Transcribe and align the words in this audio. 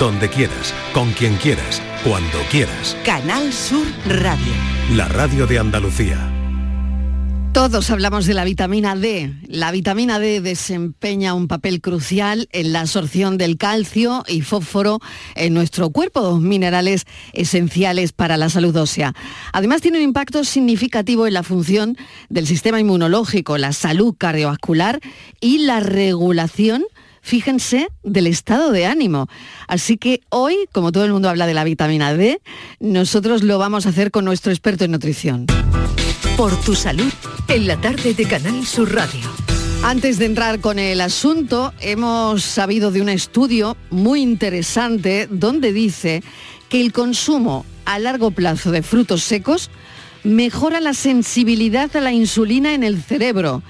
donde 0.00 0.30
quieras, 0.30 0.74
con 0.94 1.12
quien 1.12 1.36
quieras, 1.36 1.82
cuando 2.02 2.38
quieras. 2.50 2.96
Canal 3.04 3.52
Sur 3.52 3.86
Radio. 4.08 4.54
La 4.96 5.06
radio 5.08 5.46
de 5.46 5.58
Andalucía. 5.58 6.16
Todos 7.52 7.90
hablamos 7.90 8.24
de 8.24 8.32
la 8.32 8.44
vitamina 8.44 8.96
D. 8.96 9.34
La 9.46 9.70
vitamina 9.70 10.18
D 10.18 10.40
desempeña 10.40 11.34
un 11.34 11.48
papel 11.48 11.82
crucial 11.82 12.48
en 12.52 12.72
la 12.72 12.80
absorción 12.80 13.36
del 13.36 13.58
calcio 13.58 14.24
y 14.26 14.40
fósforo 14.40 15.00
en 15.34 15.52
nuestro 15.52 15.90
cuerpo, 15.90 16.22
dos 16.22 16.40
minerales 16.40 17.04
esenciales 17.34 18.12
para 18.12 18.38
la 18.38 18.48
salud 18.48 18.74
ósea. 18.76 19.12
Además 19.52 19.82
tiene 19.82 19.98
un 19.98 20.04
impacto 20.04 20.44
significativo 20.44 21.26
en 21.26 21.34
la 21.34 21.42
función 21.42 21.98
del 22.30 22.46
sistema 22.46 22.80
inmunológico, 22.80 23.58
la 23.58 23.74
salud 23.74 24.14
cardiovascular 24.16 24.98
y 25.42 25.58
la 25.58 25.80
regulación 25.80 26.84
fíjense, 27.20 27.88
del 28.02 28.26
estado 28.26 28.72
de 28.72 28.86
ánimo. 28.86 29.28
Así 29.68 29.96
que 29.96 30.20
hoy, 30.30 30.68
como 30.72 30.92
todo 30.92 31.04
el 31.04 31.12
mundo 31.12 31.28
habla 31.28 31.46
de 31.46 31.54
la 31.54 31.64
vitamina 31.64 32.14
D, 32.14 32.40
nosotros 32.78 33.42
lo 33.42 33.58
vamos 33.58 33.86
a 33.86 33.90
hacer 33.90 34.10
con 34.10 34.24
nuestro 34.24 34.52
experto 34.52 34.84
en 34.84 34.92
nutrición. 34.92 35.46
Por 36.36 36.58
tu 36.62 36.74
salud, 36.74 37.12
en 37.48 37.66
la 37.66 37.80
tarde 37.80 38.14
de 38.14 38.24
Canal 38.24 38.66
Sur 38.66 38.94
Radio. 38.94 39.28
Antes 39.82 40.18
de 40.18 40.26
entrar 40.26 40.60
con 40.60 40.78
el 40.78 41.00
asunto, 41.00 41.72
hemos 41.80 42.44
sabido 42.44 42.90
de 42.90 43.00
un 43.00 43.08
estudio 43.08 43.76
muy 43.90 44.20
interesante 44.20 45.26
donde 45.30 45.72
dice 45.72 46.22
que 46.68 46.80
el 46.80 46.92
consumo 46.92 47.64
a 47.86 47.98
largo 47.98 48.30
plazo 48.30 48.70
de 48.72 48.82
frutos 48.82 49.24
secos 49.24 49.70
mejora 50.22 50.80
la 50.80 50.94
sensibilidad 50.94 51.94
a 51.96 52.00
la 52.00 52.12
insulina 52.12 52.74
en 52.74 52.84
el 52.84 53.02
cerebro 53.02 53.62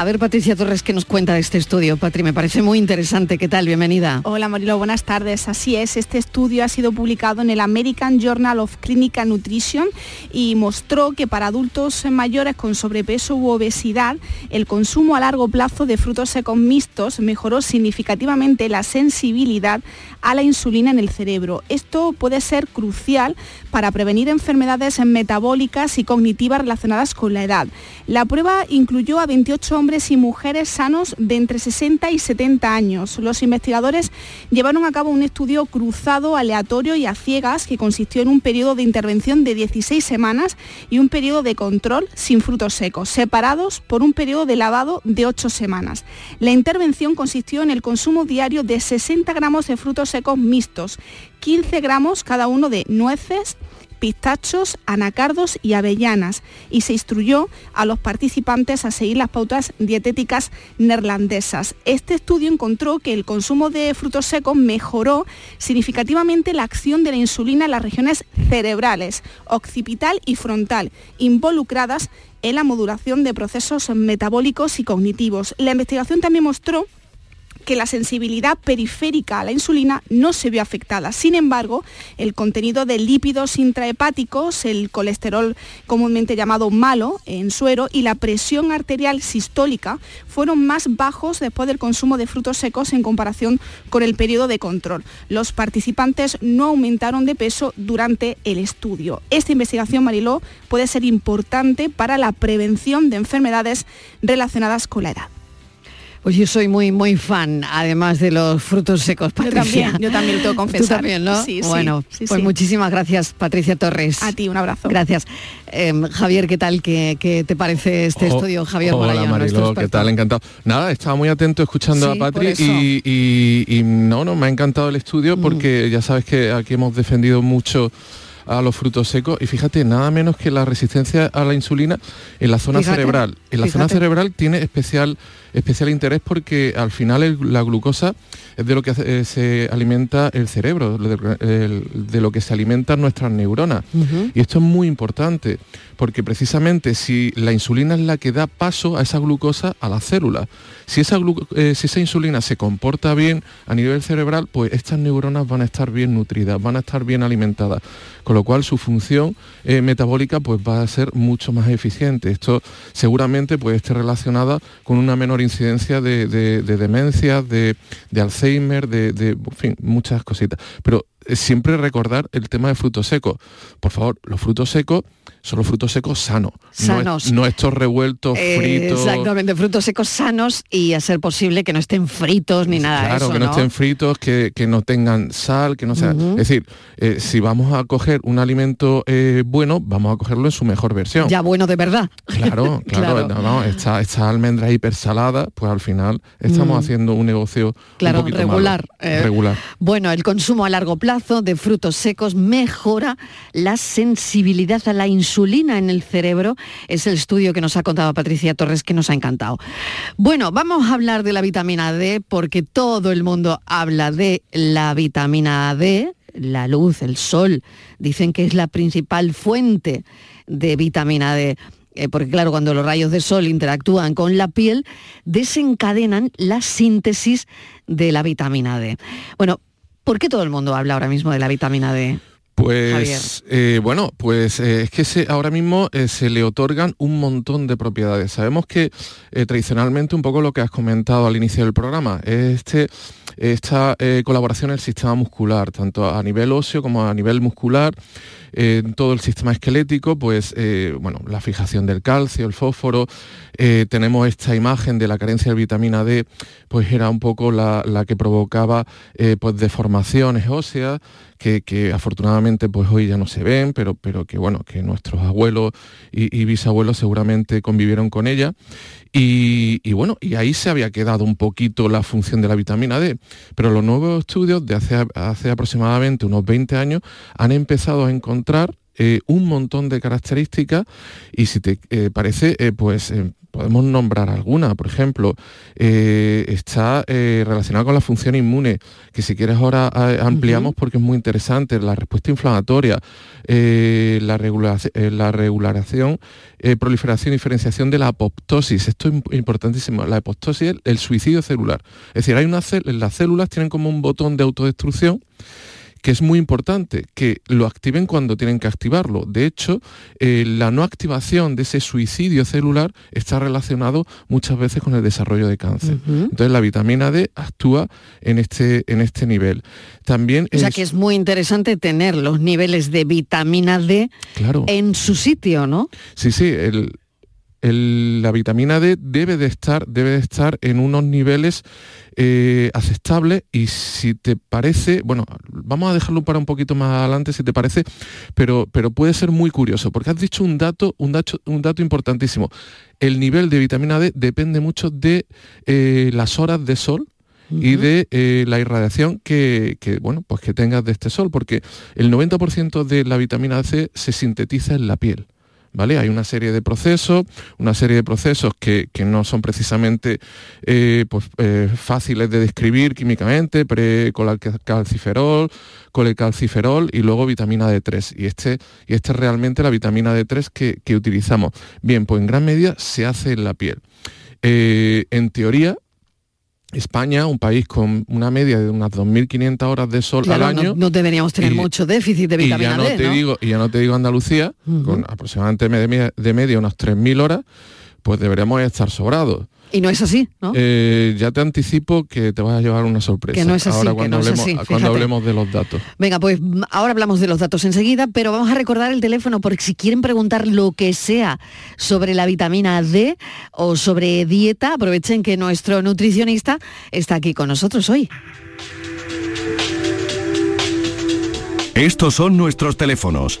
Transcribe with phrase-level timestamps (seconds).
[0.00, 1.98] a ver, Patricia Torres, ¿qué nos cuenta de este estudio?
[1.98, 3.36] Patri, me parece muy interesante.
[3.36, 3.66] ¿Qué tal?
[3.66, 4.22] Bienvenida.
[4.24, 5.46] Hola, Marilo, buenas tardes.
[5.46, 9.88] Así es, este estudio ha sido publicado en el American Journal of Clinical Nutrition
[10.32, 14.16] y mostró que para adultos mayores con sobrepeso u obesidad,
[14.48, 19.82] el consumo a largo plazo de frutos secos mixtos mejoró significativamente la sensibilidad
[20.22, 21.62] a la insulina en el cerebro.
[21.68, 23.36] Esto puede ser crucial
[23.70, 27.68] para prevenir enfermedades metabólicas y cognitivas relacionadas con la edad.
[28.06, 33.18] La prueba incluyó a 28 hombres y mujeres sanos de entre 60 y 70 años.
[33.18, 34.12] Los investigadores
[34.50, 38.76] llevaron a cabo un estudio cruzado, aleatorio y a ciegas que consistió en un periodo
[38.76, 40.56] de intervención de 16 semanas
[40.90, 45.26] y un periodo de control sin frutos secos, separados por un periodo de lavado de
[45.26, 46.04] 8 semanas.
[46.38, 51.00] La intervención consistió en el consumo diario de 60 gramos de frutos secos mixtos,
[51.40, 53.56] 15 gramos cada uno de nueces,
[54.00, 60.50] pistachos, anacardos y avellanas y se instruyó a los participantes a seguir las pautas dietéticas
[60.78, 61.76] neerlandesas.
[61.84, 65.26] Este estudio encontró que el consumo de frutos secos mejoró
[65.58, 72.10] significativamente la acción de la insulina en las regiones cerebrales, occipital y frontal, involucradas
[72.42, 75.54] en la modulación de procesos metabólicos y cognitivos.
[75.58, 76.86] La investigación también mostró
[77.70, 81.12] que la sensibilidad periférica a la insulina no se vio afectada.
[81.12, 81.84] Sin embargo,
[82.18, 88.72] el contenido de lípidos intrahepáticos, el colesterol comúnmente llamado malo en suero y la presión
[88.72, 94.16] arterial sistólica fueron más bajos después del consumo de frutos secos en comparación con el
[94.16, 95.04] periodo de control.
[95.28, 99.22] Los participantes no aumentaron de peso durante el estudio.
[99.30, 103.86] Esta investigación, Mariló, puede ser importante para la prevención de enfermedades
[104.22, 105.28] relacionadas con la edad.
[106.22, 109.62] Pues yo soy muy, muy fan, además de los frutos secos, Patricia.
[109.62, 110.86] Yo también, yo también lo tengo que confesar.
[110.88, 111.42] ¿Tú también, ¿no?
[111.44, 114.22] Sí, bueno, pues muchísimas gracias, Patricia Torres.
[114.22, 114.90] A ti, un abrazo.
[114.90, 115.24] Gracias.
[115.72, 116.82] Em, Javier, ¿qué tal?
[116.82, 118.66] ¿Qué, te parece este Oh, estudio?
[118.66, 120.10] Javier Hola, nuestro ¿qué tal?
[120.10, 120.42] Encantado.
[120.64, 124.50] Nada, estaba muy atento escuchando Sí, a Patri y, y- y no, no, me ha
[124.50, 125.40] encantado el estudio Mm.
[125.40, 127.90] porque ya sabes que aquí hemos defendido mucho
[128.46, 131.98] a los frutos secos y fíjate, nada menos que la resistencia a la insulina
[132.40, 133.38] en la zona Fíjate, cerebral.
[133.50, 135.16] En la zona cerebral tiene especial,
[135.52, 138.14] especial interés porque al final el- la glucosa
[138.56, 142.52] es de lo que eh, se alimenta el cerebro, de, el- de lo que se
[142.54, 143.84] alimentan nuestras neuronas.
[144.34, 145.58] Y esto es muy importante,
[145.96, 150.04] porque precisamente si la insulina es la que da paso a esa glucosa a las
[150.04, 150.46] células,
[150.86, 151.18] si esa,
[151.54, 155.64] eh, si esa insulina se comporta bien a nivel cerebral, pues estas neuronas van a
[155.64, 157.80] estar bien nutridas, van a estar bien alimentadas,
[158.24, 162.30] con lo cual su función eh, metabólica pues va a ser mucho más eficiente.
[162.30, 162.60] Esto
[162.92, 167.76] seguramente puede estar relacionada con una menor incidencia de, de- de demencias, de,
[168.20, 169.12] Alzheimer, de,
[169.80, 170.58] muchas cositas.
[170.82, 173.36] Pero siempre recordar el tema de frutos secos.
[173.80, 175.02] Por favor, los frutos secos
[175.42, 176.52] son los frutos secos sanos.
[176.52, 177.32] no es- Sanos.
[177.32, 179.00] No, estos revueltos, Eh, fritos.
[179.06, 183.12] Exactamente, frutos secos sanos y a ser posible que no estén fritos ni nada Claro,
[183.12, 183.50] de eso, que no, ¿no?
[183.52, 186.10] estén fritos, que, que no tengan sal, que no sea.
[186.10, 186.66] Es decir,
[186.98, 190.92] eh, si vamos a coger un alimento eh, bueno, vamos a cogerlo en su mejor
[190.94, 191.28] versión.
[191.28, 192.10] Ya bueno de verdad.
[192.26, 193.28] Claro, claro, Claro.
[193.28, 196.80] no, no, esta- estas almendras hipersaladas, pues al final estamos Mm.
[196.80, 199.22] haciendo un negocio Claro, un regular, eh.
[199.22, 199.56] regular.
[199.78, 203.18] Bueno, el consumo a largo plazo de frutos secos mejora
[203.52, 206.54] la sensibilidad a la insulina en el cerebro.
[206.86, 209.58] Es el estudio que nos ha contado Patricia Torres que nos ha encantado.
[210.16, 214.94] Bueno, vamos a hablar de la vitamina D porque todo el mundo habla de la
[214.94, 217.64] vitamina D, la luz, el sol.
[217.98, 220.04] Dicen que es la principal fuente
[220.46, 221.56] de vitamina D.
[221.96, 224.86] Eh, porque claro, cuando los rayos de sol interactúan con la piel,
[225.24, 227.48] desencadenan la síntesis
[227.88, 228.96] de la vitamina D.
[229.38, 229.60] Bueno,
[230.04, 232.18] ¿por qué todo el mundo habla ahora mismo de la vitamina D?
[232.54, 237.18] Pues eh, bueno, pues eh, es que se- ahora mismo eh, se le otorgan un
[237.18, 238.32] montón de propiedades.
[238.32, 238.90] Sabemos que
[239.46, 242.88] tradicionalmente un poco lo que has comentado al inicio del programa, este,
[243.38, 247.94] esta colaboración en el sistema muscular, tanto a nivel óseo como a nivel muscular,
[248.52, 253.06] en todo el sistema esquelético, pues eh, bueno, la fijación del calcio, el fósforo,
[253.56, 256.24] eh, tenemos esta imagen de la carencia de vitamina D,
[256.68, 258.86] pues era un poco la, que provocaba
[259.38, 261.00] pues deformaciones óseas,
[261.40, 265.72] que, afortunadamente pues hoy ya no se ven, pero, pero que bueno, que nuestros abuelos
[266.12, 268.52] y, bisabuelos seguramente convivieron con ella.
[269.12, 273.18] Y, bueno, y ahí se había quedado un poquito la función de la vitamina D.
[273.56, 277.00] Pero los nuevos estudios de hace, hace aproximadamente unos 20 años
[277.36, 278.39] han empezado a encontrar
[279.02, 280.84] eh, un montón de características
[281.32, 283.14] y si te eh, parece, eh, pues
[283.50, 284.74] podemos nombrar alguna.
[284.74, 285.34] Por ejemplo,
[285.74, 288.78] está relacionada con la función inmune,
[289.12, 289.88] que si quieres ahora
[290.20, 293.00] ampliamos porque es muy interesante, la respuesta inflamatoria,
[293.48, 294.38] la,
[295.10, 296.20] la regulación,
[296.78, 298.86] proliferación y diferenciación de la apoptosis.
[298.86, 300.06] Esto es importantísimo.
[300.06, 301.82] La apoptosis es el suicidio celular.
[302.10, 305.20] Es decir, hay una las células tienen como un botón de autodestrucción
[306.02, 309.24] que es muy importante, que lo activen cuando tienen que activarlo.
[309.26, 309.80] De hecho,
[310.18, 315.48] eh, la no activación de ese suicidio celular está relacionado muchas veces con el desarrollo
[315.48, 315.98] de cáncer.
[316.06, 317.88] Entonces la vitamina D actúa
[318.20, 319.62] en este, en este nivel.
[320.04, 324.10] También o sea que es muy interesante tener los niveles de vitamina D
[324.66, 325.88] en su sitio, ¿no?
[326.14, 326.54] Sí, sí,
[327.62, 331.62] la vitamina D debe de estar, debe de estar en unos niveles
[332.16, 337.32] eh, aceptable y si te parece, bueno, vamos a dejarlo para un poquito más adelante
[337.32, 337.84] si te parece,
[338.34, 341.82] pero, pero puede ser muy curioso, porque has dicho un dato, un dato, un dato
[341.82, 342.48] importantísimo.
[342.98, 345.26] El nivel de vitamina D depende mucho de
[345.66, 347.08] eh, las horas de sol
[347.50, 351.62] y de eh, la irradiación que, que, bueno, pues que tengas de este sol, porque
[351.96, 355.26] el 90% de la vitamina C se sintetiza en la piel.
[355.78, 357.24] Hay una serie de procesos,
[357.58, 360.18] una serie de procesos que, no son precisamente
[360.66, 365.50] eh, pues, eh, fáciles de describir químicamente, precolalcalciferol,
[365.92, 368.14] colecalciferol y luego vitamina D3.
[368.16, 371.52] Y este, y este es realmente la vitamina D3 que, utilizamos.
[371.82, 373.78] Bien, pues en gran medida se hace en la piel.
[374.42, 375.76] Eh, en teoría,
[376.72, 380.74] España, un país con una media de unas 2.500 horas de sol al año.
[380.76, 383.68] No, deberíamos tener mucho déficit de vitamina y ya no Te Digo, y ya no
[383.68, 384.52] te digo Andalucía,
[384.84, 387.40] con aproximadamente de media, de media unas 3.000 horas,
[388.02, 389.46] pues deberíamos estar sobrados.
[389.72, 390.52] Y no es así, ¿no?
[390.56, 393.40] Eh, ya te anticipo que te vas a llevar una sorpresa.
[393.40, 395.80] Que no es así, ahora cuando, hablemos, cuando hablemos de los datos.
[395.98, 399.62] Venga, pues ahora hablamos de los datos enseguida, pero vamos a recordar el teléfono porque
[399.62, 401.38] si quieren preguntar lo que sea
[401.76, 403.16] sobre la vitamina D
[403.52, 406.58] o sobre dieta, aprovechen que nuestro nutricionista
[406.90, 408.08] está aquí con nosotros hoy.
[411.74, 413.40] Estos son nuestros teléfonos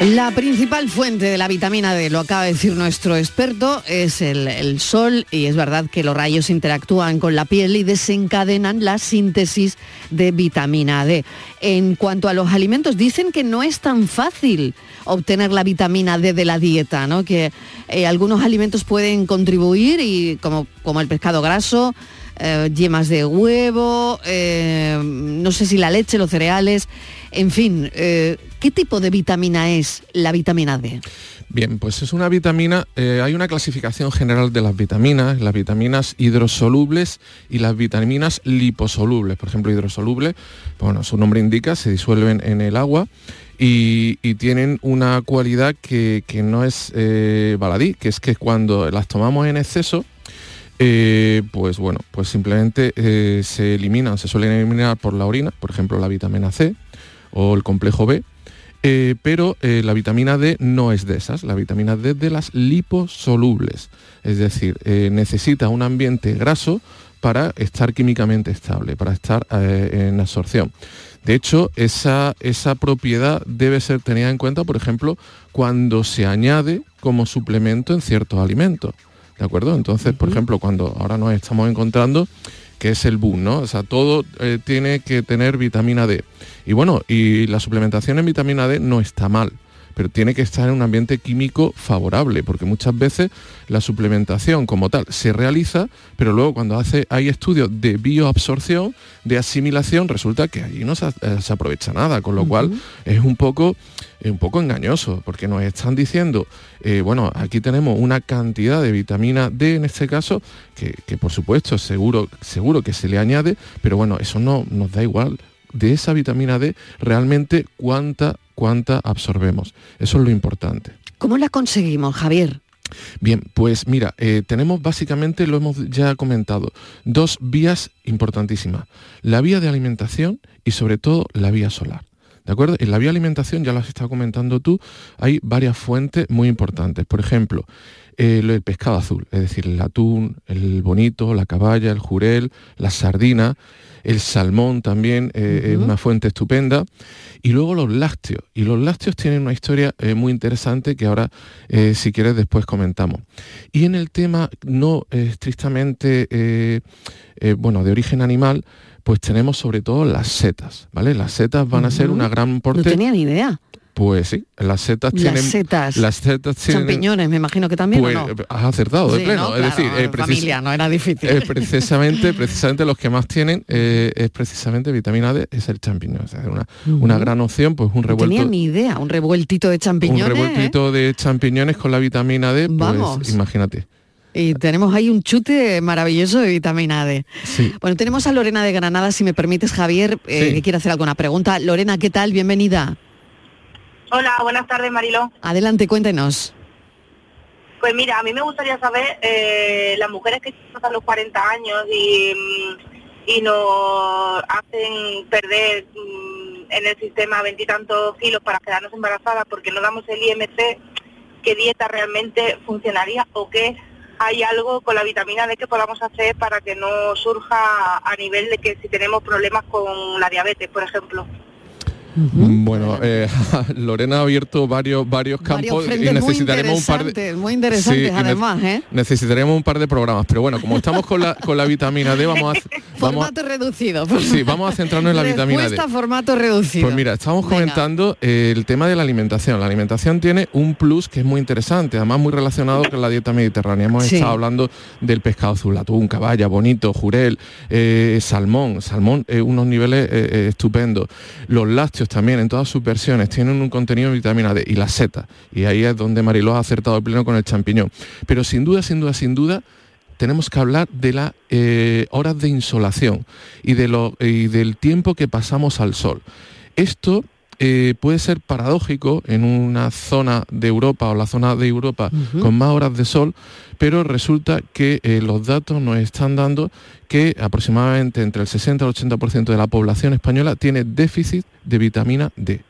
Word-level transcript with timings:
La 0.00 0.32
principal 0.32 0.90
fuente 0.90 1.26
de 1.26 1.38
la 1.38 1.48
vitamina 1.48 1.94
D, 1.94 2.10
lo 2.10 2.18
acaba 2.18 2.42
de 2.42 2.52
decir 2.52 2.74
nuestro 2.74 3.16
experto, 3.16 3.82
es 3.86 4.20
el, 4.20 4.78
sol 4.80 5.26
y 5.30 5.46
es 5.46 5.56
verdad 5.56 5.86
que 5.90 6.04
los 6.04 6.16
rayos 6.16 6.50
interactúan 6.50 7.18
con 7.18 7.34
la 7.34 7.44
piel 7.46 7.74
y 7.76 7.84
desencadenan 7.84 8.84
la 8.84 8.98
síntesis 8.98 9.78
de 10.10 10.30
vitamina 10.30 11.06
D. 11.06 11.24
En 11.60 11.94
cuanto 11.94 12.28
a 12.28 12.34
los 12.34 12.52
alimentos, 12.52 12.96
dicen 12.96 13.32
que 13.32 13.44
no 13.44 13.62
es 13.62 13.80
tan 13.80 14.06
fácil 14.06 14.74
obtener 15.04 15.52
la 15.52 15.62
vitamina 15.62 16.18
D 16.18 16.32
de 16.32 16.44
la 16.44 16.58
dieta, 16.58 17.06
¿no? 17.06 17.24
que 17.24 17.50
eh, 17.88 18.06
algunos 18.06 18.42
alimentos 18.42 18.84
pueden 18.84 19.26
contribuir 19.26 20.00
y 20.00 20.36
como, 20.42 20.66
como 20.82 21.00
el 21.00 21.08
pescado 21.08 21.40
graso, 21.40 21.94
eh, 22.36 22.68
yemas 22.74 23.08
de 23.08 23.24
huevo, 23.24 24.18
eh, 24.24 24.98
no 25.00 25.52
sé 25.52 25.66
si 25.66 25.78
la 25.78 25.90
leche, 25.90 26.18
los 26.18 26.30
cereales, 26.30 26.88
en 27.34 27.50
fin, 27.50 27.90
eh, 27.94 28.36
¿qué 28.60 28.70
tipo 28.70 29.00
de 29.00 29.10
vitamina 29.10 29.70
es 29.70 30.02
la 30.12 30.32
vitamina 30.32 30.78
D? 30.78 31.00
Bien, 31.48 31.78
pues 31.78 32.02
es 32.02 32.12
una 32.12 32.28
vitamina, 32.28 32.86
hay 32.96 33.32
una 33.34 33.46
clasificación 33.46 34.10
general 34.10 34.52
de 34.52 34.60
las 34.60 34.74
vitaminas, 34.74 35.40
las 35.40 35.54
vitaminas 35.54 36.16
hidrosolubles 36.18 37.20
y 37.48 37.60
las 37.60 37.76
vitaminas 37.76 38.40
liposolubles. 38.42 39.36
Por 39.36 39.50
ejemplo, 39.50 39.70
hidrosolubles, 39.70 40.34
bueno, 40.80 41.04
su 41.04 41.16
nombre 41.16 41.38
indica, 41.38 41.76
se 41.76 41.92
disuelven 41.92 42.42
en 42.44 42.60
el 42.60 42.76
agua 42.76 43.06
y, 43.56 44.16
tienen 44.34 44.80
una 44.82 45.22
cualidad 45.22 45.76
que, 45.80 46.24
que 46.26 46.42
no 46.42 46.64
es 46.64 46.92
baladí, 47.56 47.94
que 47.94 48.08
es 48.08 48.18
que 48.18 48.34
cuando 48.34 48.90
las 48.90 49.06
tomamos 49.06 49.46
en 49.46 49.56
exceso, 49.56 50.04
eh, 50.80 51.42
pues 51.52 51.78
bueno, 51.78 52.00
pues 52.10 52.28
simplemente 52.28 52.92
eh, 52.96 53.42
se 53.44 53.76
eliminan, 53.76 54.18
se 54.18 54.26
suelen 54.26 54.50
eliminar 54.50 54.96
por 54.96 55.12
la 55.12 55.24
orina, 55.24 55.52
por 55.52 55.70
ejemplo 55.70 56.00
la 56.00 56.08
vitamina 56.08 56.50
C 56.50 56.74
o 57.34 57.54
el 57.54 57.62
complejo 57.62 58.06
B, 58.06 58.22
eh, 58.82 59.14
pero 59.22 59.56
la 59.60 59.92
vitamina 59.92 60.38
D 60.38 60.56
no 60.58 60.92
es 60.92 61.06
de 61.06 61.16
esas, 61.16 61.42
la 61.42 61.54
vitamina 61.54 61.96
D 61.96 62.14
de 62.14 62.30
las 62.30 62.54
liposolubles, 62.54 63.90
es 64.22 64.38
decir, 64.38 64.76
necesita 65.10 65.68
un 65.68 65.82
ambiente 65.82 66.34
graso 66.34 66.80
para 67.20 67.52
estar 67.56 67.92
químicamente 67.94 68.50
estable, 68.50 68.96
para 68.96 69.12
estar 69.12 69.46
en 69.50 70.20
absorción. 70.20 70.70
De 71.24 71.34
hecho, 71.34 71.70
esa, 71.76 72.34
esa 72.40 72.74
propiedad 72.74 73.42
debe 73.46 73.80
ser 73.80 74.00
tenida 74.00 74.28
en 74.28 74.36
cuenta, 74.36 74.64
por 74.64 74.76
ejemplo, 74.76 75.16
cuando 75.52 76.04
se 76.04 76.26
añade 76.26 76.82
como 77.00 77.24
suplemento 77.24 77.94
en 77.94 78.02
ciertos 78.02 78.38
alimentos. 78.38 78.94
¿de 79.38 79.44
acuerdo? 79.44 79.74
Entonces, 79.74 80.14
por 80.14 80.28
ejemplo, 80.28 80.58
cuando 80.58 80.94
ahora 80.98 81.18
nos 81.18 81.32
estamos 81.32 81.68
encontrando 81.68 82.28
que 82.84 82.90
es 82.90 83.06
el 83.06 83.16
boom, 83.16 83.42
¿no? 83.42 83.60
O 83.60 83.66
sea, 83.66 83.82
todo 83.82 84.26
eh, 84.40 84.58
tiene 84.62 85.00
que 85.00 85.22
tener 85.22 85.56
vitamina 85.56 86.06
D. 86.06 86.22
Y 86.66 86.74
bueno, 86.74 87.00
y 87.08 87.46
la 87.46 87.58
suplementación 87.58 88.18
en 88.18 88.26
vitamina 88.26 88.68
D 88.68 88.78
no 88.78 89.00
está 89.00 89.30
mal 89.30 89.54
pero 89.94 90.08
tiene 90.08 90.34
que 90.34 90.42
estar 90.42 90.68
en 90.68 90.74
un 90.74 90.82
ambiente 90.82 91.18
químico 91.18 91.72
favorable, 91.76 92.42
porque 92.42 92.64
muchas 92.64 92.96
veces 92.96 93.30
la 93.68 93.80
suplementación 93.80 94.66
como 94.66 94.90
tal 94.90 95.06
se 95.08 95.32
realiza, 95.32 95.88
pero 96.16 96.32
luego 96.32 96.54
cuando 96.54 96.78
hace, 96.78 97.06
hay 97.08 97.28
estudios 97.28 97.68
de 97.80 97.96
bioabsorción, 97.96 98.94
de 99.24 99.38
asimilación, 99.38 100.08
resulta 100.08 100.48
que 100.48 100.62
ahí 100.62 100.84
no 100.84 100.94
se, 100.94 101.06
eh, 101.06 101.38
aprovecha 101.48 101.92
nada, 101.92 102.20
con 102.20 102.34
lo 102.34 102.44
cual 102.44 102.72
es 103.04 103.20
un 103.20 103.36
poco, 103.36 103.76
un 104.24 104.38
poco 104.38 104.60
engañoso, 104.60 105.22
porque 105.24 105.48
nos 105.48 105.62
están 105.62 105.94
diciendo, 105.94 106.46
eh, 106.80 107.00
bueno, 107.00 107.30
aquí 107.34 107.60
tenemos 107.60 107.98
una 107.98 108.20
cantidad 108.20 108.82
de 108.82 108.92
vitamina 108.92 109.50
D 109.50 109.76
en 109.76 109.84
este 109.84 110.06
caso, 110.06 110.42
que, 110.74 110.94
que 111.06 111.16
por 111.16 111.30
supuesto 111.30 111.78
seguro, 111.78 112.28
seguro 112.40 112.82
que 112.82 112.92
se 112.92 113.08
le 113.08 113.18
añade, 113.18 113.56
pero 113.80 113.96
bueno, 113.96 114.18
eso 114.18 114.38
no 114.38 114.66
nos 114.70 114.92
da 114.92 115.02
igual. 115.02 115.38
De 115.72 115.92
esa 115.92 116.12
vitamina 116.12 116.58
D 116.60 116.76
realmente 117.00 117.66
cuánta 117.76 118.36
cuánta 118.54 119.00
absorbemos. 119.02 119.74
Eso 119.98 120.18
es 120.18 120.24
lo 120.24 120.30
importante. 120.30 120.92
¿Cómo 121.18 121.38
la 121.38 121.48
conseguimos, 121.48 122.14
Javier? 122.14 122.60
Bien, 123.20 123.42
pues 123.54 123.86
mira, 123.86 124.14
eh, 124.18 124.42
tenemos 124.46 124.82
básicamente, 124.82 125.46
lo 125.46 125.56
hemos 125.56 125.88
ya 125.88 126.14
comentado, 126.14 126.72
dos 127.04 127.38
vías 127.40 127.90
importantísimas. 128.04 128.84
La 129.22 129.40
vía 129.40 129.60
de 129.60 129.68
alimentación 129.68 130.40
y 130.64 130.72
sobre 130.72 130.98
todo 130.98 131.26
la 131.32 131.50
vía 131.50 131.70
solar. 131.70 132.04
¿De 132.44 132.52
acuerdo? 132.52 132.76
En 132.78 132.90
la 132.90 132.98
vía 132.98 133.08
alimentación, 133.08 133.64
ya 133.64 133.72
lo 133.72 133.78
has 133.78 133.88
estado 133.88 134.10
comentando 134.10 134.60
tú, 134.60 134.78
hay 135.18 135.40
varias 135.42 135.78
fuentes 135.78 136.28
muy 136.28 136.48
importantes. 136.48 137.06
Por 137.06 137.20
ejemplo, 137.20 137.64
el 138.18 138.60
pescado 138.60 138.98
azul, 138.98 139.26
es 139.30 139.40
decir, 139.40 139.66
el 139.66 139.80
atún, 139.80 140.36
el 140.46 140.82
bonito, 140.82 141.32
la 141.32 141.46
caballa, 141.46 141.90
el 141.90 141.98
jurel, 141.98 142.52
la 142.76 142.90
sardina, 142.90 143.54
el 144.04 144.20
salmón 144.20 144.82
también 144.82 145.30
eh, 145.34 145.72
es 145.72 145.76
una 145.78 145.96
fuente 145.96 146.28
estupenda, 146.28 146.84
y 147.42 147.50
luego 147.50 147.74
los 147.74 147.90
lácteos. 147.90 148.44
Y 148.54 148.62
los 148.62 148.78
lácteos 148.78 149.16
tienen 149.16 149.42
una 149.42 149.52
historia 149.52 149.94
eh, 149.98 150.14
muy 150.14 150.32
interesante 150.32 150.96
que 150.96 151.06
ahora, 151.06 151.28
si 151.94 152.12
quieres, 152.12 152.36
después 152.36 152.64
comentamos. 152.64 153.20
Y 153.72 153.84
en 153.84 153.94
el 153.94 154.10
tema 154.10 154.48
no 154.64 155.06
estrictamente, 155.10 156.82
bueno, 157.58 157.84
de 157.84 157.90
origen 157.90 158.22
animal, 158.22 158.64
pues 159.02 159.20
tenemos 159.20 159.58
sobre 159.58 159.82
todo 159.82 160.04
las 160.04 160.28
setas, 160.28 160.88
¿vale? 160.92 161.14
Las 161.14 161.32
setas 161.32 161.68
van 161.68 161.84
a 161.84 161.90
ser 161.90 162.10
una 162.10 162.28
gran 162.28 162.60
porte. 162.60 162.82
No 162.82 162.90
tenía 162.90 163.10
ni 163.10 163.22
idea. 163.22 163.60
Pues 163.94 164.28
sí, 164.28 164.44
las 164.58 164.80
setas 164.80 165.14
tienen... 165.14 165.34
Las 165.34 165.44
setas. 165.44 165.96
Las 165.96 166.16
setas 166.16 166.56
tienen... 166.56 166.82
Champiñones, 166.82 167.28
me 167.28 167.36
imagino 167.36 167.68
que 167.68 167.76
también, 167.76 168.02
pues, 168.02 168.12
no? 168.12 168.26
Has 168.48 168.64
acertado, 168.64 169.16
de 169.16 169.24
pleno. 169.24 169.54
es 169.54 169.62
decir, 169.62 169.86
eh, 169.96 170.10
familia, 170.12 170.60
no 170.60 170.72
era 170.72 170.88
difícil. 170.88 171.28
Eh, 171.28 171.42
precisamente, 171.46 172.32
precisamente 172.34 172.84
los 172.84 172.98
que 172.98 173.08
más 173.08 173.28
tienen 173.28 173.64
eh, 173.68 174.12
es 174.16 174.30
precisamente 174.30 174.90
vitamina 174.90 175.32
D, 175.32 175.46
es 175.48 175.68
el 175.68 175.78
champiñón. 175.78 176.22
O 176.24 176.28
sea, 176.28 176.40
una, 176.40 176.66
una 176.86 177.18
gran 177.18 177.40
opción, 177.40 177.76
pues 177.76 177.90
un 177.94 178.02
revuelto... 178.02 178.26
No 178.26 178.30
tenía 178.30 178.44
ni 178.50 178.64
idea, 178.64 178.98
un 178.98 179.08
revueltito 179.08 179.70
de 179.70 179.78
champiñones. 179.78 180.24
Un 180.24 180.44
revueltito 180.44 180.90
de 180.90 181.14
champiñones 181.14 181.76
con 181.76 181.92
la 181.92 182.00
vitamina 182.00 182.52
D, 182.52 182.66
pues 182.66 182.78
Vamos. 182.78 183.28
imagínate. 183.28 183.86
Y 184.36 184.54
tenemos 184.54 184.92
ahí 184.92 185.08
un 185.08 185.22
chute 185.22 185.80
maravilloso 185.80 186.40
de 186.40 186.48
vitamina 186.48 187.06
D. 187.06 187.24
Sí. 187.44 187.72
Bueno, 187.80 187.94
tenemos 187.96 188.26
a 188.26 188.32
Lorena 188.32 188.64
de 188.64 188.72
Granada, 188.72 189.12
si 189.12 189.22
me 189.22 189.34
permites, 189.34 189.72
Javier, 189.72 190.18
que 190.18 190.60
quiere 190.62 190.78
hacer 190.78 190.90
alguna 190.90 191.14
pregunta. 191.14 191.60
Lorena, 191.60 191.96
¿qué 191.96 192.10
tal? 192.10 192.32
Bienvenida. 192.32 192.96
Hola, 194.16 194.32
buenas 194.42 194.68
tardes, 194.68 194.92
Mariló. 194.92 195.32
Adelante, 195.42 195.88
cuéntenos. 195.88 196.54
Pues 197.80 197.92
mira, 197.96 198.20
a 198.20 198.22
mí 198.22 198.32
me 198.32 198.42
gustaría 198.42 198.78
saber, 198.78 199.18
eh, 199.22 199.96
las 199.98 200.08
mujeres 200.08 200.40
que 200.40 200.54
pasan 200.72 200.92
los 200.92 201.02
40 201.02 201.50
años 201.50 201.84
y, 201.92 202.32
mm, 202.32 202.76
y 203.26 203.42
nos 203.42 204.40
hacen 204.48 205.26
perder 205.28 205.86
mm, 205.86 206.70
en 206.70 206.86
el 206.86 206.96
sistema 207.00 207.42
veintitantos 207.42 208.16
kilos 208.18 208.40
para 208.40 208.60
quedarnos 208.60 208.92
embarazadas 208.92 209.46
porque 209.50 209.72
no 209.72 209.80
damos 209.80 210.04
el 210.06 210.22
IMC, 210.22 210.78
¿qué 211.42 211.56
dieta 211.56 211.88
realmente 211.88 212.60
funcionaría 212.64 213.26
o 213.32 213.50
qué 213.50 213.76
hay 214.20 214.44
algo 214.44 214.80
con 214.82 214.94
la 214.94 215.02
vitamina 215.02 215.48
D 215.48 215.56
que 215.56 215.66
podamos 215.66 216.00
hacer 216.00 216.36
para 216.36 216.60
que 216.60 216.76
no 216.76 217.16
surja 217.16 217.98
a 217.98 218.14
nivel 218.16 218.48
de 218.48 218.58
que 218.58 218.78
si 218.80 218.88
tenemos 218.88 219.24
problemas 219.24 219.64
con 219.64 220.20
la 220.20 220.30
diabetes, 220.30 220.68
por 220.68 220.84
ejemplo? 220.84 221.26
Bueno, 222.16 222.98
eh, 223.02 223.28
Lorena 223.76 224.18
ha 224.18 224.20
abierto 224.20 224.68
varios 224.68 225.08
varios 225.08 225.40
campos 225.40 225.86
y 225.86 226.12
necesitaremos 226.12 226.78
un 226.78 226.84
par 226.84 227.12
de 227.12 227.34
muy 227.34 227.54
interesantes 227.54 228.12
además, 228.14 228.62
¿eh? 228.62 228.82
Necesitaremos 228.90 229.56
un 229.56 229.62
par 229.62 229.78
de 229.78 229.88
programas, 229.88 230.24
pero 230.26 230.40
bueno, 230.40 230.60
como 230.60 230.76
estamos 230.76 231.04
con 231.04 231.20
la 231.20 231.34
con 231.34 231.56
la 231.56 231.64
vitamina 231.64 232.14
D, 232.14 232.26
vamos 232.26 232.56
a 232.56 232.60
formato 232.98 233.42
reducido. 233.42 234.06
Sí, 234.20 234.42
vamos 234.44 234.72
a 234.72 234.76
centrarnos 234.76 235.10
en 235.10 235.16
la 235.16 235.22
vitamina 235.24 235.68
D. 235.68 235.76
formato 235.88 236.36
reducido. 236.36 236.86
Pues 236.86 236.94
mira, 236.94 237.14
estamos 237.14 237.46
comentando 237.46 238.16
el 238.20 238.64
tema 238.64 238.86
de 238.86 238.96
la 238.96 239.02
alimentación. 239.02 239.58
La 239.58 239.66
alimentación 239.66 240.20
tiene 240.20 240.48
un 240.52 240.74
plus 240.74 241.08
que 241.08 241.20
es 241.20 241.26
muy 241.26 241.40
interesante, 241.40 241.96
además 241.96 242.20
muy 242.20 242.32
relacionado 242.32 242.84
con 242.88 243.00
la 243.00 243.08
dieta 243.08 243.32
mediterránea. 243.32 243.86
Hemos 243.86 244.10
estado 244.10 244.32
hablando 244.32 244.70
del 245.00 245.20
pescado 245.20 245.54
azul, 245.54 245.76
atún, 245.76 246.06
caballa, 246.06 246.46
bonito, 246.46 246.92
jurel, 246.92 247.38
eh, 247.70 248.18
salmón, 248.20 248.80
salmón, 248.82 249.24
eh, 249.26 249.40
unos 249.40 249.66
niveles 249.66 250.10
estupendos. 250.12 251.08
Los 251.48 251.68
lácteos 251.68 252.03
también 252.08 252.40
en 252.40 252.48
todas 252.48 252.68
sus 252.68 252.82
versiones 252.82 253.28
tienen 253.28 253.60
un 253.60 253.70
contenido 253.70 254.10
de 254.10 254.16
vitamina 254.16 254.54
D 254.54 254.64
y 254.66 254.74
la 254.74 254.88
seta. 254.88 255.26
Y 255.52 255.64
ahí 255.64 255.84
es 255.84 255.96
donde 255.96 256.22
Mariló 256.22 256.56
ha 256.56 256.58
acertado 256.58 256.96
el 256.96 257.02
pleno 257.02 257.24
con 257.24 257.36
el 257.36 257.44
champiñón. 257.44 257.90
Pero 258.26 258.44
sin 258.44 258.64
duda, 258.64 258.82
sin 258.82 259.00
duda, 259.00 259.12
sin 259.12 259.34
duda, 259.34 259.62
tenemos 260.16 260.50
que 260.50 260.58
hablar 260.60 260.88
de 260.88 261.12
las 261.12 261.32
eh, 261.50 262.06
horas 262.10 262.38
de 262.38 262.48
insolación 262.48 263.26
y, 263.62 263.74
de 263.74 263.88
lo, 263.88 264.16
y 264.20 264.46
del 264.48 264.76
tiempo 264.76 265.14
que 265.14 265.28
pasamos 265.28 265.80
al 265.80 265.94
sol. 265.94 266.22
Esto 266.76 267.24
eh, 267.58 267.94
puede 267.98 268.18
ser 268.18 268.40
paradójico 268.40 269.22
en 269.26 269.44
una 269.44 269.90
zona 269.90 270.44
de 270.50 270.68
Europa 270.68 271.08
o 271.08 271.14
la 271.14 271.26
zona 271.26 271.56
de 271.56 271.68
Europa 271.68 272.10
con 272.40 272.56
más 272.56 272.70
horas 272.70 272.96
de 272.96 273.04
sol, 273.04 273.34
pero 273.78 274.04
resulta 274.04 274.60
que 274.72 275.00
eh, 275.02 275.20
los 275.22 275.46
datos 275.46 275.80
nos 275.80 275.98
están 275.98 276.36
dando 276.36 276.70
que 277.08 277.36
aproximadamente 277.40 278.22
entre 278.22 278.42
el 278.42 278.48
60 278.48 278.84
y 278.84 278.88
el 278.88 278.94
80% 278.94 279.44
de 279.44 279.56
la 279.56 279.66
población 279.66 280.14
española 280.14 280.56
tiene 280.56 280.84
déficit 280.84 281.44
de 281.64 281.78
vitamina 281.78 282.30
D 282.36 282.62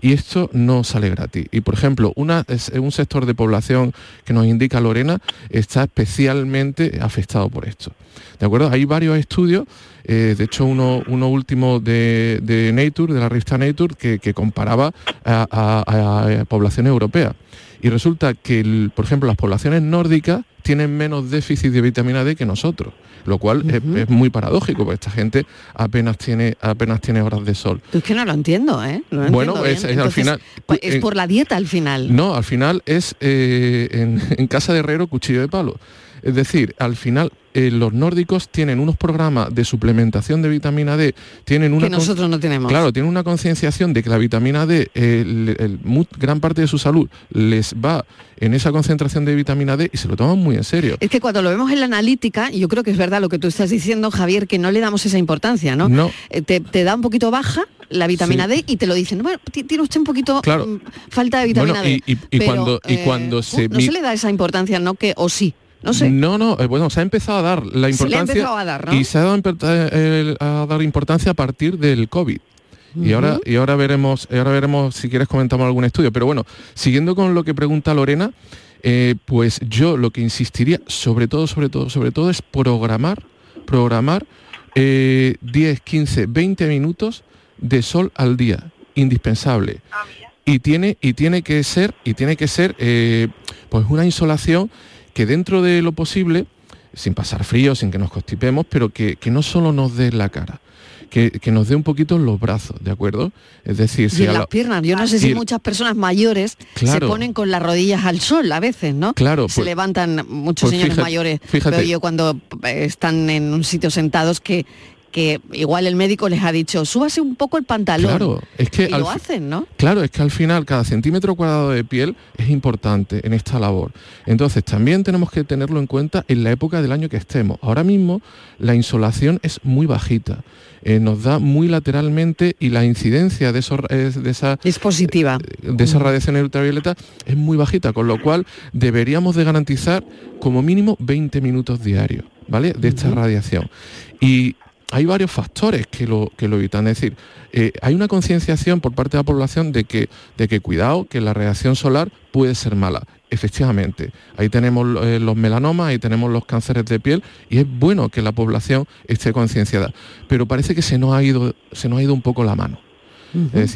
y 0.00 0.12
esto 0.12 0.50
no 0.52 0.84
sale 0.84 1.10
gratis. 1.10 1.46
Y 1.50 1.60
por 1.60 1.74
ejemplo, 1.74 2.12
un 2.16 2.92
sector 2.92 3.26
de 3.26 3.34
población 3.34 3.92
que 4.24 4.32
nos 4.32 4.46
indica 4.46 4.80
Lorena 4.80 5.20
está 5.50 5.84
especialmente 5.84 6.98
afectado 7.00 7.48
por 7.48 7.66
esto. 7.66 7.92
¿De 8.38 8.46
acuerdo? 8.46 8.70
Hay 8.70 8.84
varios 8.84 9.18
estudios 9.18 9.64
eh, 10.08 10.36
de 10.38 10.44
hecho 10.44 10.64
uno, 10.64 11.02
último 11.08 11.80
de, 11.80 12.70
Nature, 12.72 13.12
de 13.12 13.20
la 13.20 13.28
revista 13.28 13.58
Nature, 13.58 13.94
que, 13.96 14.34
comparaba 14.34 14.92
a, 15.24 16.44
poblaciones 16.48 16.90
europeas. 16.90 17.34
Y 17.82 17.88
resulta 17.88 18.34
que, 18.34 18.90
por 18.94 19.04
ejemplo, 19.04 19.26
las 19.26 19.36
poblaciones 19.36 19.82
nórdicas 19.82 20.42
tienen 20.62 20.96
menos 20.96 21.30
déficit 21.30 21.72
de 21.72 21.80
vitamina 21.80 22.24
D 22.24 22.34
que 22.34 22.44
nosotros, 22.44 22.92
lo 23.24 23.38
cual 23.38 23.64
es, 23.70 24.08
muy 24.08 24.30
paradójico, 24.30 24.84
porque 24.84 24.94
esta 24.94 25.10
gente 25.10 25.46
apenas 25.74 26.18
tiene, 26.18 26.56
apenas 26.60 27.00
tiene 27.00 27.22
horas 27.22 27.44
de 27.44 27.54
sol. 27.54 27.80
Es 27.92 28.02
que 28.02 28.14
no 28.14 28.24
lo 28.24 28.32
entiendo, 28.32 28.84
¿eh? 28.84 29.02
bueno, 29.30 29.64
es, 29.64 29.84
al 29.84 30.10
final... 30.10 30.40
Pues, 30.66 30.80
es 30.82 30.96
por 30.96 31.14
la 31.14 31.26
dieta 31.26 31.56
al 31.56 31.66
final. 31.66 32.14
No, 32.14 32.34
al 32.34 32.44
final 32.44 32.82
es 32.84 33.14
eh, 33.20 33.88
en, 33.92 34.20
en 34.36 34.46
casa 34.48 34.72
de 34.72 34.80
herrero 34.80 35.06
cuchillo 35.06 35.40
de 35.40 35.48
palo. 35.48 35.76
Es 36.26 36.34
decir, 36.34 36.74
al 36.80 36.96
final 36.96 37.30
eh, 37.54 37.70
los 37.70 37.92
nórdicos 37.92 38.48
tienen 38.48 38.80
unos 38.80 38.96
programas 38.96 39.54
de 39.54 39.64
suplementación 39.64 40.42
de 40.42 40.48
vitamina 40.48 40.96
D, 40.96 41.14
tienen 41.44 41.72
una... 41.72 41.86
Que 41.86 41.90
nosotros 41.90 42.28
no 42.28 42.40
tenemos. 42.40 42.68
Claro, 42.68 42.92
tienen 42.92 43.08
una 43.08 43.22
concienciación 43.22 43.92
de 43.92 44.02
que 44.02 44.10
la 44.10 44.18
vitamina 44.18 44.66
D, 44.66 44.90
gran 46.18 46.40
parte 46.40 46.62
de 46.62 46.66
su 46.66 46.78
salud 46.78 47.08
les 47.30 47.74
va 47.74 48.04
en 48.38 48.54
esa 48.54 48.72
concentración 48.72 49.24
de 49.24 49.36
vitamina 49.36 49.76
D 49.76 49.88
y 49.92 49.96
se 49.98 50.08
lo 50.08 50.16
toman 50.16 50.36
muy 50.36 50.56
en 50.56 50.64
serio. 50.64 50.96
Es 50.98 51.10
que 51.10 51.20
cuando 51.20 51.42
lo 51.42 51.50
vemos 51.50 51.70
en 51.70 51.78
la 51.78 51.86
analítica, 51.86 52.50
yo 52.50 52.66
creo 52.66 52.82
que 52.82 52.90
es 52.90 52.98
verdad 52.98 53.20
lo 53.20 53.28
que 53.28 53.38
tú 53.38 53.46
estás 53.46 53.70
diciendo, 53.70 54.10
Javier, 54.10 54.48
que 54.48 54.58
no 54.58 54.72
le 54.72 54.80
damos 54.80 55.06
esa 55.06 55.18
importancia, 55.18 55.76
¿no? 55.76 55.88
No. 55.88 56.10
Eh, 56.30 56.42
te, 56.42 56.82
da 56.82 56.96
un 56.96 57.02
poquito 57.02 57.30
baja 57.30 57.68
la 57.88 58.08
vitamina 58.08 58.48
D 58.48 58.64
y 58.66 58.78
te 58.78 58.88
lo 58.88 58.94
dicen, 58.94 59.22
bueno, 59.22 59.38
tiene 59.52 59.80
usted 59.80 60.00
un 60.00 60.04
poquito 60.04 60.42
claro. 60.42 60.66
Mm, 60.66 60.80
falta 61.08 61.38
de 61.38 61.46
vitamina 61.46 61.82
D. 61.82 62.02
Y, 62.04 62.40
cuando, 62.40 62.80
y 62.88 62.96
cuando 62.96 63.44
se... 63.44 63.68
No 63.68 63.80
se 63.80 63.92
le 63.92 64.02
da 64.02 64.12
esa 64.12 64.28
importancia, 64.28 64.80
¿no? 64.80 64.94
Que, 64.94 65.14
o 65.16 65.28
sí. 65.28 65.54
No 65.82 65.92
sé. 65.92 66.10
No, 66.10 66.38
no, 66.38 66.56
eh, 66.58 66.66
bueno, 66.66 66.90
se 66.90 67.00
ha 67.00 67.02
empezado 67.02 67.38
a 67.38 67.42
dar 67.42 67.64
la 67.64 67.88
importancia. 67.90 68.58
a 68.58 68.64
dar, 68.64 68.94
Y 68.94 69.04
se 69.04 69.18
ha 69.18 69.22
dado 69.22 69.40
eh, 69.62 70.36
a 70.40 70.66
dar 70.68 70.82
importancia 70.82 71.32
a 71.32 71.34
partir 71.34 71.78
del 71.78 72.08
COVID. 72.08 72.38
Y 72.98 73.12
ahora, 73.12 73.38
y 73.44 73.56
ahora 73.56 73.76
veremos, 73.76 74.26
ahora 74.30 74.52
veremos 74.52 74.94
si 74.94 75.10
quieres 75.10 75.28
comentamos 75.28 75.66
algún 75.66 75.84
estudio. 75.84 76.10
Pero 76.12 76.24
bueno, 76.24 76.46
siguiendo 76.72 77.14
con 77.14 77.34
lo 77.34 77.44
que 77.44 77.52
pregunta 77.52 77.92
Lorena, 77.92 78.30
eh, 78.82 79.16
pues 79.26 79.60
yo 79.68 79.98
lo 79.98 80.10
que 80.10 80.22
insistiría, 80.22 80.80
sobre 80.86 81.28
todo, 81.28 81.46
sobre 81.46 81.68
todo, 81.68 81.90
sobre 81.90 82.10
todo, 82.10 82.30
es 82.30 82.40
programar, 82.40 83.22
programar 83.66 84.24
10, 84.74 85.38
15, 85.84 86.24
20 86.26 86.66
minutos 86.68 87.22
de 87.58 87.82
sol 87.82 88.12
al 88.14 88.38
día, 88.38 88.72
indispensable. 88.94 89.80
Ah, 89.92 90.04
y 90.46 90.60
tiene, 90.60 90.96
y 91.02 91.12
tiene 91.12 91.42
que 91.42 91.62
ser, 91.64 91.94
y 92.02 92.14
tiene 92.14 92.36
que 92.36 92.48
ser 92.48 92.76
pues 93.68 93.84
una 93.90 94.06
insolación 94.06 94.70
que 95.16 95.24
dentro 95.24 95.62
de 95.62 95.80
lo 95.80 95.92
posible, 95.92 96.44
sin 96.92 97.14
pasar 97.14 97.42
frío, 97.42 97.74
sin 97.74 97.90
que 97.90 97.96
nos 97.96 98.10
constipemos, 98.10 98.66
pero 98.68 98.90
que, 98.90 99.16
no 99.30 99.42
solo 99.42 99.72
nos 99.72 99.96
dé 99.96 100.12
la 100.12 100.28
cara, 100.28 100.60
que, 101.08 101.40
nos 101.50 101.68
dé 101.68 101.74
un 101.74 101.84
poquito 101.84 102.18
los 102.18 102.38
brazos, 102.38 102.76
¿de 102.84 102.90
acuerdo? 102.90 103.32
Es 103.64 103.78
decir, 103.78 104.10
si 104.10 104.24
y 104.24 104.26
las 104.26 104.46
piernas. 104.46 104.82
Yo 104.82 104.94
no 104.94 105.06
sé 105.06 105.18
si 105.18 105.34
muchas 105.34 105.60
personas 105.60 105.96
mayores 105.96 106.58
se 106.74 107.00
ponen 107.00 107.32
con 107.32 107.50
las 107.50 107.62
rodillas 107.62 108.04
al 108.04 108.20
sol 108.20 108.52
a 108.52 108.60
veces, 108.60 108.94
¿no? 108.94 109.14
Claro. 109.14 109.48
Se 109.48 109.54
pues 109.54 109.64
levantan 109.64 110.26
muchos 110.28 110.68
pues 110.68 110.78
señores 110.78 110.98
mayores, 110.98 111.40
pero 111.50 111.80
yo 111.80 111.98
cuando 111.98 112.38
están 112.64 113.30
en 113.30 113.54
un 113.54 113.64
sitio 113.64 113.90
sentados 113.90 114.42
que 114.42 114.66
que 115.16 115.40
igual 115.52 115.86
el 115.86 115.96
médico 115.96 116.28
les 116.28 116.42
ha 116.42 116.52
dicho, 116.52 116.84
súbase 116.84 117.22
un 117.22 117.36
poco 117.36 117.56
el 117.56 117.64
pantalón. 117.64 118.10
Claro, 118.10 118.42
es 118.58 118.68
que 118.68 118.84
y 118.84 118.90
lo 118.90 119.08
hacen, 119.08 119.48
¿no? 119.48 119.66
Claro, 119.78 120.02
es 120.02 120.10
que 120.10 120.20
al 120.20 120.30
final 120.30 120.66
cada 120.66 120.84
centímetro 120.84 121.34
cuadrado 121.36 121.70
de 121.70 121.84
piel 121.84 122.14
es 122.36 122.50
importante 122.50 123.26
en 123.26 123.32
esta 123.32 123.58
labor. 123.58 123.92
Entonces 124.26 124.62
también 124.62 125.04
tenemos 125.04 125.30
que 125.30 125.42
tenerlo 125.42 125.80
en 125.80 125.86
cuenta 125.86 126.22
en 126.28 126.44
la 126.44 126.50
época 126.50 126.82
del 126.82 126.92
año 126.92 127.08
que 127.08 127.16
estemos. 127.16 127.58
Ahora 127.62 127.82
mismo 127.82 128.20
la 128.58 128.74
insolación 128.74 129.40
es 129.42 129.58
muy 129.62 129.86
bajita. 129.86 130.44
Eh, 130.82 131.00
nos 131.00 131.22
da 131.22 131.38
muy 131.38 131.66
lateralmente 131.66 132.54
y 132.60 132.68
la 132.68 132.84
incidencia 132.84 133.52
de, 133.52 133.60
esos, 133.60 133.80
eh, 133.88 134.12
de 134.14 134.30
esa 134.30 134.58
es 134.64 134.78
positiva 134.78 135.38
de 135.62 135.82
esa 135.82 135.98
radiación 135.98 136.36
ultravioleta 136.36 136.94
es 137.24 137.36
muy 137.36 137.56
bajita 137.56 137.94
con 137.94 138.06
lo 138.06 138.20
cual 138.20 138.46
deberíamos 138.72 139.34
de 139.34 139.44
garantizar 139.44 140.04
como 140.38 140.62
mínimo 140.62 140.96
20 141.00 141.40
minutos 141.40 141.82
diarios 141.82 142.26
vale 142.46 142.72
de 142.72 142.88
esta 142.88 143.10
radiación 143.10 143.68
y 144.20 144.54
hay 144.92 145.04
varios 145.04 145.30
factores 145.30 145.86
que 145.86 146.06
lo, 146.06 146.30
que 146.36 146.48
lo 146.48 146.56
evitan. 146.56 146.86
Es 146.86 147.00
decir, 147.00 147.16
eh, 147.52 147.72
hay 147.82 147.94
una 147.94 148.08
concienciación 148.08 148.80
por 148.80 148.92
parte 148.92 149.16
de 149.16 149.20
la 149.22 149.26
población 149.26 149.72
de 149.72 149.84
que, 149.84 150.08
de 150.36 150.48
que 150.48 150.60
cuidado, 150.60 151.06
que 151.06 151.20
la 151.20 151.34
radiación 151.34 151.76
solar 151.76 152.10
puede 152.32 152.54
ser 152.54 152.76
mala. 152.76 153.02
Efectivamente, 153.28 154.12
ahí 154.36 154.48
tenemos 154.48 154.86
eh, 155.04 155.18
los 155.18 155.34
melanomas, 155.34 155.88
ahí 155.88 155.98
tenemos 155.98 156.30
los 156.30 156.44
cánceres 156.44 156.84
de 156.84 157.00
piel 157.00 157.24
y 157.50 157.58
es 157.58 157.66
bueno 157.68 158.08
que 158.08 158.22
la 158.22 158.32
población 158.32 158.86
esté 159.08 159.32
concienciada. 159.32 159.92
Pero 160.28 160.46
parece 160.46 160.74
que 160.74 160.82
se 160.82 160.98
nos 160.98 161.12
ha 161.12 161.22
ido, 161.22 161.54
se 161.72 161.88
nos 161.88 161.98
ha 161.98 162.02
ido 162.02 162.14
un 162.14 162.22
poco 162.22 162.44
la 162.44 162.54
mano 162.54 162.85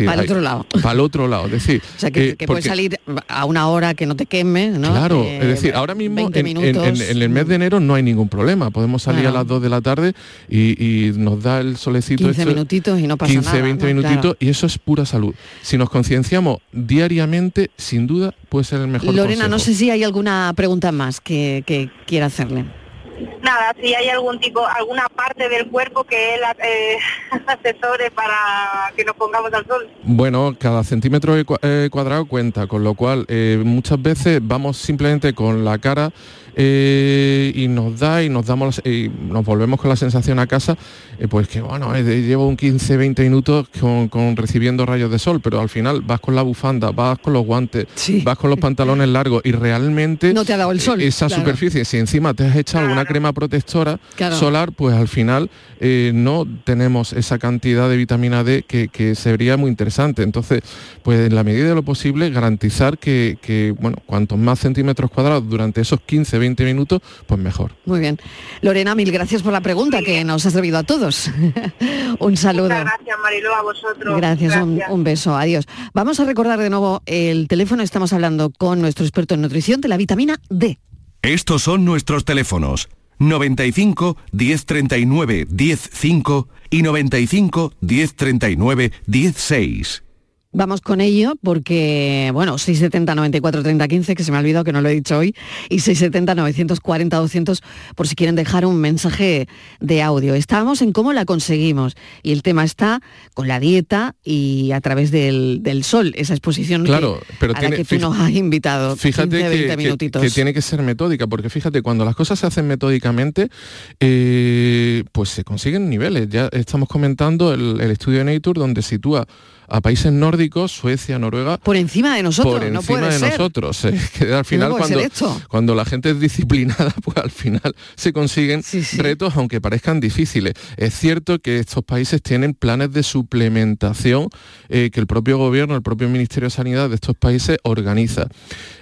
para 0.04 0.14
el 0.14 0.20
otro 0.20 0.40
lado. 0.40 0.66
Para 0.82 0.92
el 0.92 1.00
otro 1.00 1.28
lado, 1.28 1.46
es 1.46 1.52
decir... 1.52 1.82
O 1.96 2.00
sea, 2.00 2.10
que, 2.10 2.36
puedes 2.46 2.64
salir 2.64 2.98
a 3.28 3.44
una 3.44 3.68
hora 3.68 3.94
que 3.94 4.06
no 4.06 4.16
te 4.16 4.26
queme, 4.26 4.70
¿no? 4.70 4.90
Claro, 4.90 5.24
es 5.24 5.46
decir, 5.46 5.74
ahora 5.74 5.94
mismo 5.94 6.30
en, 6.32 6.46
el 6.46 7.28
mes 7.28 7.48
de 7.48 7.54
enero 7.54 7.80
no 7.80 7.94
hay 7.94 8.02
ningún 8.02 8.28
problema. 8.28 8.70
Podemos 8.70 9.02
salir 9.02 9.26
a 9.26 9.30
las 9.30 9.46
2 9.46 9.62
de 9.62 9.68
la 9.68 9.80
tarde 9.80 10.14
y, 10.48 11.12
nos 11.16 11.42
da 11.42 11.60
el 11.60 11.76
solecito... 11.76 12.24
15 12.24 12.46
minutitos 12.46 13.00
y 13.00 13.06
no 13.06 13.16
pasa 13.16 13.32
15, 13.32 13.48
nada. 13.48 13.62
20 13.62 13.86
minutitos 13.94 14.36
y 14.38 14.48
eso 14.48 14.66
es 14.66 14.78
pura 14.78 15.04
salud. 15.04 15.34
Si 15.62 15.76
nos 15.76 15.90
concienciamos 15.90 16.58
diariamente, 16.72 17.70
sin 17.76 18.06
duda, 18.06 18.34
puede 18.48 18.64
ser 18.64 18.80
el 18.80 18.88
mejor 18.88 19.14
Lorena, 19.14 19.48
no 19.48 19.58
sé 19.58 19.74
si 19.74 19.90
hay 19.90 20.04
alguna 20.04 20.52
pregunta 20.56 20.92
más 20.92 21.20
que, 21.20 21.62
que 21.66 21.90
quiera 22.06 22.26
hacerle 22.26 22.64
nada, 23.42 23.74
si 23.80 23.94
hay 23.94 24.08
algún 24.08 24.38
tipo, 24.38 24.66
alguna 24.66 25.08
parte 25.08 25.48
del 25.48 25.68
cuerpo 25.68 26.04
que 26.04 26.34
él 26.34 26.40
eh, 26.62 26.98
asesore 27.46 28.10
para 28.10 28.92
que 28.96 29.04
nos 29.04 29.16
pongamos 29.16 29.52
al 29.52 29.66
sol. 29.66 29.88
Bueno, 30.02 30.54
cada 30.58 30.84
centímetro 30.84 31.34
eh, 31.62 31.88
cuadrado 31.90 32.26
cuenta, 32.26 32.66
con 32.66 32.84
lo 32.84 32.94
cual 32.94 33.24
eh, 33.28 33.60
muchas 33.64 34.00
veces 34.00 34.40
vamos 34.42 34.76
simplemente 34.76 35.34
con 35.34 35.64
la 35.64 35.78
cara 35.78 36.12
eh, 36.56 37.52
y 37.54 37.68
nos 37.68 37.98
da 37.98 38.22
y 38.22 38.28
nos 38.28 38.46
damos 38.46 38.80
y 38.84 39.10
nos 39.28 39.44
volvemos 39.44 39.80
con 39.80 39.88
la 39.88 39.96
sensación 39.96 40.38
a 40.38 40.46
casa, 40.46 40.76
eh, 41.18 41.28
pues 41.28 41.48
que 41.48 41.60
bueno, 41.60 41.94
eh, 41.94 42.02
llevo 42.02 42.46
un 42.46 42.56
15, 42.56 42.96
20 42.96 43.22
minutos 43.22 43.68
con, 43.78 44.36
recibiendo 44.36 44.86
rayos 44.86 45.10
de 45.10 45.18
sol, 45.18 45.40
pero 45.40 45.60
al 45.60 45.68
final 45.68 46.02
vas 46.02 46.20
con 46.20 46.34
la 46.34 46.42
bufanda, 46.42 46.90
vas 46.90 47.18
con 47.18 47.32
los 47.32 47.44
guantes, 47.44 47.86
vas 48.24 48.36
con 48.36 48.50
los 48.50 48.58
pantalones 48.58 49.08
largos 49.08 49.42
y 49.44 49.52
realmente 49.52 50.32
no 50.34 50.44
te 50.44 50.52
ha 50.52 50.56
dado 50.56 50.72
el 50.72 50.80
sol. 50.80 51.00
Esa 51.00 51.28
superficie, 51.28 51.84
si 51.84 51.98
encima 51.98 52.34
te 52.34 52.46
has 52.46 52.56
echado 52.56 52.90
una 52.90 53.04
crema 53.04 53.32
protectora 53.32 53.98
solar, 54.32 54.72
pues 54.72 54.94
al 54.94 55.08
final 55.08 55.50
no 55.80 56.46
tenemos 56.64 57.12
esa 57.12 57.38
cantidad 57.38 57.88
de 57.88 57.96
vitamina 57.96 58.44
D 58.44 58.64
que, 58.66 59.14
sería 59.14 59.56
muy 59.56 59.70
interesante. 59.70 60.22
Entonces, 60.22 60.62
pues 61.02 61.26
en 61.26 61.34
la 61.34 61.42
medida 61.42 61.68
de 61.68 61.74
lo 61.74 61.82
posible 61.82 62.30
garantizar 62.30 62.98
que, 62.98 63.38
que 63.40 63.74
bueno, 63.78 63.98
cuantos 64.06 64.38
más 64.38 64.58
centímetros 64.58 65.10
cuadrados 65.10 65.48
durante 65.48 65.80
esos 65.80 66.00
15, 66.00 66.38
20 66.40 66.64
minutos, 66.64 67.00
pues 67.26 67.40
mejor. 67.40 67.72
Muy 67.84 68.00
bien. 68.00 68.18
Lorena, 68.60 68.96
mil 68.96 69.12
gracias 69.12 69.42
por 69.42 69.52
la 69.52 69.60
pregunta 69.60 70.02
que 70.02 70.24
nos 70.24 70.44
ha 70.46 70.50
servido 70.50 70.78
a 70.78 70.82
todos. 70.82 71.30
un 72.18 72.36
saludo. 72.36 72.68
gracias, 72.68 73.16
Mariló, 73.22 73.54
a 73.54 73.62
vosotros. 73.62 74.16
Gracias, 74.16 74.56
Un, 74.88 75.04
beso. 75.04 75.36
Adiós. 75.36 75.66
Vamos 75.94 76.18
a 76.18 76.24
recordar 76.24 76.58
de 76.58 76.70
nuevo 76.70 77.02
el 77.06 77.46
teléfono. 77.46 77.82
Estamos 77.82 78.12
hablando 78.12 78.50
con 78.50 78.80
nuestro 78.80 79.04
experto 79.04 79.34
en 79.34 79.42
nutrición 79.42 79.80
de 79.80 79.88
la 79.88 79.96
vitamina 79.96 80.40
D. 80.48 80.80
Estos 81.22 81.62
son 81.62 81.84
nuestros 81.84 82.24
teléfonos. 82.24 82.88
95 83.18 84.16
1039 84.32 85.46
105 85.54 86.48
y 86.70 86.82
95 86.82 87.72
1039 87.80 88.92
16. 89.06 90.02
Vamos 90.52 90.80
con 90.80 91.00
ello 91.00 91.34
porque, 91.44 92.30
bueno, 92.34 92.58
670 92.58 93.14
94 93.14 93.62
30 93.62 93.86
15, 93.86 94.14
que 94.16 94.24
se 94.24 94.32
me 94.32 94.36
ha 94.36 94.40
olvidado 94.40 94.64
que 94.64 94.72
no 94.72 94.80
lo 94.80 94.88
he 94.88 94.94
dicho 94.94 95.16
hoy, 95.16 95.32
y 95.68 95.78
670 95.78 96.34
940 96.34 97.16
200 97.16 97.62
por 97.94 98.08
si 98.08 98.16
quieren 98.16 98.34
dejar 98.34 98.66
un 98.66 98.78
mensaje 98.78 99.46
de 99.78 100.02
audio. 100.02 100.34
Estábamos 100.34 100.82
en 100.82 100.90
cómo 100.90 101.12
la 101.12 101.24
conseguimos 101.24 101.94
y 102.24 102.32
el 102.32 102.42
tema 102.42 102.64
está 102.64 103.00
con 103.32 103.46
la 103.46 103.60
dieta 103.60 104.16
y 104.24 104.72
a 104.72 104.80
través 104.80 105.12
del, 105.12 105.62
sol, 105.84 106.14
esa 106.16 106.34
exposición 106.34 106.84
claro, 106.84 107.20
pero 107.38 107.54
a 107.54 107.62
la 107.62 107.70
que 107.70 107.84
tú 107.84 108.00
nos 108.00 108.18
has 108.18 108.32
invitado. 108.32 108.96
Fíjate 108.96 109.38
que, 109.38 110.30
tiene 110.34 110.52
que 110.52 110.62
ser 110.62 110.82
metódica, 110.82 111.28
porque 111.28 111.48
fíjate, 111.48 111.80
cuando 111.80 112.04
las 112.04 112.16
cosas 112.16 112.40
se 112.40 112.48
hacen 112.48 112.66
metódicamente, 112.66 113.50
eh, 114.00 115.04
pues 115.12 115.28
se 115.28 115.44
consiguen 115.44 115.88
niveles. 115.88 116.28
Ya 116.28 116.48
estamos 116.50 116.88
comentando 116.88 117.54
el, 117.54 117.80
el 117.80 117.92
estudio 117.92 118.18
de 118.18 118.34
Nature 118.34 118.58
donde 118.58 118.82
sitúa 118.82 119.28
a 119.70 119.80
países 119.80 120.12
nórdicos, 120.12 120.39
Suecia, 120.68 121.18
Noruega. 121.18 121.58
Por 121.58 121.76
encima 121.76 122.16
de 122.16 122.22
nosotros, 122.22 122.54
por 122.54 122.64
encima 122.64 123.08
de 123.08 123.18
nosotros. 123.18 123.86
que 124.18 124.32
al 124.32 124.44
final 124.44 124.72
cuando, 124.72 125.00
cuando 125.48 125.74
la 125.74 125.84
gente 125.84 126.10
es 126.10 126.20
disciplinada, 126.20 126.94
pues 127.04 127.16
al 127.16 127.30
final 127.30 127.74
se 127.96 128.12
consiguen 128.12 128.62
retos, 128.98 129.36
aunque 129.36 129.60
parezcan 129.60 130.00
difíciles. 130.00 130.54
Es 130.76 130.94
cierto 130.94 131.38
que 131.38 131.58
estos 131.58 131.84
países 131.84 132.22
tienen 132.22 132.54
planes 132.54 132.92
de 132.92 133.02
suplementación 133.02 134.28
eh, 134.68 134.90
que 134.92 135.00
el 135.00 135.06
propio 135.06 135.38
gobierno, 135.38 135.74
el 135.74 135.82
propio 135.82 136.08
Ministerio 136.08 136.46
de 136.46 136.50
Sanidad 136.50 136.88
de 136.88 136.94
estos 136.94 137.16
países 137.16 137.58
organiza. 137.62 138.28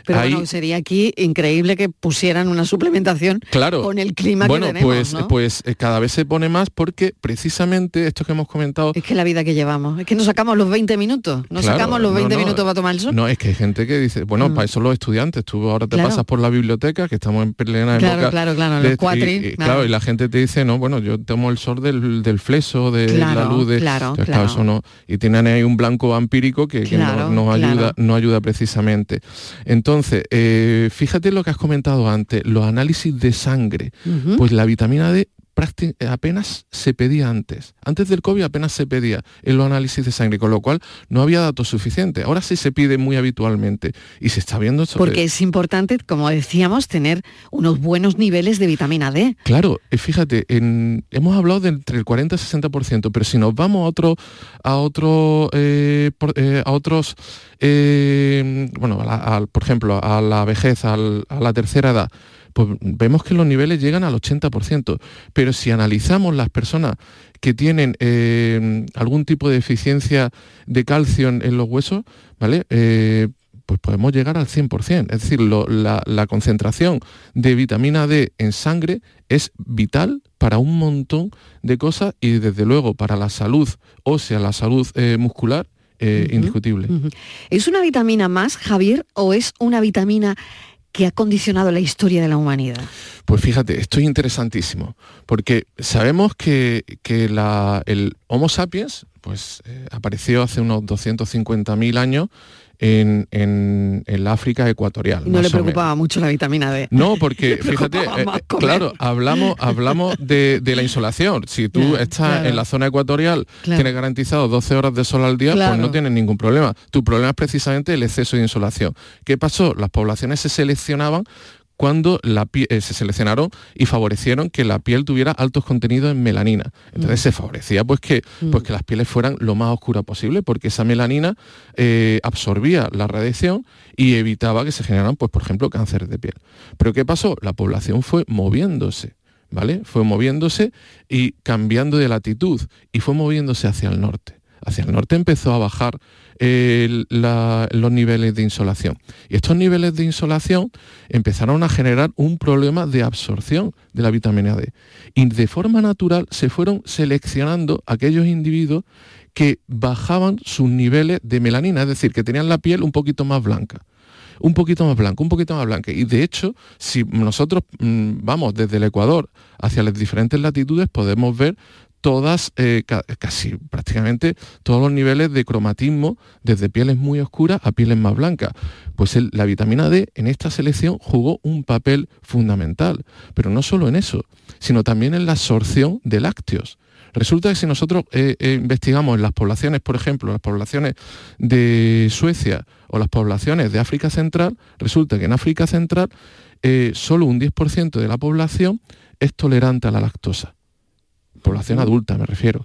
Pero 0.06 0.20
bueno, 0.20 0.46
sería 0.46 0.76
aquí 0.76 1.12
increíble 1.16 1.76
que 1.76 1.90
pusieran 1.90 2.48
una 2.48 2.64
suplementación 2.64 3.40
claro, 3.50 3.82
con 3.82 3.98
el 3.98 4.14
clima 4.14 4.48
que 4.48 4.54
tenemos. 4.54 4.82
Pues, 4.82 5.14
pues 5.28 5.62
eh, 5.66 5.74
cada 5.74 5.98
vez 5.98 6.12
se 6.12 6.24
pone 6.24 6.48
más 6.48 6.70
porque 6.70 7.14
precisamente 7.20 8.06
esto 8.06 8.24
que 8.24 8.32
hemos 8.32 8.48
comentado. 8.48 8.92
Es 8.94 9.02
que 9.02 9.14
la 9.14 9.24
vida 9.24 9.44
que 9.44 9.52
llevamos, 9.52 10.00
es 10.00 10.06
que 10.06 10.14
nos 10.14 10.24
sacamos 10.24 10.56
los 10.56 10.70
20 10.70 10.96
minutos, 10.96 11.44
nos 11.50 11.64
sacamos 11.64 12.00
los 12.00 12.14
20 12.14 12.36
minutos 12.36 12.64
para 12.64 12.74
tomar 12.74 12.94
el 12.94 13.00
sol. 13.00 13.14
No, 13.14 13.28
es 13.28 13.38
que 13.38 13.48
hay 13.48 13.54
gente 13.54 13.86
que 13.86 13.98
dice, 13.98 14.24
bueno, 14.24 14.48
mm. 14.48 14.54
para 14.54 14.64
eso 14.66 14.80
los 14.80 14.92
estudiantes, 14.92 15.44
tú 15.44 15.68
ahora 15.68 15.86
te 15.86 15.96
pasas 15.96 16.24
por 16.24 16.40
la 16.40 16.48
biblioteca, 16.48 17.08
que 17.08 17.16
estamos 17.16 17.42
en 17.42 17.54
plena 17.54 17.98
claro, 17.98 18.14
época. 18.14 18.30
Claro, 18.30 18.54
claro, 18.54 18.82
los 18.82 18.96
cuatri, 18.96 19.34
y, 19.36 19.56
claro. 19.56 19.84
y 19.84 19.88
la 19.88 20.00
gente 20.00 20.28
te 20.28 20.38
dice, 20.38 20.64
no, 20.64 20.78
bueno, 20.78 20.98
yo 20.98 21.18
tomo 21.18 21.50
el 21.50 21.58
sol 21.58 21.80
del, 21.82 22.22
del 22.22 22.38
fleso, 22.38 22.90
de 22.90 23.18
la 23.18 23.44
luz, 23.44 23.68
de, 23.68 23.78
claro, 23.78 24.14
claro. 24.14 24.44
eso 24.44 24.64
no. 24.64 24.82
Y 25.06 25.18
tienen 25.18 25.46
ahí 25.46 25.62
un 25.62 25.76
blanco 25.76 26.10
vampírico 26.10 26.68
que, 26.68 26.84
no, 26.98 27.30
nos 27.30 27.54
ayuda, 27.54 27.92
no 27.96 28.14
ayuda 28.14 28.40
precisamente. 28.40 29.20
Entonces, 29.64 30.24
eh, 30.30 30.88
fíjate 30.92 31.32
lo 31.32 31.44
que 31.44 31.50
has 31.50 31.56
comentado 31.56 32.08
antes, 32.10 32.42
los 32.44 32.66
análisis 32.66 33.18
de 33.18 33.32
sangre. 33.32 33.92
Pues 34.36 34.52
la 34.52 34.64
vitamina 34.64 35.12
D 35.12 35.28
apenas 36.08 36.66
se 36.70 36.94
pedía 36.94 37.28
antes. 37.28 37.74
Antes 37.84 38.08
del 38.08 38.22
COVID 38.22 38.42
apenas 38.42 38.72
se 38.72 38.86
pedía 38.86 39.22
en 39.42 39.56
los 39.56 39.66
análisis 39.66 40.04
de 40.04 40.12
sangre, 40.12 40.38
con 40.38 40.50
lo 40.50 40.60
cual 40.60 40.80
no 41.08 41.22
había 41.22 41.40
datos 41.40 41.68
suficientes. 41.68 42.24
Ahora 42.24 42.42
sí 42.42 42.56
se 42.56 42.72
pide 42.72 42.98
muy 42.98 43.16
habitualmente 43.16 43.92
y 44.20 44.28
se 44.30 44.40
está 44.40 44.58
viendo... 44.58 44.84
Porque 44.96 45.24
es 45.24 45.40
importante, 45.40 45.98
como 45.98 46.28
decíamos, 46.28 46.88
tener 46.88 47.22
unos 47.50 47.80
buenos 47.80 48.18
niveles 48.18 48.58
de 48.58 48.66
vitamina 48.66 49.10
D. 49.10 49.36
Claro, 49.44 49.80
eh, 49.90 49.98
fíjate, 49.98 50.44
hemos 50.48 51.36
hablado 51.36 51.60
de 51.60 51.70
entre 51.70 51.98
el 51.98 52.04
40 52.04 52.36
y 52.36 52.38
60%, 52.38 53.10
pero 53.12 53.24
si 53.24 53.38
nos 53.38 53.54
vamos 53.54 53.84
a 53.84 53.88
otro, 53.88 54.16
a 54.62 54.76
otro, 54.76 55.50
eh, 55.52 56.10
eh, 56.36 56.62
a 56.64 56.72
otros, 56.72 57.16
bueno, 57.60 59.04
por 59.50 59.62
ejemplo, 59.62 60.00
a 60.02 60.20
la 60.20 60.44
vejez, 60.44 60.84
a 60.84 60.96
la 60.96 61.52
tercera 61.52 61.90
edad, 61.90 62.10
pues 62.58 62.70
vemos 62.80 63.22
que 63.22 63.34
los 63.34 63.46
niveles 63.46 63.80
llegan 63.80 64.02
al 64.02 64.14
80%. 64.14 64.98
Pero 65.32 65.52
si 65.52 65.70
analizamos 65.70 66.34
las 66.34 66.50
personas 66.50 66.94
que 67.40 67.54
tienen 67.54 67.94
eh, 68.00 68.84
algún 68.96 69.24
tipo 69.24 69.48
de 69.48 69.54
deficiencia 69.54 70.30
de 70.66 70.84
calcio 70.84 71.28
en, 71.28 71.56
los 71.56 71.68
huesos, 71.68 72.02
¿vale? 72.40 72.64
Eh, 72.70 73.28
pues 73.64 73.78
podemos 73.78 74.10
llegar 74.10 74.36
al 74.36 74.48
100%. 74.48 75.12
Es 75.12 75.22
decir, 75.22 75.40
la, 75.40 76.26
concentración 76.28 76.98
de 77.32 77.54
vitamina 77.54 78.08
D 78.08 78.32
en 78.38 78.50
sangre 78.50 79.02
es 79.28 79.52
vital 79.56 80.20
para 80.36 80.58
un 80.58 80.80
montón 80.80 81.30
de 81.62 81.78
cosas 81.78 82.16
y 82.20 82.40
desde 82.40 82.64
luego 82.64 82.94
para 82.94 83.14
la 83.14 83.28
salud 83.28 83.68
ósea, 84.02 84.40
la 84.40 84.52
salud 84.52 84.84
eh, 84.96 85.16
muscular, 85.16 85.68
indiscutible. 86.00 86.88
¿Es 87.50 87.68
una 87.68 87.80
vitamina 87.82 88.28
más, 88.28 88.56
Javier, 88.56 89.06
o 89.14 89.32
es 89.32 89.52
una 89.60 89.80
vitamina 89.80 90.36
que 90.98 91.06
ha 91.06 91.12
condicionado 91.12 91.70
la 91.70 91.78
historia 91.78 92.20
de 92.20 92.26
la 92.26 92.36
humanidad? 92.36 92.82
Pues 93.24 93.40
fíjate, 93.40 93.80
esto 93.80 94.00
es 94.00 94.04
interesantísimo, 94.04 94.96
porque 95.26 95.68
sabemos 95.78 96.34
que, 96.34 96.84
el 97.04 98.16
Homo 98.26 98.48
sapiens 98.48 99.06
pues, 99.20 99.62
eh, 99.64 99.86
apareció 99.92 100.42
hace 100.42 100.60
unos 100.60 100.82
250.000 100.82 101.98
años 101.98 102.30
en, 102.78 103.26
en, 103.30 104.04
el 104.06 104.26
África 104.26 104.68
ecuatorial. 104.68 105.24
no 105.26 105.42
le 105.42 105.50
preocupaba 105.50 105.94
mucho 105.94 106.20
la 106.20 106.28
vitamina 106.28 106.72
D. 106.72 106.88
No, 106.90 107.16
porque 107.16 107.56
fíjate, 107.62 107.98
eh, 107.98 108.26
claro, 108.46 108.92
hablamos, 108.98 109.56
hablamos 109.58 110.16
de, 110.18 110.60
la 110.64 110.82
insolación. 110.82 111.44
Si 111.46 111.68
tú 111.68 111.96
estás 111.96 112.46
en 112.46 112.54
la 112.54 112.64
zona 112.64 112.86
ecuatorial, 112.86 113.46
tienes 113.62 113.92
garantizado 113.94 114.48
12 114.48 114.74
horas 114.76 114.94
de 114.94 115.04
sol 115.04 115.24
al 115.24 115.38
día, 115.38 115.54
pues 115.54 115.78
no 115.78 115.90
tienes 115.90 116.12
ningún 116.12 116.38
problema. 116.38 116.74
Tu 116.90 117.02
problema 117.02 117.30
es 117.30 117.34
precisamente 117.34 117.94
el 117.94 118.02
exceso 118.02 118.36
de 118.36 118.42
insolación. 118.42 118.94
¿Qué 119.24 119.36
pasó? 119.36 119.74
Las 119.74 119.90
poblaciones 119.90 120.40
se 120.40 120.48
seleccionaban 120.48 121.24
cuando 121.78 122.18
la 122.24 122.48
eh, 122.52 122.80
se 122.80 122.92
seleccionaron 122.92 123.50
y 123.72 123.86
favorecieron 123.86 124.50
que 124.50 124.64
la 124.64 124.80
piel 124.80 125.04
tuviera 125.04 125.30
altos 125.30 125.64
contenidos 125.64 126.10
en 126.10 126.24
melanina. 126.24 126.72
Entonces 126.92 127.20
mm. 127.20 127.22
se 127.22 127.32
favorecía 127.32 127.84
pues 127.84 128.00
que, 128.00 128.22
mm. 128.40 128.50
pues 128.50 128.64
que 128.64 128.72
las 128.72 128.82
pieles 128.82 129.06
fueran 129.06 129.36
lo 129.38 129.54
más 129.54 129.72
oscuras 129.72 130.02
posible 130.02 130.42
porque 130.42 130.68
esa 130.68 130.82
melanina 130.82 131.36
eh, 131.76 132.18
absorbía 132.24 132.88
la 132.90 133.06
radiación 133.06 133.64
y 133.96 134.14
evitaba 134.14 134.64
que 134.64 134.72
se 134.72 134.82
generaran, 134.82 135.14
pues, 135.14 135.30
por 135.30 135.42
ejemplo, 135.42 135.70
cánceres 135.70 136.08
de 136.08 136.18
piel. 136.18 136.34
Pero 136.78 136.92
¿qué 136.92 137.04
pasó? 137.04 137.36
La 137.42 137.52
población 137.52 138.02
fue 138.02 138.24
moviéndose. 138.26 139.16
¿Vale? 139.50 139.80
Fue 139.84 140.04
moviéndose 140.04 140.72
y 141.08 141.32
cambiando 141.42 141.96
de 141.96 142.08
latitud 142.08 142.60
y 142.92 143.00
fue 143.00 143.14
moviéndose 143.14 143.66
hacia 143.66 143.88
el 143.88 143.98
norte. 143.98 144.38
Hacia 144.60 144.84
el 144.84 144.92
norte 144.92 145.16
empezó 145.16 145.54
a 145.54 145.58
bajar 145.58 145.98
los 146.40 147.92
niveles 147.92 148.34
de 148.34 148.42
insolación. 148.42 148.98
Y 149.28 149.36
estos 149.36 149.56
niveles 149.56 149.94
de 149.94 150.04
insolación 150.04 150.70
empezaron 151.08 151.62
a 151.62 151.68
generar 151.68 152.10
un 152.16 152.38
problema 152.38 152.86
de 152.86 153.02
absorción 153.02 153.72
de 153.92 154.02
la 154.02 154.10
vitamina 154.10 154.54
D. 154.54 154.72
Y 155.14 155.26
de 155.26 155.46
forma 155.46 155.80
natural 155.82 156.26
se 156.30 156.48
fueron 156.48 156.82
seleccionando 156.84 157.82
aquellos 157.86 158.26
individuos 158.26 158.84
que 159.34 159.58
bajaban 159.66 160.38
sus 160.44 160.68
niveles 160.68 161.20
de 161.22 161.40
melanina, 161.40 161.82
es 161.82 161.88
decir, 161.88 162.12
que 162.12 162.24
tenían 162.24 162.48
la 162.48 162.58
piel 162.58 162.82
un 162.82 162.92
poquito 162.92 163.24
más 163.24 163.42
blanca 163.42 163.84
un 164.40 164.54
poquito 164.54 164.86
más 164.86 164.96
blanca, 164.96 165.22
un 165.22 165.28
poquito 165.28 165.54
más 165.54 165.66
blanca. 165.66 165.90
Y 165.92 166.04
de 166.04 166.22
hecho, 166.22 166.54
si 166.78 167.04
nosotros 167.04 167.62
mm, 167.78 168.18
vamos 168.22 168.54
desde 168.54 168.76
el 168.76 168.84
Ecuador 168.84 169.30
hacia 169.60 169.82
las 169.82 169.94
diferentes 169.94 170.38
latitudes, 170.40 170.88
podemos 170.88 171.36
ver 171.36 171.56
todas, 172.00 172.52
eh, 172.56 172.84
casi 173.18 173.56
prácticamente 173.56 174.34
todos 174.62 174.80
los 174.80 174.92
niveles 174.92 175.32
de 175.32 175.44
cromatismo, 175.44 176.18
desde 176.42 176.68
pieles 176.68 176.96
muy 176.96 177.20
oscuras 177.20 177.60
a 177.62 177.72
pieles 177.72 177.98
más 177.98 178.14
blancas. 178.14 178.52
Pues 178.96 179.16
la 179.32 179.44
vitamina 179.44 179.88
D 179.88 180.08
en 180.14 180.26
esta 180.26 180.50
selección 180.50 180.98
jugó 181.00 181.40
un 181.42 181.64
papel 181.64 182.08
fundamental, 182.22 183.04
pero 183.34 183.50
no 183.50 183.62
solo 183.62 183.88
en 183.88 183.96
eso, 183.96 184.24
sino 184.58 184.84
también 184.84 185.14
en 185.14 185.26
la 185.26 185.32
absorción 185.32 186.00
de 186.04 186.20
lácteos. 186.20 186.78
Resulta 187.14 187.48
que 187.48 187.54
si 187.54 187.66
nosotros 187.66 188.04
eh, 188.12 188.36
eh, 188.38 188.54
investigamos 188.54 189.16
en 189.16 189.22
las 189.22 189.32
poblaciones, 189.32 189.80
por 189.80 189.96
ejemplo, 189.96 190.30
las 190.30 190.40
poblaciones 190.40 190.94
de 191.38 192.08
Suecia 192.10 192.66
o 192.88 192.98
las 192.98 193.08
poblaciones 193.08 193.72
de 193.72 193.78
África 193.78 194.10
Central, 194.10 194.56
resulta 194.78 195.18
que 195.18 195.24
en 195.24 195.32
África 195.32 195.66
Central 195.66 196.10
solo 196.92 197.26
un 197.26 197.40
10% 197.40 198.00
de 198.00 198.08
la 198.08 198.18
población 198.18 198.80
es 199.20 199.32
tolerante 199.32 199.86
a 199.86 199.92
la 199.92 200.00
lactosa 200.00 200.57
población 201.38 201.78
adulta 201.78 202.18
me 202.18 202.26
refiero. 202.26 202.62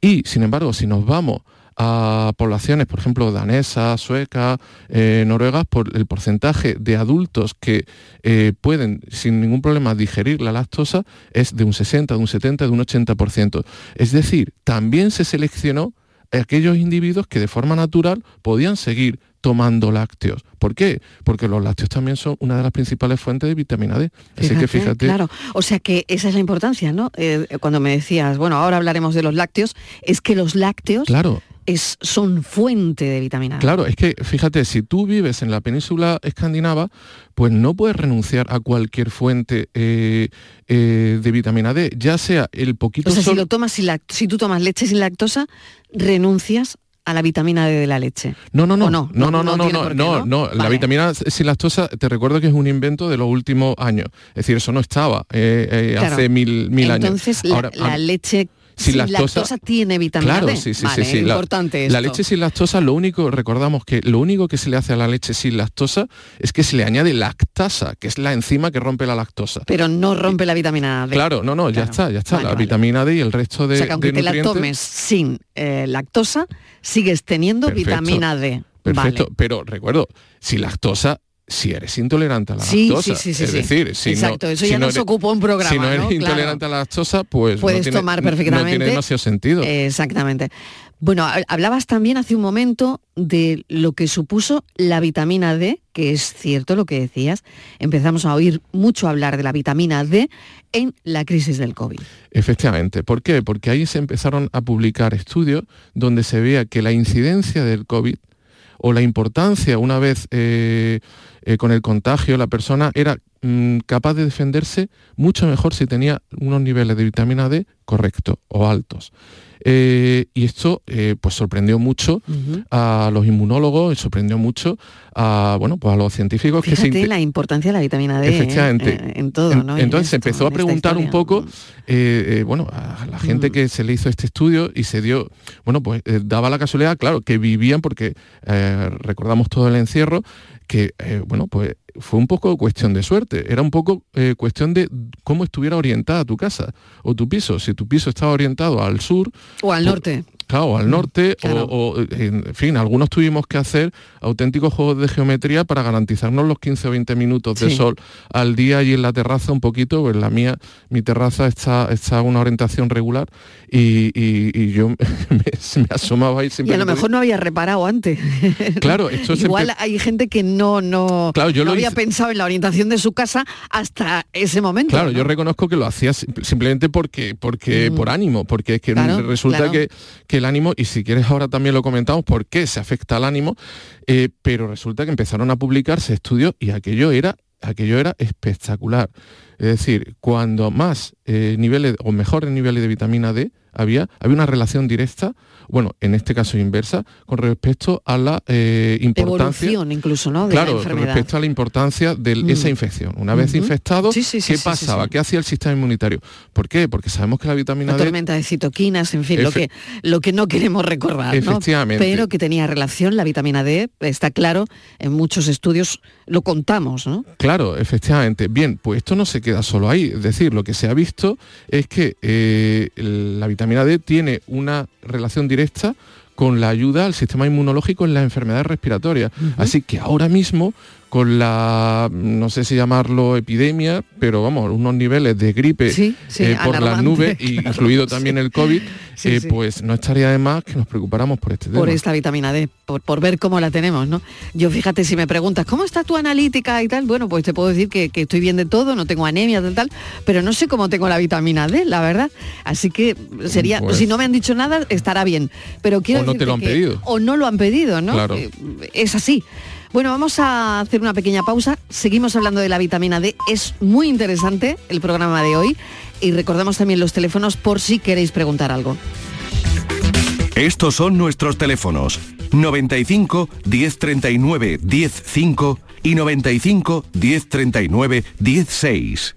Y 0.00 0.22
sin 0.24 0.42
embargo, 0.42 0.72
si 0.72 0.86
nos 0.86 1.04
vamos 1.04 1.42
a 1.76 2.32
poblaciones, 2.36 2.86
por 2.86 2.98
ejemplo, 2.98 3.32
danesas, 3.32 4.00
suecas, 4.00 4.58
eh, 4.88 5.24
noruegas, 5.26 5.64
por 5.68 5.96
el 5.96 6.06
porcentaje 6.06 6.76
de 6.78 6.96
adultos 6.96 7.54
que 7.58 7.84
eh, 8.22 8.52
pueden 8.60 9.00
sin 9.10 9.40
ningún 9.40 9.60
problema 9.60 9.94
digerir 9.94 10.40
la 10.40 10.52
lactosa 10.52 11.04
es 11.32 11.56
de 11.56 11.64
un 11.64 11.72
60, 11.72 12.14
de 12.14 12.20
un 12.20 12.28
70, 12.28 12.66
de 12.66 12.70
un 12.70 12.80
80%. 12.80 13.64
Es 13.96 14.12
decir, 14.12 14.54
también 14.62 15.10
se 15.10 15.24
seleccionó 15.24 15.94
aquellos 16.30 16.76
individuos 16.76 17.26
que 17.26 17.40
de 17.40 17.48
forma 17.48 17.76
natural 17.76 18.24
podían 18.42 18.76
seguir 18.76 19.18
tomando 19.44 19.92
lácteos. 19.92 20.42
¿Por 20.58 20.74
qué? 20.74 21.02
Porque 21.22 21.48
los 21.48 21.62
lácteos 21.62 21.90
también 21.90 22.16
son 22.16 22.36
una 22.38 22.56
de 22.56 22.62
las 22.62 22.72
principales 22.72 23.20
fuentes 23.20 23.46
de 23.46 23.54
vitamina 23.54 23.98
D. 23.98 24.08
Así 24.38 24.56
que 24.56 24.66
fíjate. 24.66 25.04
Claro, 25.04 25.28
o 25.52 25.60
sea 25.60 25.78
que 25.80 26.06
esa 26.08 26.28
es 26.28 26.34
la 26.34 26.40
importancia, 26.40 26.94
¿no? 26.94 27.10
Eh, 27.18 27.46
cuando 27.60 27.78
me 27.78 27.90
decías, 27.90 28.38
bueno, 28.38 28.56
ahora 28.56 28.78
hablaremos 28.78 29.14
de 29.14 29.22
los 29.22 29.34
lácteos, 29.34 29.76
es 30.00 30.22
que 30.22 30.34
los 30.34 30.54
lácteos 30.54 31.06
claro. 31.06 31.42
Es, 31.66 31.98
son 32.00 32.42
fuente 32.42 33.04
de 33.04 33.20
vitamina 33.20 33.56
D. 33.56 33.60
Claro, 33.60 33.84
es 33.84 33.96
que 33.96 34.14
fíjate, 34.22 34.64
si 34.64 34.82
tú 34.82 35.06
vives 35.06 35.42
en 35.42 35.50
la 35.50 35.60
península 35.60 36.18
escandinava, 36.22 36.88
pues 37.34 37.52
no 37.52 37.74
puedes 37.74 37.96
renunciar 37.96 38.46
a 38.48 38.60
cualquier 38.60 39.10
fuente 39.10 39.68
eh, 39.74 40.28
eh, 40.68 41.20
de 41.22 41.30
vitamina 41.32 41.74
D, 41.74 41.90
ya 41.98 42.16
sea 42.16 42.48
el 42.52 42.76
poquito. 42.76 43.10
O 43.10 43.12
sea, 43.12 43.22
si 43.22 43.34
lo 43.34 43.44
tomas, 43.44 43.72
si, 43.72 43.86
si 44.08 44.26
tú 44.26 44.38
tomas 44.38 44.62
leche 44.62 44.86
sin 44.86 45.00
lactosa, 45.00 45.46
renuncias 45.92 46.78
a 47.04 47.14
la 47.14 47.22
vitamina 47.22 47.66
D 47.66 47.74
de 47.74 47.86
la 47.86 47.98
leche. 47.98 48.34
No, 48.52 48.66
no, 48.66 48.76
no, 48.76 48.90
no, 48.90 49.10
no, 49.12 49.30
no, 49.30 49.42
no, 49.42 49.56
no, 49.56 49.94
no, 49.94 50.26
no, 50.26 50.50
la 50.52 50.68
vitamina 50.68 51.12
sin 51.14 51.46
lactosa, 51.46 51.88
te 51.88 52.08
recuerdo 52.08 52.40
que 52.40 52.46
es 52.46 52.52
un 52.52 52.66
invento 52.66 53.08
de 53.08 53.16
los 53.16 53.28
últimos 53.28 53.74
años. 53.78 54.06
Es 54.30 54.46
decir, 54.46 54.56
eso 54.56 54.72
no 54.72 54.80
estaba 54.80 55.26
eh, 55.32 55.94
eh, 55.94 55.98
hace 55.98 56.28
mil, 56.28 56.70
mil 56.70 56.90
años. 56.90 57.04
Entonces, 57.04 57.44
la, 57.44 57.70
la 57.74 57.98
leche 57.98 58.48
sin, 58.76 58.96
lactosa, 58.98 59.58
tiene 59.58 59.98
vitamina 59.98 60.32
claro, 60.32 60.46
D. 60.46 60.56
Sí, 60.56 60.74
sí, 60.74 60.86
sí, 61.04 61.18
importante 61.18 61.88
la, 61.88 62.00
la, 62.00 62.08
leche 62.08 62.24
sin 62.24 62.40
lactosa, 62.40 62.80
lo 62.80 62.92
único, 62.92 63.30
recordamos 63.30 63.84
que 63.84 64.00
lo 64.02 64.18
único 64.18 64.48
que 64.48 64.56
se 64.56 64.70
le 64.70 64.76
hace 64.76 64.92
a 64.92 64.96
la 64.96 65.08
leche 65.08 65.34
sin 65.34 65.56
lactosa 65.56 66.06
es 66.38 66.52
que 66.52 66.62
se 66.62 66.76
le 66.76 66.84
añade 66.84 67.14
lactasa, 67.14 67.94
que 67.96 68.08
es 68.08 68.18
la 68.18 68.32
enzima 68.32 68.70
que 68.70 68.80
rompe 68.80 69.06
la 69.06 69.14
lactosa. 69.14 69.62
Pero 69.66 69.88
no 69.88 70.14
rompe 70.14 70.46
la 70.46 70.54
vitamina 70.54 71.06
D. 71.06 71.14
Claro, 71.14 71.42
no, 71.42 71.54
no, 71.54 71.70
ya 71.70 71.84
está, 71.84 72.10
ya 72.10 72.18
está. 72.18 72.42
la 72.42 72.54
vitamina 72.54 73.04
D 73.04 73.16
y 73.16 73.20
el 73.20 73.32
resto 73.32 73.66
de. 73.66 73.74
O 73.74 73.78
sea, 73.78 73.86
que 73.86 73.92
aunque 73.92 74.12
te 74.12 74.22
la 74.22 74.42
tomes 74.42 74.78
sin 74.78 75.38
eh, 75.54 75.86
lactosa, 75.86 76.46
sigues 76.80 77.24
teniendo 77.24 77.70
vitamina 77.70 78.36
D. 78.36 78.62
Perfecto, 78.82 79.28
pero 79.34 79.64
recuerdo, 79.64 80.08
si 80.40 80.58
lactosa 80.58 81.20
si 81.46 81.72
eres 81.72 81.98
intolerante 81.98 82.54
a 82.54 82.56
la 82.56 82.64
lactosa. 82.64 83.12
es 83.12 83.52
decir, 83.52 83.94
si 83.94 84.10
Exacto, 84.10 84.48
eso 84.48 84.64
ya 84.66 84.78
nos 84.78 84.96
ocupó 84.96 85.32
un 85.32 85.40
programa. 85.40 85.70
Si 85.70 85.78
no 85.78 85.90
eres 85.90 86.10
intolerante 86.10 86.64
a 86.64 86.68
la 86.68 86.78
lactosa, 86.78 87.24
pues 87.24 87.60
puedes 87.60 87.90
tomar 87.90 88.22
perfectamente. 88.22 88.64
No 88.64 88.76
tiene 88.78 88.84
demasiado 88.86 89.18
sentido. 89.18 89.62
Exactamente. 89.62 90.48
Bueno, 91.00 91.26
hablabas 91.48 91.84
también 91.86 92.16
hace 92.16 92.34
un 92.34 92.40
momento 92.40 93.02
de 93.14 93.64
lo 93.68 93.92
que 93.92 94.08
supuso 94.08 94.64
la 94.76 95.00
vitamina 95.00 95.54
D, 95.54 95.82
que 95.92 96.12
es 96.12 96.32
cierto 96.32 96.76
lo 96.76 96.86
que 96.86 96.98
decías. 96.98 97.44
Empezamos 97.78 98.24
a 98.24 98.34
oír 98.34 98.62
mucho 98.72 99.06
hablar 99.06 99.36
de 99.36 99.42
la 99.42 99.52
vitamina 99.52 100.02
D 100.04 100.30
en 100.72 100.94
la 101.02 101.26
crisis 101.26 101.58
del 101.58 101.74
COVID. 101.74 102.00
Efectivamente. 102.30 103.02
¿Por 103.02 103.20
qué? 103.20 103.42
Porque 103.42 103.68
ahí 103.68 103.84
se 103.84 103.98
empezaron 103.98 104.48
a 104.52 104.62
publicar 104.62 105.12
estudios 105.12 105.64
donde 105.92 106.22
se 106.22 106.40
veía 106.40 106.64
que 106.64 106.80
la 106.80 106.92
incidencia 106.92 107.64
del 107.64 107.84
COVID 107.84 108.16
o 108.78 108.92
la 108.92 109.02
importancia 109.02 109.78
una 109.78 109.98
vez 109.98 110.26
eh, 110.30 111.00
eh, 111.42 111.56
con 111.56 111.72
el 111.72 111.82
contagio 111.82 112.36
la 112.36 112.46
persona 112.46 112.90
era 112.94 113.16
mm, 113.44 113.78
capaz 113.86 114.14
de 114.14 114.24
defenderse 114.24 114.88
mucho 115.16 115.46
mejor 115.46 115.74
si 115.74 115.86
tenía 115.86 116.22
unos 116.38 116.60
niveles 116.60 116.96
de 116.96 117.04
vitamina 117.04 117.48
D 117.48 117.66
correctos 117.84 118.36
o 118.48 118.68
altos. 118.68 119.12
Eh, 119.66 120.26
y 120.34 120.44
esto 120.44 120.82
eh, 120.86 121.16
pues 121.18 121.34
sorprendió 121.34 121.78
mucho 121.78 122.20
a 122.70 123.10
los 123.10 123.26
inmunólogos, 123.26 123.94
y 123.94 123.96
sorprendió 123.96 124.36
mucho 124.36 124.76
a, 125.14 125.56
bueno, 125.58 125.78
pues 125.78 125.94
a 125.94 125.96
los 125.96 126.12
científicos 126.12 126.62
que 126.62 126.76
se... 126.76 127.06
la 127.06 127.18
importancia 127.18 127.70
de 127.70 127.72
la 127.72 127.80
vitamina 127.80 128.20
D 128.20 128.28
Efectivamente. 128.28 129.18
en 129.18 129.32
todo, 129.32 129.54
¿no? 129.54 129.78
Entonces 129.78 130.10
se 130.10 130.16
empezó 130.16 130.46
a 130.46 130.50
preguntar 130.50 130.98
un 130.98 131.08
poco, 131.08 131.46
bueno, 132.44 132.68
a 132.70 133.06
la 133.10 133.18
gente 133.18 133.50
que 133.50 133.68
se 133.70 133.84
le 133.84 133.94
hizo 133.94 134.10
este 134.10 134.26
estudio 134.26 134.70
y 134.74 134.84
se 134.84 135.00
dio, 135.00 135.30
bueno, 135.64 135.82
pues 135.82 136.02
daba 136.24 136.50
la 136.50 136.58
casualidad, 136.58 136.98
claro, 136.98 137.22
que 137.22 137.38
vivían, 137.38 137.80
porque 137.80 138.14
recordamos 138.98 139.48
todo 139.48 139.68
el 139.68 139.76
encierro, 139.76 140.22
que, 140.66 140.92
bueno, 141.26 141.46
pues 141.46 141.74
fue 141.98 142.18
un 142.18 142.26
poco 142.26 142.56
cuestión 142.56 142.94
de 142.94 143.02
suerte, 143.02 143.52
era 143.52 143.62
un 143.62 143.70
poco 143.70 144.04
eh, 144.14 144.34
cuestión 144.36 144.74
de 144.74 144.88
cómo 145.22 145.44
estuviera 145.44 145.76
orientada 145.76 146.24
tu 146.24 146.36
casa 146.36 146.72
o 147.02 147.14
tu 147.14 147.28
piso. 147.28 147.58
Si 147.58 147.74
tu 147.74 147.86
piso 147.86 148.10
estaba 148.10 148.32
orientado 148.32 148.82
al 148.82 149.00
sur... 149.00 149.30
O 149.62 149.72
al 149.72 149.84
norte. 149.84 150.24
Claro, 150.46 150.76
al 150.76 150.90
norte, 150.90 151.36
o, 151.42 151.96
en 152.10 152.54
fin, 152.54 152.76
algunos 152.76 153.08
tuvimos 153.08 153.46
que 153.46 153.58
hacer 153.58 153.92
auténticos 154.20 154.72
juegos 154.72 154.98
de 154.98 155.08
geometría 155.08 155.64
para 155.64 155.82
garantizarnos 155.82 156.46
los 156.46 156.58
15 156.58 156.88
o 156.88 156.90
20 156.90 157.16
minutos 157.16 157.60
de 157.60 157.70
sol 157.70 157.96
al 158.32 158.56
día 158.56 158.82
y 158.82 158.92
en 158.92 159.02
la 159.02 159.12
terraza 159.12 159.52
un 159.52 159.60
poquito, 159.60 160.02
pues 160.02 160.16
la 160.16 160.30
mía, 160.30 160.56
mi 160.90 161.02
terraza 161.02 161.46
está, 161.46 161.88
está 161.90 162.18
a 162.18 162.22
una 162.22 162.40
orientación 162.40 162.90
regular 162.90 163.28
y, 163.70 164.72
yo 164.72 164.88
me, 165.30 165.44
asomaba 165.90 166.42
ahí 166.42 166.50
siempre. 166.50 166.74
Y 166.74 166.76
a 166.76 166.78
lo 166.78 166.86
mejor 166.86 167.10
no 167.10 167.18
había 167.18 167.36
reparado 167.36 167.86
antes. 167.86 168.18
Claro, 168.80 169.08
esto 169.08 169.34
Igual 169.34 169.72
hay 169.78 169.98
gente 169.98 170.28
que 170.28 170.42
no, 170.42 170.80
no, 170.80 171.30
claro, 171.32 171.50
yo 171.50 171.64
no 171.64 171.72
había 171.72 171.90
pensado 171.90 172.30
en 172.30 172.38
la 172.38 172.44
orientación 172.44 172.88
de 172.88 172.98
su 172.98 173.12
casa 173.12 173.44
hasta 173.70 174.26
ese 174.32 174.60
momento. 174.60 174.90
Claro, 174.90 175.10
yo 175.10 175.24
reconozco 175.24 175.68
que 175.68 175.76
lo 175.76 175.86
hacía 175.86 176.12
simplemente 176.12 176.88
porque, 176.88 177.34
porque 177.34 177.90
mm. 177.90 177.94
por 177.94 178.10
ánimo, 178.10 178.44
porque 178.44 178.76
es 178.76 178.80
que 178.80 178.94
resulta 178.94 179.70
que 179.70 179.88
que 180.26 180.33
el 180.34 180.44
ánimo, 180.44 180.72
y 180.76 180.84
si 180.86 181.04
quieres 181.04 181.30
ahora 181.30 181.48
también 181.48 181.74
lo 181.74 181.82
comentamos, 181.82 182.24
por 182.24 182.46
qué 182.46 182.66
se 182.66 182.80
afecta 182.80 183.16
al 183.16 183.24
ánimo, 183.24 183.56
eh, 184.06 184.28
pero 184.42 184.66
resulta 184.66 185.04
que 185.04 185.10
empezaron 185.10 185.50
a 185.50 185.56
publicarse 185.56 186.14
estudios 186.14 186.54
y 186.58 186.70
aquello 186.70 187.10
era, 187.10 187.36
aquello 187.60 187.98
era 187.98 188.14
espectacular. 188.18 189.10
Es 189.64 189.78
decir, 189.78 190.16
cuando 190.20 190.70
más 190.70 191.14
eh, 191.24 191.56
niveles 191.58 191.96
o 192.04 192.12
mejores 192.12 192.50
niveles 192.50 192.82
de 192.82 192.88
vitamina 192.88 193.32
D 193.32 193.50
había, 193.72 194.10
había 194.20 194.34
una 194.34 194.44
relación 194.44 194.88
directa 194.88 195.34
bueno, 195.68 195.96
en 196.00 196.14
este 196.14 196.34
caso 196.34 196.58
inversa, 196.58 197.04
con 197.26 197.38
respecto 197.38 198.02
a 198.04 198.18
la 198.18 198.42
eh, 198.46 198.98
importancia... 199.00 199.66
Evolución 199.66 199.92
incluso, 199.92 200.30
¿no? 200.30 200.48
De 200.48 200.52
claro, 200.52 200.82
con 200.82 200.98
respecto 200.98 201.36
a 201.36 201.40
la 201.40 201.46
importancia 201.46 202.14
de 202.14 202.36
mm. 202.36 202.50
esa 202.50 202.68
infección. 202.68 203.14
Una 203.16 203.34
vez 203.34 203.54
infectado, 203.54 204.10
¿qué 204.10 204.58
pasaba? 204.62 205.08
¿Qué 205.08 205.18
hacía 205.18 205.38
el 205.38 205.44
sistema 205.44 205.74
inmunitario? 205.74 206.20
¿Por 206.52 206.68
qué? 206.68 206.88
Porque 206.88 207.10
sabemos 207.10 207.38
que 207.38 207.48
la 207.48 207.54
vitamina 207.54 207.92
la 207.92 207.98
D... 207.98 208.04
tormenta 208.04 208.34
de 208.34 208.42
citoquinas, 208.42 209.14
en 209.14 209.24
fin, 209.24 209.42
lo 209.42 209.50
que, 209.50 209.70
lo 210.02 210.20
que 210.20 210.32
no 210.32 210.46
queremos 210.46 210.84
recordar, 210.84 211.34
Efectivamente. 211.34 212.04
Pero 212.04 212.28
que 212.28 212.38
tenía 212.38 212.66
relación 212.66 213.16
la 213.16 213.24
vitamina 213.24 213.64
D, 213.64 213.90
está 214.00 214.30
claro, 214.30 214.66
en 214.98 215.12
muchos 215.12 215.48
estudios 215.48 216.00
lo 216.26 216.42
contamos, 216.42 217.06
¿no? 217.06 217.24
Claro, 217.38 217.76
efectivamente. 217.76 218.48
Bien, 218.48 218.78
pues 218.80 218.98
esto 218.98 219.16
no 219.16 219.26
se 219.26 219.40
queda 219.40 219.53
solo 219.62 219.88
ahí. 219.88 220.12
Es 220.14 220.22
decir, 220.22 220.54
lo 220.54 220.64
que 220.64 220.74
se 220.74 220.88
ha 220.88 220.94
visto 220.94 221.38
es 221.68 221.86
que 221.86 222.16
eh, 222.22 222.88
la 222.96 223.46
vitamina 223.46 223.84
D 223.84 223.98
tiene 223.98 224.42
una 224.46 224.86
relación 225.02 225.48
directa 225.48 225.94
con 226.34 226.60
la 226.60 226.68
ayuda 226.68 227.06
al 227.06 227.14
sistema 227.14 227.46
inmunológico 227.46 228.04
en 228.04 228.14
las 228.14 228.24
enfermedades 228.24 228.66
respiratorias. 228.66 229.30
Así 229.56 229.82
que 229.82 230.00
ahora 230.00 230.28
mismo 230.28 230.74
con 231.14 231.38
la, 231.38 232.10
no 232.10 232.50
sé 232.50 232.64
si 232.64 232.74
llamarlo 232.74 233.36
epidemia, 233.36 234.02
pero 234.18 234.42
vamos, 234.42 234.68
unos 234.68 234.94
niveles 234.94 235.38
de 235.38 235.52
gripe 235.52 235.92
eh, 235.96 236.56
por 236.64 236.82
las 236.82 237.04
nubes, 237.04 237.36
incluido 237.40 238.08
también 238.08 238.36
el 238.36 238.50
COVID, 238.50 238.82
eh, 239.22 239.40
pues 239.48 239.84
no 239.84 239.94
estaría 239.94 240.30
de 240.30 240.38
más 240.38 240.64
que 240.64 240.74
nos 240.74 240.88
preocupáramos 240.88 241.38
por 241.38 241.52
este 241.52 241.66
tema. 241.66 241.78
Por 241.78 241.88
esta 241.88 242.10
vitamina 242.10 242.52
D, 242.52 242.68
por, 242.84 243.20
ver 243.20 243.38
cómo 243.38 243.60
la 243.60 243.70
tenemos, 243.70 244.08
¿no? 244.08 244.22
Yo 244.54 244.70
fíjate, 244.70 245.04
si 245.04 245.14
me 245.14 245.28
preguntas, 245.28 245.66
¿cómo 245.66 245.84
está 245.84 246.02
tu 246.02 246.16
analítica 246.16 246.82
y 246.82 246.88
tal? 246.88 247.04
Bueno, 247.04 247.28
pues 247.28 247.44
te 247.44 247.54
puedo 247.54 247.68
decir 247.68 247.88
que, 247.88 248.10
estoy 248.12 248.40
bien 248.40 248.56
de 248.56 248.64
todo, 248.64 248.96
no 248.96 249.06
tengo 249.06 249.24
anemia, 249.24 249.62
tal, 249.62 249.74
tal, 249.76 249.92
pero 250.24 250.42
no 250.42 250.52
sé 250.52 250.66
cómo 250.66 250.88
tengo 250.88 251.08
la 251.08 251.18
vitamina 251.18 251.68
D, 251.68 251.84
la 251.84 252.00
verdad. 252.00 252.32
Así 252.64 252.90
que 252.90 253.14
sería, 253.46 253.78
pues 253.78 253.98
si 253.98 254.08
no 254.08 254.18
me 254.18 254.24
han 254.24 254.32
dicho 254.32 254.52
nada, 254.56 254.84
estará 254.88 255.22
bien. 255.22 255.52
Pero 255.80 256.02
quiero 256.02 256.22
o 256.22 256.24
no 256.24 256.34
te 256.34 256.44
lo 256.44 256.54
han 256.54 256.60
pedido. 256.60 257.00
O 257.04 257.20
no 257.20 257.36
lo 257.36 257.46
han 257.46 257.56
pedido, 257.56 258.00
¿no? 258.00 258.14
Claro. 258.14 258.34
Eh, 258.34 258.50
es 258.94 259.14
así. 259.14 259.44
Bueno, 259.94 260.10
vamos 260.10 260.40
a 260.40 260.80
hacer 260.80 261.00
una 261.00 261.14
pequeña 261.14 261.44
pausa. 261.44 261.78
Seguimos 261.88 262.34
hablando 262.34 262.60
de 262.60 262.68
la 262.68 262.78
vitamina 262.78 263.20
D. 263.20 263.36
Es 263.48 263.76
muy 263.78 264.08
interesante 264.08 264.76
el 264.88 265.00
programa 265.00 265.40
de 265.44 265.54
hoy. 265.54 265.76
Y 266.20 266.32
recordamos 266.32 266.78
también 266.78 266.98
los 266.98 267.12
teléfonos 267.12 267.56
por 267.56 267.78
si 267.78 268.00
queréis 268.00 268.32
preguntar 268.32 268.72
algo. 268.72 268.96
Estos 270.56 270.96
son 270.96 271.16
nuestros 271.16 271.58
teléfonos. 271.58 272.18
95 272.50 273.48
1039 273.66 274.80
105 274.80 275.78
y 276.02 276.16
95 276.16 277.04
1039 277.12 278.24
16. 278.40 279.36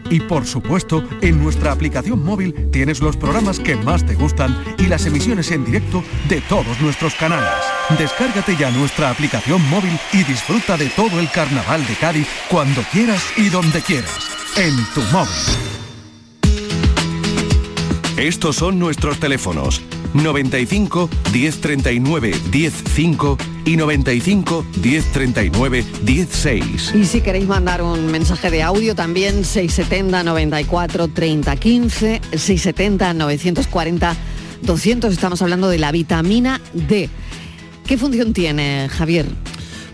Y 0.11 0.19
por 0.19 0.45
supuesto, 0.45 1.03
en 1.21 1.41
nuestra 1.41 1.71
aplicación 1.71 2.23
móvil 2.23 2.69
tienes 2.69 3.01
los 3.01 3.15
programas 3.15 3.59
que 3.61 3.77
más 3.77 4.05
te 4.05 4.13
gustan 4.13 4.61
y 4.77 4.87
las 4.87 5.05
emisiones 5.05 5.49
en 5.51 5.63
directo 5.63 6.03
de 6.27 6.41
todos 6.41 6.81
nuestros 6.81 7.15
canales. 7.15 7.49
Descárgate 7.97 8.57
ya 8.57 8.69
nuestra 8.71 9.09
aplicación 9.09 9.67
móvil 9.69 9.97
y 10.11 10.23
disfruta 10.23 10.75
de 10.75 10.89
todo 10.89 11.17
el 11.19 11.31
carnaval 11.31 11.87
de 11.87 11.95
Cádiz 11.95 12.27
cuando 12.49 12.83
quieras 12.91 13.23
y 13.37 13.47
donde 13.47 13.81
quieras. 13.81 14.29
En 14.57 14.75
tu 14.93 15.01
móvil. 15.13 15.31
Estos 18.17 18.57
son 18.57 18.77
nuestros 18.77 19.17
teléfonos 19.17 19.81
95 20.13 21.09
1039 21.31 22.33
105 22.51 23.37
y 23.65 23.77
95 23.77 24.65
1039 24.83 25.85
16. 26.03 26.93
Y 26.95 27.05
si 27.05 27.21
queréis 27.21 27.47
mandar 27.47 27.81
un 27.81 28.07
mensaje 28.07 28.49
de 28.49 28.63
audio 28.63 28.95
también 28.95 29.45
670 29.45 30.23
94 30.23 31.07
30 31.07 31.55
15 31.55 32.21
670 32.31 33.13
940 33.13 34.15
200 34.61 35.13
estamos 35.13 35.41
hablando 35.41 35.69
de 35.69 35.79
la 35.79 35.91
vitamina 35.91 36.61
D. 36.73 37.09
¿Qué 37.85 37.97
función 37.97 38.33
tiene, 38.33 38.87
Javier? 38.89 39.25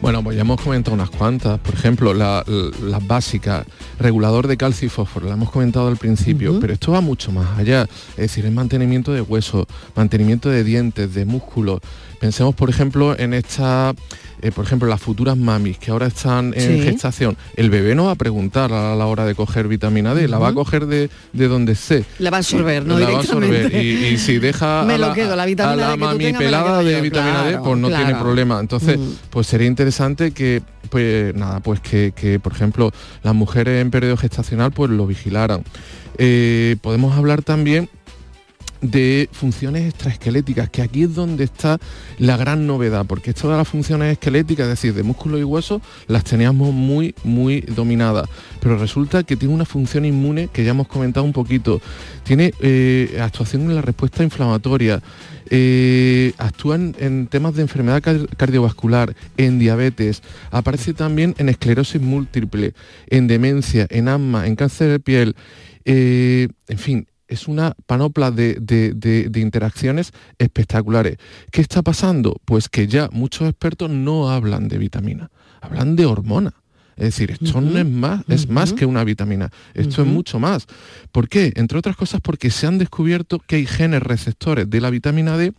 Bueno, 0.02 0.24
pues 0.24 0.36
ya 0.36 0.42
hemos 0.42 0.62
comentado 0.62 0.94
unas 0.94 1.10
cuantas. 1.10 1.60
Por 1.60 1.74
ejemplo, 1.74 2.14
las 2.14 2.48
la, 2.48 3.00
básicas, 3.00 3.66
regulador 4.00 4.48
de 4.48 4.56
calcio 4.56 4.86
y 4.86 4.90
fósforo, 4.90 5.28
la 5.28 5.34
hemos 5.34 5.50
comentado 5.50 5.88
al 5.88 5.98
principio, 5.98 6.60
pero 6.60 6.74
esto 6.74 6.92
va 6.92 7.02
mucho 7.02 7.32
más 7.32 7.58
allá. 7.58 7.88
Es 8.12 8.18
decir, 8.18 8.46
es 8.46 8.52
mantenimiento 8.52 9.12
de 9.12 9.22
huesos, 9.22 9.66
mantenimiento 9.96 10.50
de 10.50 10.64
dientes, 10.64 11.14
de 11.16 11.26
músculos. 11.26 11.82
Pensemos, 12.19 12.56
por 12.56 12.69
ejemplo, 12.69 13.17
en 13.17 13.34
esta 13.34 13.93
eh, 14.41 14.51
por 14.51 14.65
ejemplo, 14.65 14.88
las 14.88 15.01
futuras 15.01 15.36
mamis 15.36 15.80
que 15.80 15.89
ahora 15.89 16.08
están 16.08 16.53
en 16.56 16.84
gestación, 16.84 17.36
el 17.56 17.71
bebé 17.71 17.95
no 17.95 18.06
va 18.06 18.12
a 18.12 18.15
preguntar 18.15 18.71
a 18.71 18.95
la 18.95 19.06
hora 19.08 19.25
de 19.25 19.34
coger 19.34 19.67
vitamina 19.67 20.13
D, 20.13 20.27
la 20.27 20.38
va 20.38 20.49
a 20.49 20.53
coger 20.53 20.86
de, 20.86 21.10
de 21.34 21.47
donde 21.47 21.71
esté. 21.71 22.06
La 22.19 22.30
va 22.30 22.38
a 22.38 22.39
absorber, 22.39 22.86
¿no? 22.86 22.99
La 22.99 23.10
va 23.10 23.17
a 23.17 23.19
absorber. 23.21 23.73
Y, 23.73 24.17
si 24.19 24.38
deja 24.38 24.82
a 24.82 24.86
la, 24.86 25.95
mami 25.97 26.34
pelada 26.34 26.84
de 26.84 27.01
vitamina 27.01 27.43
D, 27.43 27.58
pues 27.58 27.77
no 27.77 27.88
tiene 27.88 28.13
problema. 28.15 28.60
Entonces, 28.60 28.99
pues 29.32 29.47
sería 29.47 29.67
interesante 29.67 30.32
que 30.32 30.62
pues 30.89 31.36
nada, 31.36 31.60
pues 31.60 31.80
que, 31.82 32.39
por 32.41 32.53
ejemplo 32.53 32.91
las 33.23 33.36
mujeres 33.36 33.82
en 33.82 33.91
periodo 33.91 34.17
gestacional 34.17 34.71
pues 34.71 34.91
lo 34.91 35.08
vigilaran. 35.08 35.63
Eh, 36.17 36.77
podemos 36.82 37.17
hablar 37.17 37.41
también 37.41 37.89
de 38.82 39.30
funciones 39.32 39.88
extraesqueléticas, 39.88 40.70
que 40.70 40.82
aquí 40.82 41.04
es 41.04 41.16
donde 41.16 41.44
está 41.44 41.80
la 42.18 42.38
gran 42.38 42.68
novedad, 42.68 43.06
porque 43.06 43.34
todas 43.34 43.58
las 43.58 43.68
funciones 43.68 44.12
esqueléticas, 44.12 44.66
es 44.66 44.70
decir, 44.70 44.94
de 44.94 45.04
músculo 45.04 45.38
y 45.38 45.44
hueso, 45.44 45.82
las 46.08 46.24
teníamos 46.24 46.74
muy, 46.74 47.16
muy 47.24 47.62
dominadas. 47.62 48.30
Pero 48.60 48.78
resulta 48.78 49.24
que 49.24 49.36
tiene 49.36 49.54
una 49.54 49.66
función 49.66 50.06
inmune 50.06 50.48
que 50.48 50.63
ya 50.63 50.72
hemos 50.72 50.88
comentado 50.88 51.26
un 51.26 51.34
poquito. 51.34 51.82
Tiene 52.24 52.54
eh, 52.62 53.20
actuación 53.22 53.63
en 53.63 53.76
la 53.76 53.82
respuesta 53.82 54.24
inflamatoria, 54.24 55.02
eh, 55.50 56.34
actúan 56.38 56.96
en 57.00 57.28
temas 57.28 57.56
de 57.56 57.62
enfermedad 57.62 58.02
cardiovascular, 58.36 59.16
en 59.38 59.60
diabetes, 59.60 60.22
aparece 60.52 60.94
también 60.94 61.36
en 61.38 61.50
esclerosis 61.50 62.02
múltiple, 62.02 62.74
en 63.08 63.28
demencia, 63.28 63.88
en 63.90 64.08
asma, 64.08 64.48
en 64.48 64.56
cáncer 64.56 64.90
de 64.90 65.00
piel, 65.00 65.36
eh, 65.86 66.50
en 66.68 66.78
fin, 66.78 67.08
es 67.28 67.48
una 67.48 67.76
panopla 67.86 68.32
de, 68.32 69.32
interacciones 69.36 70.13
espectaculares. 70.38 71.18
¿Qué 71.52 71.62
está 71.62 71.82
pasando? 71.82 72.38
Pues 72.46 72.70
que 72.70 72.88
ya 72.88 73.10
muchos 73.12 73.48
expertos 73.50 73.90
no 73.90 74.30
hablan 74.30 74.68
de 74.68 74.78
vitamina, 74.78 75.30
hablan 75.62 75.96
de 75.96 76.06
hormona. 76.06 76.54
Es 76.96 77.06
decir, 77.06 77.30
esto 77.30 77.62
no 77.62 77.78
es 77.78 77.86
más, 77.86 78.24
es 78.28 78.50
más 78.50 78.74
que 78.74 78.88
una 78.88 79.04
vitamina, 79.04 79.52
esto 79.76 80.02
es 80.02 80.08
mucho 80.08 80.40
más. 80.40 80.66
¿Por 81.12 81.30
qué? 81.30 81.54
Entre 81.56 81.78
otras 81.78 81.96
cosas 81.96 82.22
porque 82.22 82.50
se 82.50 82.66
han 82.66 82.80
descubierto 82.80 83.38
que 83.38 83.58
hay 83.58 83.68
genes 83.68 84.02
receptores 84.02 84.68
de 84.68 84.82
la 84.82 84.90
vitamina 84.90 85.38
D 85.38 85.54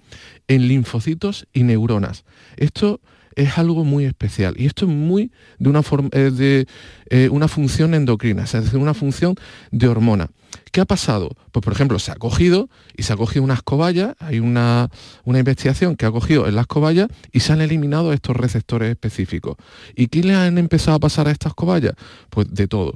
en 0.49 0.67
linfocitos 0.67 1.47
y 1.53 1.63
neuronas. 1.63 2.25
Esto 2.57 3.01
es 3.37 3.57
algo 3.57 3.85
muy 3.85 4.05
especial 4.05 4.55
y 4.59 4.67
esto 4.67 4.87
es 4.87 4.91
muy 4.91 5.31
de 5.61 5.71
una, 5.71 5.85
forma, 5.85 6.09
eh, 6.13 6.33
de, 6.33 6.67
eh, 7.09 7.29
una 7.31 7.47
función 7.47 7.95
endocrina, 7.95 8.43
es 8.43 8.53
decir, 8.53 8.79
una 8.79 8.95
función 8.95 9.37
de 9.71 9.87
hormona. 9.87 10.29
¿Qué 10.71 10.81
ha 10.81 10.85
pasado? 10.85 11.31
Pues 11.53 11.65
por 11.65 11.73
ejemplo, 11.73 11.99
se 11.99 12.11
ha 12.11 12.17
cogido 12.17 12.69
y 12.97 13.03
se 13.03 13.13
ha 13.13 13.17
cogido 13.17 13.45
unas 13.45 13.63
cobayas, 13.63 14.15
hay 14.19 14.41
una, 14.41 14.91
una 15.25 15.39
investigación 15.39 15.97
que 15.97 16.07
ha 16.07 16.11
cogido 16.11 16.47
en 16.47 16.55
las 16.55 16.67
cobayas 16.67 17.09
y 17.33 17.41
se 17.41 17.53
han 17.53 17.61
eliminado 17.61 18.13
estos 18.13 18.37
receptores 18.37 18.91
específicos. 18.91 19.57
¿Y 19.95 20.09
qué 20.09 20.23
le 20.23 20.35
han 20.35 20.59
empezado 20.59 20.97
a 20.97 21.01
pasar 21.01 21.29
a 21.29 21.31
estas 21.31 21.55
cobayas? 21.55 21.95
Pues 22.31 22.53
de 22.53 22.69
todo. 22.69 22.95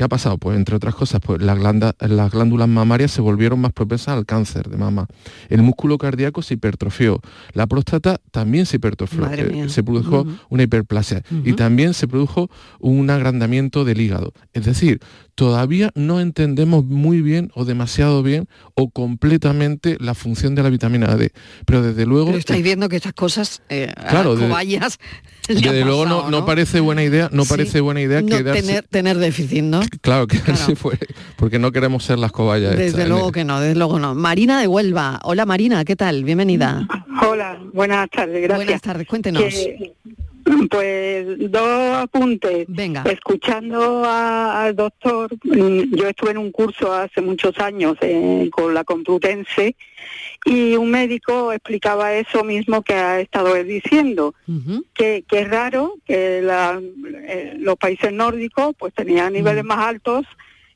¿Qué 0.00 0.04
ha 0.04 0.08
pasado? 0.08 0.38
Pues 0.38 0.56
entre 0.56 0.76
otras 0.76 0.94
cosas, 0.94 1.20
pues 1.20 1.42
las, 1.42 1.58
glándulas 1.58 2.68
mamarias 2.68 3.10
se 3.10 3.20
volvieron 3.20 3.60
más 3.60 3.74
propensas 3.74 4.16
al 4.16 4.24
cáncer 4.24 4.70
de 4.70 4.78
mama. 4.78 5.06
El 5.50 5.60
músculo 5.60 5.98
cardíaco 5.98 6.40
se 6.40 6.54
hipertrofió. 6.54 7.20
La 7.52 7.66
próstata 7.66 8.18
también 8.30 8.64
se 8.64 8.76
hipertrofió. 8.76 9.30
Eh, 9.30 9.68
se 9.68 9.82
produjo 9.82 10.26
una 10.48 10.62
hiperplasia. 10.62 11.22
Y 11.44 11.52
también 11.52 11.92
se 11.92 12.08
produjo 12.08 12.50
un 12.78 13.10
agrandamiento 13.10 13.84
del 13.84 14.00
hígado. 14.00 14.32
Es 14.54 14.64
decir, 14.64 15.00
todavía 15.34 15.90
no 15.94 16.18
entendemos 16.20 16.86
muy 16.86 17.20
bien 17.20 17.50
o 17.54 17.66
demasiado 17.66 18.22
bien 18.22 18.48
o 18.74 18.88
completamente 18.88 19.98
la 20.00 20.14
función 20.14 20.54
de 20.54 20.62
la 20.62 20.70
vitamina 20.70 21.14
D. 21.14 21.30
Pero 21.66 21.82
desde 21.82 22.06
luego... 22.06 22.28
Pero 22.28 22.38
estáis 22.38 22.64
viendo 22.64 22.88
que 22.88 22.96
estas 22.96 23.12
cosas, 23.12 23.60
eh, 23.68 23.92
claro, 24.08 24.34
cobayas, 24.34 24.98
desde 24.98 25.39
luego 25.84 26.06
no, 26.30 26.44
parece 26.44 26.80
buena 26.80 27.02
idea, 27.02 27.28
no 27.32 27.44
parece 27.44 27.80
buena 27.80 28.00
idea 28.00 28.22
tener, 28.22 28.84
tener 28.88 29.18
déficit, 29.18 29.62
¿no? 29.62 29.80
Claro, 30.00 30.26
que 30.26 30.40
claro. 30.40 30.76
fue, 30.76 30.98
porque 31.36 31.58
no 31.58 31.72
queremos 31.72 32.04
ser 32.04 32.18
las 32.18 32.32
cobayas. 32.32 32.76
Desde 32.76 33.08
luego 33.08 33.32
que 33.32 33.44
no, 33.44 33.60
desde 33.60 33.76
luego 33.76 33.98
no. 33.98 34.14
Marina 34.14 34.60
de 34.60 34.66
Huelva. 34.66 35.20
Hola 35.22 35.46
Marina, 35.46 35.84
¿qué 35.84 35.96
tal? 35.96 36.24
Bienvenida. 36.24 36.86
Hola, 37.26 37.58
buenas 37.72 38.08
tardes, 38.10 38.42
gracias. 38.42 38.66
Buenas 38.66 38.82
tardes, 38.82 39.06
cuéntenos. 39.06 39.42
pues 40.70 41.50
dos 41.50 41.96
apuntes. 41.96 42.66
Venga. 42.68 43.02
Escuchando 43.02 44.04
al 44.04 44.74
doctor, 44.74 45.30
mm, 45.44 45.94
yo 45.94 46.08
estuve 46.08 46.30
en 46.30 46.38
un 46.38 46.52
curso 46.52 46.92
hace 46.92 47.20
muchos 47.20 47.58
años 47.58 47.96
eh, 48.00 48.48
con 48.52 48.74
la 48.74 48.84
Complutense 48.84 49.76
y 50.44 50.76
un 50.76 50.90
médico 50.90 51.52
explicaba 51.52 52.14
eso 52.14 52.44
mismo 52.44 52.82
que 52.82 52.94
ha 52.94 53.20
estado 53.20 53.56
él 53.56 53.66
diciendo, 53.66 54.34
que, 54.94 55.24
es 55.30 55.50
raro 55.50 55.94
que 56.06 56.40
eh, 56.42 57.54
los 57.58 57.76
países 57.76 58.12
nórdicos 58.12 58.74
pues 58.78 58.94
tenían 58.94 59.34
niveles 59.34 59.64
más 59.64 59.78
altos 59.78 60.26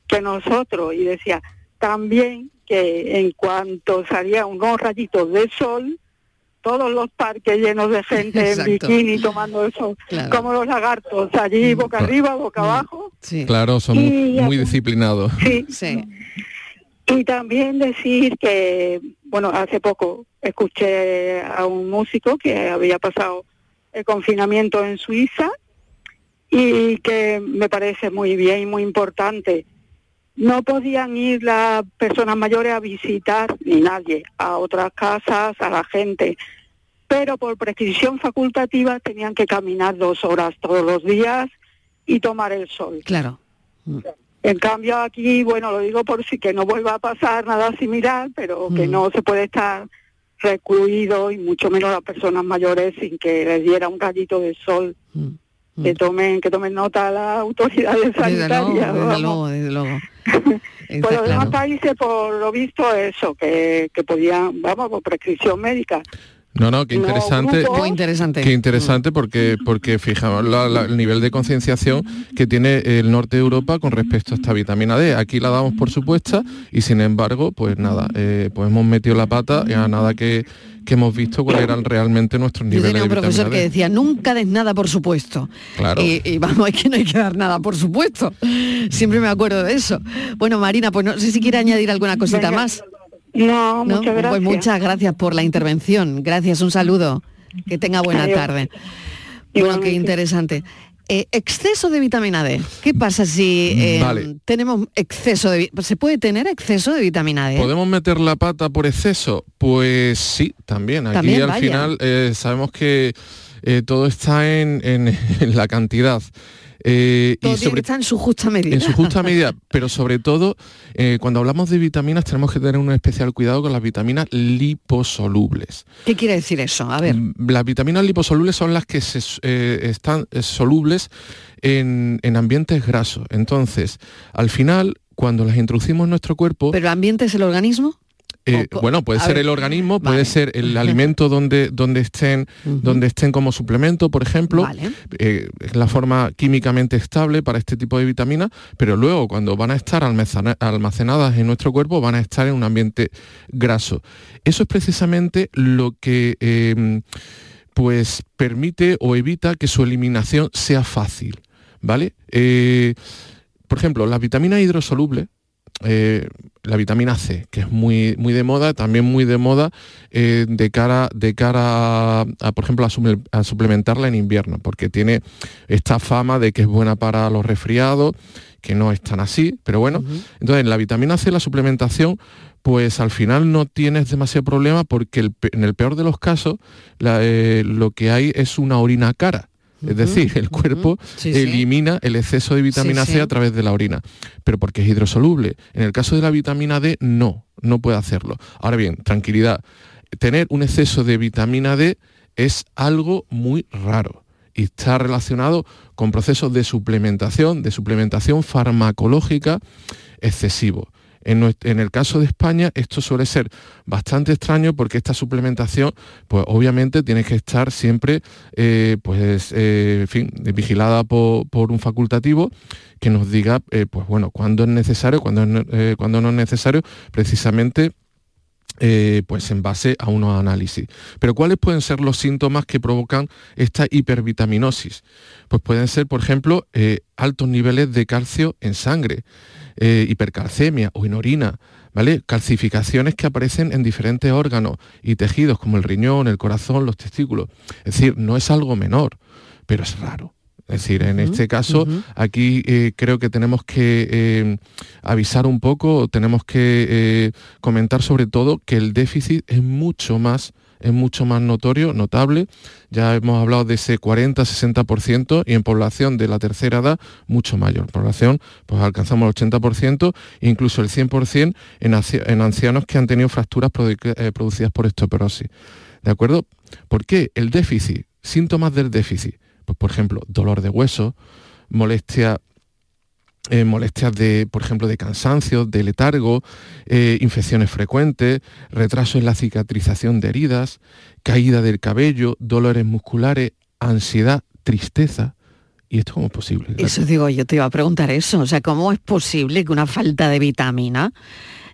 que 0.07 0.21
nosotros 0.21 0.93
y 0.93 1.03
decía 1.03 1.41
también 1.79 2.51
que 2.65 3.19
en 3.19 3.31
cuanto 3.31 4.05
salía 4.05 4.45
unos 4.45 4.79
rayitos 4.79 5.31
de 5.31 5.49
sol, 5.49 5.99
todos 6.65 6.91
los 6.91 7.11
parques 7.11 7.59
llenos 7.59 7.91
de 7.91 8.03
gente 8.03 8.53
en 8.53 8.63
bikini 8.65 9.19
tomando 9.19 9.67
eso, 9.67 9.95
como 10.31 10.51
los 10.51 10.65
lagartos, 10.65 11.29
allí 11.35 11.75
boca 11.75 11.99
arriba, 11.99 12.33
boca 12.33 12.61
abajo. 12.61 13.11
Claro, 13.45 13.79
son 13.79 13.97
muy, 13.97 14.57
disciplinados. 14.57 15.31
Sí. 15.43 15.67
sí. 15.69 16.03
Y 17.05 17.23
también 17.23 17.77
decir 17.77 18.35
que, 18.39 18.99
bueno, 19.25 19.51
hace 19.53 19.79
poco 19.79 20.25
escuché 20.41 21.43
a 21.43 21.67
un 21.67 21.87
músico 21.87 22.35
que 22.35 22.69
había 22.69 22.97
pasado 22.97 23.45
el 23.93 24.03
confinamiento 24.03 24.83
en 24.83 24.97
Suiza 24.97 25.51
y 26.49 26.97
que 26.97 27.43
me 27.45 27.69
parece 27.69 28.09
muy 28.09 28.35
bien 28.35 28.61
y 28.61 28.65
muy 28.65 28.81
importante. 28.81 29.67
No 30.35 30.63
podían 30.63 31.15
ir 31.15 31.43
las 31.43 31.83
personas 31.97 32.35
mayores 32.35 32.73
a 32.73 32.79
visitar, 32.79 33.55
ni 33.61 33.79
nadie, 33.79 34.23
a 34.37 34.57
otras 34.57 34.91
casas, 34.93 35.55
a 35.59 35.69
la 35.69 35.83
gente, 35.85 36.37
pero 37.07 37.37
por 37.37 37.57
prescripción 37.57 38.19
facultativa 38.19 38.99
tenían 38.99 39.35
que 39.35 39.45
caminar 39.45 39.97
dos 39.97 40.23
horas 40.25 40.55
todos 40.59 40.83
los 40.83 41.03
días 41.03 41.47
y 42.05 42.19
tomar 42.19 42.51
el 42.51 42.67
sol. 42.67 42.99
Claro. 43.05 43.39
En 44.43 44.59
cambio 44.59 44.97
aquí, 44.97 45.43
bueno, 45.43 45.71
lo 45.71 45.79
digo 45.79 46.03
por 46.03 46.23
si 46.25 46.37
que 46.37 46.53
no 46.53 46.65
vuelva 46.65 46.95
a 46.95 46.99
pasar 46.99 47.45
nada 47.45 47.75
similar, 47.77 48.29
pero 48.35 48.69
que 48.69 48.87
mm. 48.87 48.91
no 48.91 49.09
se 49.09 49.21
puede 49.21 49.45
estar 49.45 49.87
recluido 50.39 51.31
y 51.31 51.37
mucho 51.37 51.69
menos 51.69 51.91
las 51.91 52.01
personas 52.01 52.43
mayores 52.43 52.93
sin 52.99 53.17
que 53.17 53.45
les 53.45 53.63
diera 53.63 53.87
un 53.87 53.99
rayito 53.99 54.39
de 54.39 54.55
sol. 54.55 54.95
Mm. 55.13 55.29
Mm. 55.75 55.83
Que 55.83 55.93
tomen 55.93 56.41
que 56.41 56.49
tomen 56.49 56.73
nota 56.73 57.11
las 57.11 57.39
autoridades 57.39 58.15
sanitarias. 58.15 58.93
Desde 58.93 59.19
luego, 59.19 59.47
desde 59.47 59.71
luego. 59.71 59.99
Por 61.01 61.13
los 61.13 61.27
demás 61.27 61.47
países, 61.47 61.93
por 61.97 62.35
lo 62.35 62.51
visto, 62.51 62.93
eso, 62.93 63.33
que, 63.33 63.89
que 63.91 64.03
podían, 64.03 64.61
vamos, 64.61 64.89
por 64.89 65.01
prescripción 65.01 65.59
médica, 65.59 66.01
no, 66.55 66.71
no, 66.71 66.85
qué 66.87 66.95
interesante. 66.95 67.65
Muy 67.69 67.89
interesante. 67.89 68.41
Qué 68.41 68.53
interesante 68.53 69.11
porque, 69.11 69.57
porque 69.65 69.99
fijamos 69.99 70.45
el 70.45 70.95
nivel 70.95 71.19
de 71.19 71.29
concienciación 71.29 72.03
que 72.33 72.47
tiene 72.47 72.77
el 72.77 73.11
norte 73.11 73.35
de 73.35 73.41
Europa 73.41 73.77
con 73.77 73.91
respecto 73.91 74.33
a 74.33 74.35
esta 74.35 74.53
vitamina 74.53 74.97
D. 74.97 75.15
Aquí 75.15 75.41
la 75.41 75.49
damos 75.49 75.73
por 75.73 75.89
supuesta 75.89 76.43
y 76.71 76.81
sin 76.81 77.01
embargo, 77.01 77.51
pues 77.51 77.77
nada, 77.77 78.07
eh, 78.15 78.49
pues 78.55 78.69
hemos 78.69 78.85
metido 78.85 79.15
la 79.17 79.27
pata 79.27 79.65
y 79.67 79.73
a 79.73 79.89
nada 79.89 80.13
que, 80.13 80.45
hemos 80.93 81.15
visto 81.15 81.43
cuáles 81.43 81.63
eran 81.63 81.83
realmente 81.83 82.37
nuestros 82.39 82.67
niveles 82.67 82.83
Yo 82.83 82.87
tenía 82.93 83.03
un 83.03 83.09
profesor 83.09 83.49
que 83.49 83.59
decía, 83.59 83.89
nunca 83.89 84.33
des 84.33 84.47
nada 84.47 84.73
por 84.73 84.87
supuesto. 84.87 85.49
Claro. 85.77 86.01
Y, 86.01 86.37
vamos, 86.37 86.69
que 86.71 86.89
no 86.89 86.95
hay 86.95 87.03
que 87.03 87.17
dar 87.17 87.35
nada 87.35 87.59
por 87.59 87.75
supuesto. 87.75 88.33
Siempre 88.89 89.19
me 89.19 89.27
acuerdo 89.27 89.63
de 89.63 89.73
eso. 89.73 89.99
Bueno, 90.37 90.59
Marina, 90.59 90.91
pues 90.91 91.05
no 91.05 91.17
sé 91.17 91.31
si 91.31 91.39
quiere 91.39 91.57
añadir 91.57 91.91
alguna 91.91 92.17
cosita 92.17 92.51
más. 92.51 92.83
No, 93.33 93.83
muchas 93.83 93.99
pues 93.99 94.15
gracias. 94.15 94.29
Pues 94.29 94.41
muchas 94.41 94.81
gracias 94.81 95.15
por 95.15 95.35
la 95.35 95.43
intervención. 95.43 96.23
Gracias, 96.23 96.61
un 96.61 96.71
saludo. 96.71 97.21
Que 97.67 97.77
tenga 97.77 98.01
buena 98.01 98.27
tarde. 98.27 98.69
Bueno, 99.53 99.79
qué 99.79 99.91
interesante. 99.91 100.63
Eh, 101.07 101.27
exceso 101.31 101.89
de 101.89 101.99
vitamina 101.99 102.43
D. 102.43 102.61
¿Qué 102.81 102.93
pasa 102.93 103.25
si 103.25 103.75
eh, 103.77 104.35
tenemos 104.43 104.87
exceso 104.95 105.51
de 105.51 105.69
se 105.81 105.95
puede 105.95 106.17
tener 106.17 106.47
exceso 106.47 106.93
de 106.93 107.01
vitamina 107.01 107.49
D? 107.49 107.57
¿Podemos 107.57 107.87
meter 107.87 108.19
la 108.19 108.35
pata 108.35 108.69
por 108.69 108.87
exceso? 108.87 109.45
Pues 109.57 110.17
sí, 110.17 110.55
también. 110.65 111.05
Aquí 111.07 111.35
al 111.35 111.53
final 111.53 111.97
eh, 111.99 112.31
sabemos 112.33 112.71
que 112.71 113.13
todo 113.85 114.07
está 114.07 114.49
en 114.51 115.15
la 115.39 115.67
cantidad. 115.67 116.21
Eh, 116.83 117.37
y 117.41 117.57
sobre, 117.57 117.81
está 117.81 117.95
en 117.95 118.03
su 118.03 118.17
justa 118.17 118.49
medida. 118.49 118.75
En 118.75 118.81
su 118.81 118.93
justa 118.93 119.23
medida, 119.23 119.53
pero 119.69 119.89
sobre 119.89 120.19
todo, 120.19 120.57
eh, 120.93 121.17
cuando 121.19 121.39
hablamos 121.39 121.69
de 121.69 121.77
vitaminas 121.77 122.25
tenemos 122.25 122.51
que 122.51 122.59
tener 122.59 122.77
un 122.77 122.91
especial 122.91 123.33
cuidado 123.33 123.61
con 123.61 123.71
las 123.71 123.81
vitaminas 123.81 124.27
liposolubles. 124.31 125.85
¿Qué 126.05 126.15
quiere 126.15 126.35
decir 126.35 126.59
eso? 126.59 126.91
A 126.91 127.01
ver. 127.01 127.15
Mm, 127.15 127.33
las 127.47 127.63
vitaminas 127.63 128.05
liposolubles 128.05 128.55
son 128.55 128.73
las 128.73 128.85
que 128.85 129.01
se, 129.01 129.19
eh, 129.41 129.79
están 129.83 130.27
solubles 130.41 131.09
en, 131.61 132.19
en 132.23 132.37
ambientes 132.37 132.85
grasos. 132.85 133.25
Entonces, 133.29 133.99
al 134.33 134.49
final, 134.49 134.95
cuando 135.15 135.45
las 135.45 135.57
introducimos 135.57 136.05
en 136.05 136.11
nuestro 136.11 136.35
cuerpo... 136.35 136.71
¿Pero 136.71 136.89
ambiente 136.89 137.25
es 137.25 137.35
el 137.35 137.43
organismo? 137.43 137.97
Eh, 138.47 138.67
bueno, 138.81 139.01
puede 139.03 139.19
ser 139.19 139.39
el 139.39 139.49
organismo, 139.49 139.99
puede 139.99 140.23
ser 140.23 140.51
el 140.53 140.77
alimento 140.77 141.29
donde, 141.29 141.69
donde, 141.71 142.01
estén, 142.01 142.45
donde 142.63 143.07
estén 143.07 143.31
como 143.31 143.51
suplemento, 143.51 144.11
por 144.11 144.21
ejemplo. 144.21 144.67
Eh, 145.17 145.49
es 145.59 145.75
la 145.75 145.87
forma 145.87 146.31
químicamente 146.35 146.95
estable 146.95 147.41
para 147.41 147.57
este 147.57 147.75
tipo 147.75 147.97
de 147.97 148.05
vitaminas, 148.05 148.49
pero 148.77 148.97
luego 148.97 149.27
cuando 149.27 149.57
van 149.57 149.71
a 149.71 149.75
estar 149.75 150.03
almacenadas 150.03 151.37
en 151.37 151.47
nuestro 151.47 151.71
cuerpo 151.71 152.01
van 152.01 152.13
a 152.13 152.19
estar 152.19 152.47
en 152.47 152.53
un 152.53 152.63
ambiente 152.63 153.09
graso. 153.47 154.03
Eso 154.43 154.63
es 154.63 154.67
precisamente 154.67 155.49
lo 155.53 155.95
que 155.99 156.37
em, 156.39 157.01
pues 157.73 158.21
permite 158.37 158.95
o 158.99 159.15
evita 159.15 159.55
que 159.55 159.67
su 159.67 159.83
eliminación 159.83 160.49
sea 160.53 160.83
fácil. 160.83 161.41
¿Vale? 161.81 162.13
Eh, 162.31 162.95
por 163.67 163.77
ejemplo, 163.77 164.05
las 164.05 164.19
vitaminas 164.19 164.59
hidrosolubles 164.59 165.27
eh, 165.83 166.27
la 166.63 166.77
vitamina 166.77 167.15
C, 167.15 167.45
que 167.51 167.61
es 167.61 167.71
muy, 167.71 168.15
muy 168.17 168.33
de 168.33 168.43
moda, 168.43 168.73
también 168.73 169.05
muy 169.05 169.25
de 169.25 169.37
moda 169.37 169.69
eh, 170.09 170.45
de 170.47 170.71
cara, 170.71 171.09
de 171.13 171.35
cara 171.35 172.21
a, 172.21 172.51
por 172.53 172.63
ejemplo, 172.63 172.87
a, 173.31 173.43
suplementarla 173.43 174.07
en 174.07 174.15
invierno, 174.15 174.57
porque 174.59 174.89
tiene 174.89 175.21
esta 175.67 175.99
fama 175.99 176.39
de 176.39 176.53
que 176.53 176.63
es 176.63 176.67
buena 176.67 176.95
para 176.95 177.29
los 177.29 177.45
resfriados, 177.45 178.13
que 178.61 178.73
no 178.73 178.91
es 178.91 179.01
tan 179.01 179.19
así, 179.19 179.59
pero 179.63 179.79
bueno. 179.79 180.03
Entonces, 180.39 180.65
la 180.65 180.77
vitamina 180.77 181.17
C, 181.17 181.29
la 181.29 181.39
suplementación, 181.39 182.17
pues 182.63 182.99
al 182.99 183.11
final 183.11 183.51
no 183.51 183.67
tienes 183.67 184.09
demasiado 184.09 184.43
problema 184.43 184.83
porque 184.85 185.29
en 185.51 185.63
el 185.63 185.75
peor 185.75 185.95
de 185.95 186.03
los 186.03 186.17
casos 186.17 186.55
eh, 186.99 187.63
lo 187.63 187.91
que 187.91 188.09
hay 188.09 188.31
es 188.33 188.57
una 188.57 188.79
orina 188.79 189.13
cara. 189.13 189.49
Es 189.87 189.97
decir, 189.97 190.31
el 190.35 190.49
cuerpo 190.49 190.97
elimina 191.23 191.99
el 192.01 192.15
exceso 192.15 192.55
de 192.55 192.61
vitamina 192.61 193.05
C 193.05 193.21
a 193.21 193.27
través 193.27 193.53
de 193.53 193.63
la 193.63 193.71
orina, 193.71 194.01
pero 194.43 194.57
porque 194.57 194.81
es 194.81 194.87
hidrosoluble. 194.87 195.55
En 195.73 195.83
el 195.83 195.91
caso 195.91 196.15
de 196.15 196.21
la 196.21 196.31
vitamina 196.31 196.79
D, 196.79 196.97
no, 196.99 197.45
no 197.61 197.79
puede 197.79 197.97
hacerlo. 197.97 198.37
Ahora 198.59 198.77
bien, 198.77 198.97
tranquilidad, 198.97 199.61
tener 200.19 200.47
un 200.49 200.63
exceso 200.63 201.03
de 201.03 201.17
vitamina 201.17 201.75
D 201.75 201.97
es 202.35 202.65
algo 202.75 203.25
muy 203.29 203.65
raro 203.71 204.25
y 204.53 204.63
está 204.63 204.97
relacionado 204.97 205.65
con 205.95 206.11
procesos 206.11 206.53
de 206.53 206.63
suplementación, 206.63 207.61
de 207.61 207.71
suplementación 207.71 208.43
farmacológica 208.43 209.59
excesivo. 210.21 210.89
En, 211.25 211.79
el 211.79 211.91
caso 211.91 212.19
de 212.19 212.25
España 212.25 212.69
esto 212.75 213.01
suele 213.01 213.25
ser 213.25 213.49
bastante 213.85 214.31
extraño 214.31 214.75
porque 214.75 214.97
esta 214.97 215.15
suplementación, 215.15 215.91
pues 216.27 216.43
obviamente 216.47 217.01
tiene 217.01 217.23
que 217.23 217.33
estar 217.33 217.71
siempre, 217.71 218.21
eh, 218.55 218.97
pues, 219.01 219.51
eh, 219.55 220.05
fin, 220.07 220.29
vigilada 220.53 221.03
por, 221.03 221.71
un 221.71 221.79
facultativo 221.79 222.51
que 222.99 223.09
nos 223.09 223.31
diga, 223.31 223.59
eh, 223.71 223.87
pues 223.89 224.07
bueno, 224.07 224.29
cuándo 224.29 224.63
es 224.63 224.69
necesario, 224.69 225.19
cuándo, 225.19 225.45
no 225.47 226.29
es 226.29 226.35
necesario, 226.35 226.83
precisamente 227.11 227.91
pues 229.25 229.51
en 229.51 229.61
base 229.61 229.95
a 229.99 230.09
unos 230.09 230.37
análisis. 230.37 230.85
Pero 231.19 231.33
¿cuáles 231.33 231.57
pueden 231.57 231.79
ser 231.79 232.01
los 232.01 232.17
síntomas 232.17 232.65
que 232.65 232.81
provocan 232.81 233.29
esta 233.55 233.87
hipervitaminosis? 233.89 235.01
Pues 235.47 235.61
pueden 235.61 235.87
ser, 235.87 236.07
por 236.07 236.19
ejemplo, 236.19 236.67
altos 237.15 237.47
niveles 237.47 237.93
de 237.93 238.05
calcio 238.05 238.57
en 238.59 238.73
sangre, 238.73 239.23
eh, 239.77 240.05
hipercalcemia 240.09 240.89
o 240.93 241.05
en 241.05 241.13
orina, 241.13 241.59
¿vale? 241.93 242.21
Calcificaciones 242.25 243.15
que 243.15 243.27
aparecen 243.27 243.73
en 243.73 243.83
diferentes 243.83 244.31
órganos 244.31 244.77
y 245.01 245.15
tejidos 245.15 245.59
como 245.59 245.77
el 245.77 245.83
riñón, 245.83 246.27
el 246.27 246.37
corazón, 246.37 246.85
los 246.85 246.97
testículos. 246.97 247.49
Es 247.83 247.95
decir, 247.95 248.17
no 248.17 248.37
es 248.37 248.51
algo 248.51 248.75
menor, 248.75 249.17
pero 249.65 249.83
es 249.83 249.99
raro. 249.99 250.33
Es 250.67 250.81
decir, 250.81 251.03
en 251.03 251.19
este 251.19 251.47
caso, 251.47 251.85
aquí 252.15 252.63
eh, 252.65 252.93
creo 252.95 253.19
que 253.19 253.29
tenemos 253.29 253.63
que 253.63 254.07
eh, 254.09 254.57
avisar 255.03 255.45
un 255.45 255.59
poco, 255.59 256.07
tenemos 256.07 256.43
que 256.43 257.31
comentar 257.61 258.01
sobre 258.01 258.25
todo 258.25 258.59
que 258.65 258.75
el 258.77 258.93
déficit 258.93 259.43
es 259.47 259.61
mucho 259.61 260.17
más 260.17 260.53
es 260.85 260.93
mucho 260.93 261.25
más 261.25 261.41
notorio, 261.41 261.93
notable. 261.93 262.47
Ya 262.91 263.15
hemos 263.15 263.41
hablado 263.41 263.65
de 263.65 263.73
ese 263.73 263.97
40-60% 263.97 265.43
y 265.45 265.53
en 265.53 265.63
población 265.63 266.17
de 266.17 266.27
la 266.27 266.37
tercera 266.37 266.77
edad 266.77 266.99
mucho 267.25 267.57
mayor. 267.57 267.87
población 267.91 268.39
pues 268.67 268.81
alcanzamos 268.81 269.27
el 269.27 269.49
80%, 269.49 270.13
incluso 270.41 270.81
el 270.83 270.89
100% 270.89 271.55
en, 271.79 272.41
ancianos 272.41 272.85
que 272.85 272.97
han 272.99 273.07
tenido 273.07 273.29
fracturas 273.29 273.71
eh, 273.75 274.31
producidas 274.31 274.71
por 274.71 274.85
osteoporosis. 274.85 275.47
¿De 276.03 276.11
acuerdo? 276.11 276.45
¿Por 276.87 277.03
qué? 277.05 277.31
El 277.33 277.49
déficit, 277.49 278.05
síntomas 278.21 278.73
del 278.75 278.91
déficit. 278.91 279.39
Pues 279.65 279.75
por 279.77 279.89
ejemplo, 279.89 280.21
dolor 280.27 280.61
de 280.61 280.69
hueso, 280.69 281.15
molestia 281.69 282.39
eh, 283.49 283.63
molestias 283.63 284.13
de, 284.13 284.47
por 284.49 284.61
ejemplo, 284.61 284.87
de 284.87 284.97
cansancio, 284.97 285.65
de 285.65 285.83
letargo, 285.83 286.43
eh, 286.85 287.17
infecciones 287.21 287.69
frecuentes, 287.69 288.41
retraso 288.71 289.17
en 289.17 289.25
la 289.25 289.35
cicatrización 289.35 290.19
de 290.19 290.29
heridas, 290.29 290.79
caída 291.23 291.61
del 291.61 291.79
cabello, 291.79 292.37
dolores 292.39 292.85
musculares, 292.85 293.51
ansiedad, 293.79 294.43
tristeza. 294.63 295.35
¿Y 295.89 295.99
esto 295.99 296.13
cómo 296.13 296.27
es 296.27 296.31
posible? 296.31 296.75
Eso 296.77 297.05
digo, 297.05 297.29
yo 297.29 297.45
te 297.45 297.55
iba 297.57 297.65
a 297.65 297.69
preguntar 297.69 298.09
eso. 298.09 298.39
O 298.39 298.47
sea, 298.47 298.61
¿cómo 298.61 298.91
es 298.91 298.99
posible 298.99 299.63
que 299.63 299.71
una 299.71 299.85
falta 299.85 300.29
de 300.29 300.39
vitamina 300.39 301.13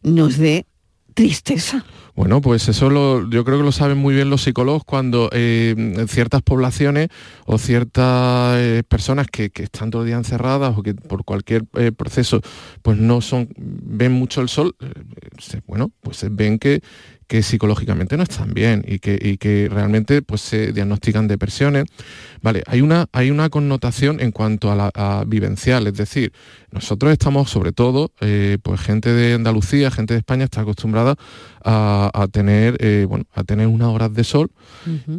nos 0.03 0.37
dé 0.37 0.65
tristeza? 1.13 1.85
Bueno, 2.15 2.41
pues 2.41 2.67
eso 2.67 2.89
yo 3.29 3.45
creo 3.45 3.57
que 3.57 3.63
lo 3.63 3.71
saben 3.71 3.97
muy 3.97 4.13
bien 4.13 4.29
los 4.29 4.43
psicólogos 4.43 4.83
cuando 4.83 5.29
eh, 5.31 6.05
ciertas 6.07 6.41
poblaciones 6.41 7.07
o 7.45 7.57
ciertas 7.57 8.57
eh, 8.57 8.83
personas 8.87 9.27
que, 9.27 9.51
están 9.55 9.91
todo 9.91 10.03
día 10.03 10.15
encerradas 10.15 10.77
o 10.77 10.83
que 10.83 10.93
por 10.93 11.23
cualquier 11.23 11.63
eh, 11.75 11.91
proceso 11.91 12.41
pues 12.81 12.97
no 12.97 13.21
son, 13.21 13.49
ven 13.57 14.11
mucho 14.11 14.41
el 14.41 14.49
sol, 14.49 14.75
bueno, 15.67 15.91
pues 16.01 16.25
ven 16.31 16.59
que, 16.59 16.81
que 17.31 17.43
psicológicamente 17.43 18.17
no 18.17 18.23
están 18.23 18.53
bien 18.53 18.83
y 18.85 18.99
que, 18.99 19.37
que 19.37 19.69
realmente 19.71 20.21
pues, 20.21 20.41
se 20.41 20.73
diagnostican 20.73 21.29
depresiones. 21.29 21.85
Vale, 22.41 22.61
hay 22.67 22.81
una, 22.81 23.07
hay 23.13 23.31
una 23.31 23.47
connotación 23.47 24.19
en 24.19 24.33
cuanto 24.33 24.69
a 24.69 24.75
la 24.75 25.23
vivencial, 25.25 25.87
es 25.87 25.93
decir, 25.93 26.33
nosotros 26.73 27.09
estamos 27.09 27.49
sobre 27.49 27.71
todo, 27.71 28.11
eh, 28.19 28.57
pues 28.61 28.81
gente 28.81 29.13
de 29.13 29.35
Andalucía, 29.35 29.91
gente 29.91 30.13
de 30.13 30.17
España 30.17 30.43
está 30.43 30.59
acostumbrada 30.59 31.15
a, 31.63 32.27
tener, 32.33 32.75
eh, 32.81 33.05
bueno, 33.07 33.23
a 33.33 33.45
tener 33.45 33.67
unas 33.67 33.87
horas 33.87 34.13
de 34.13 34.25
sol 34.25 34.51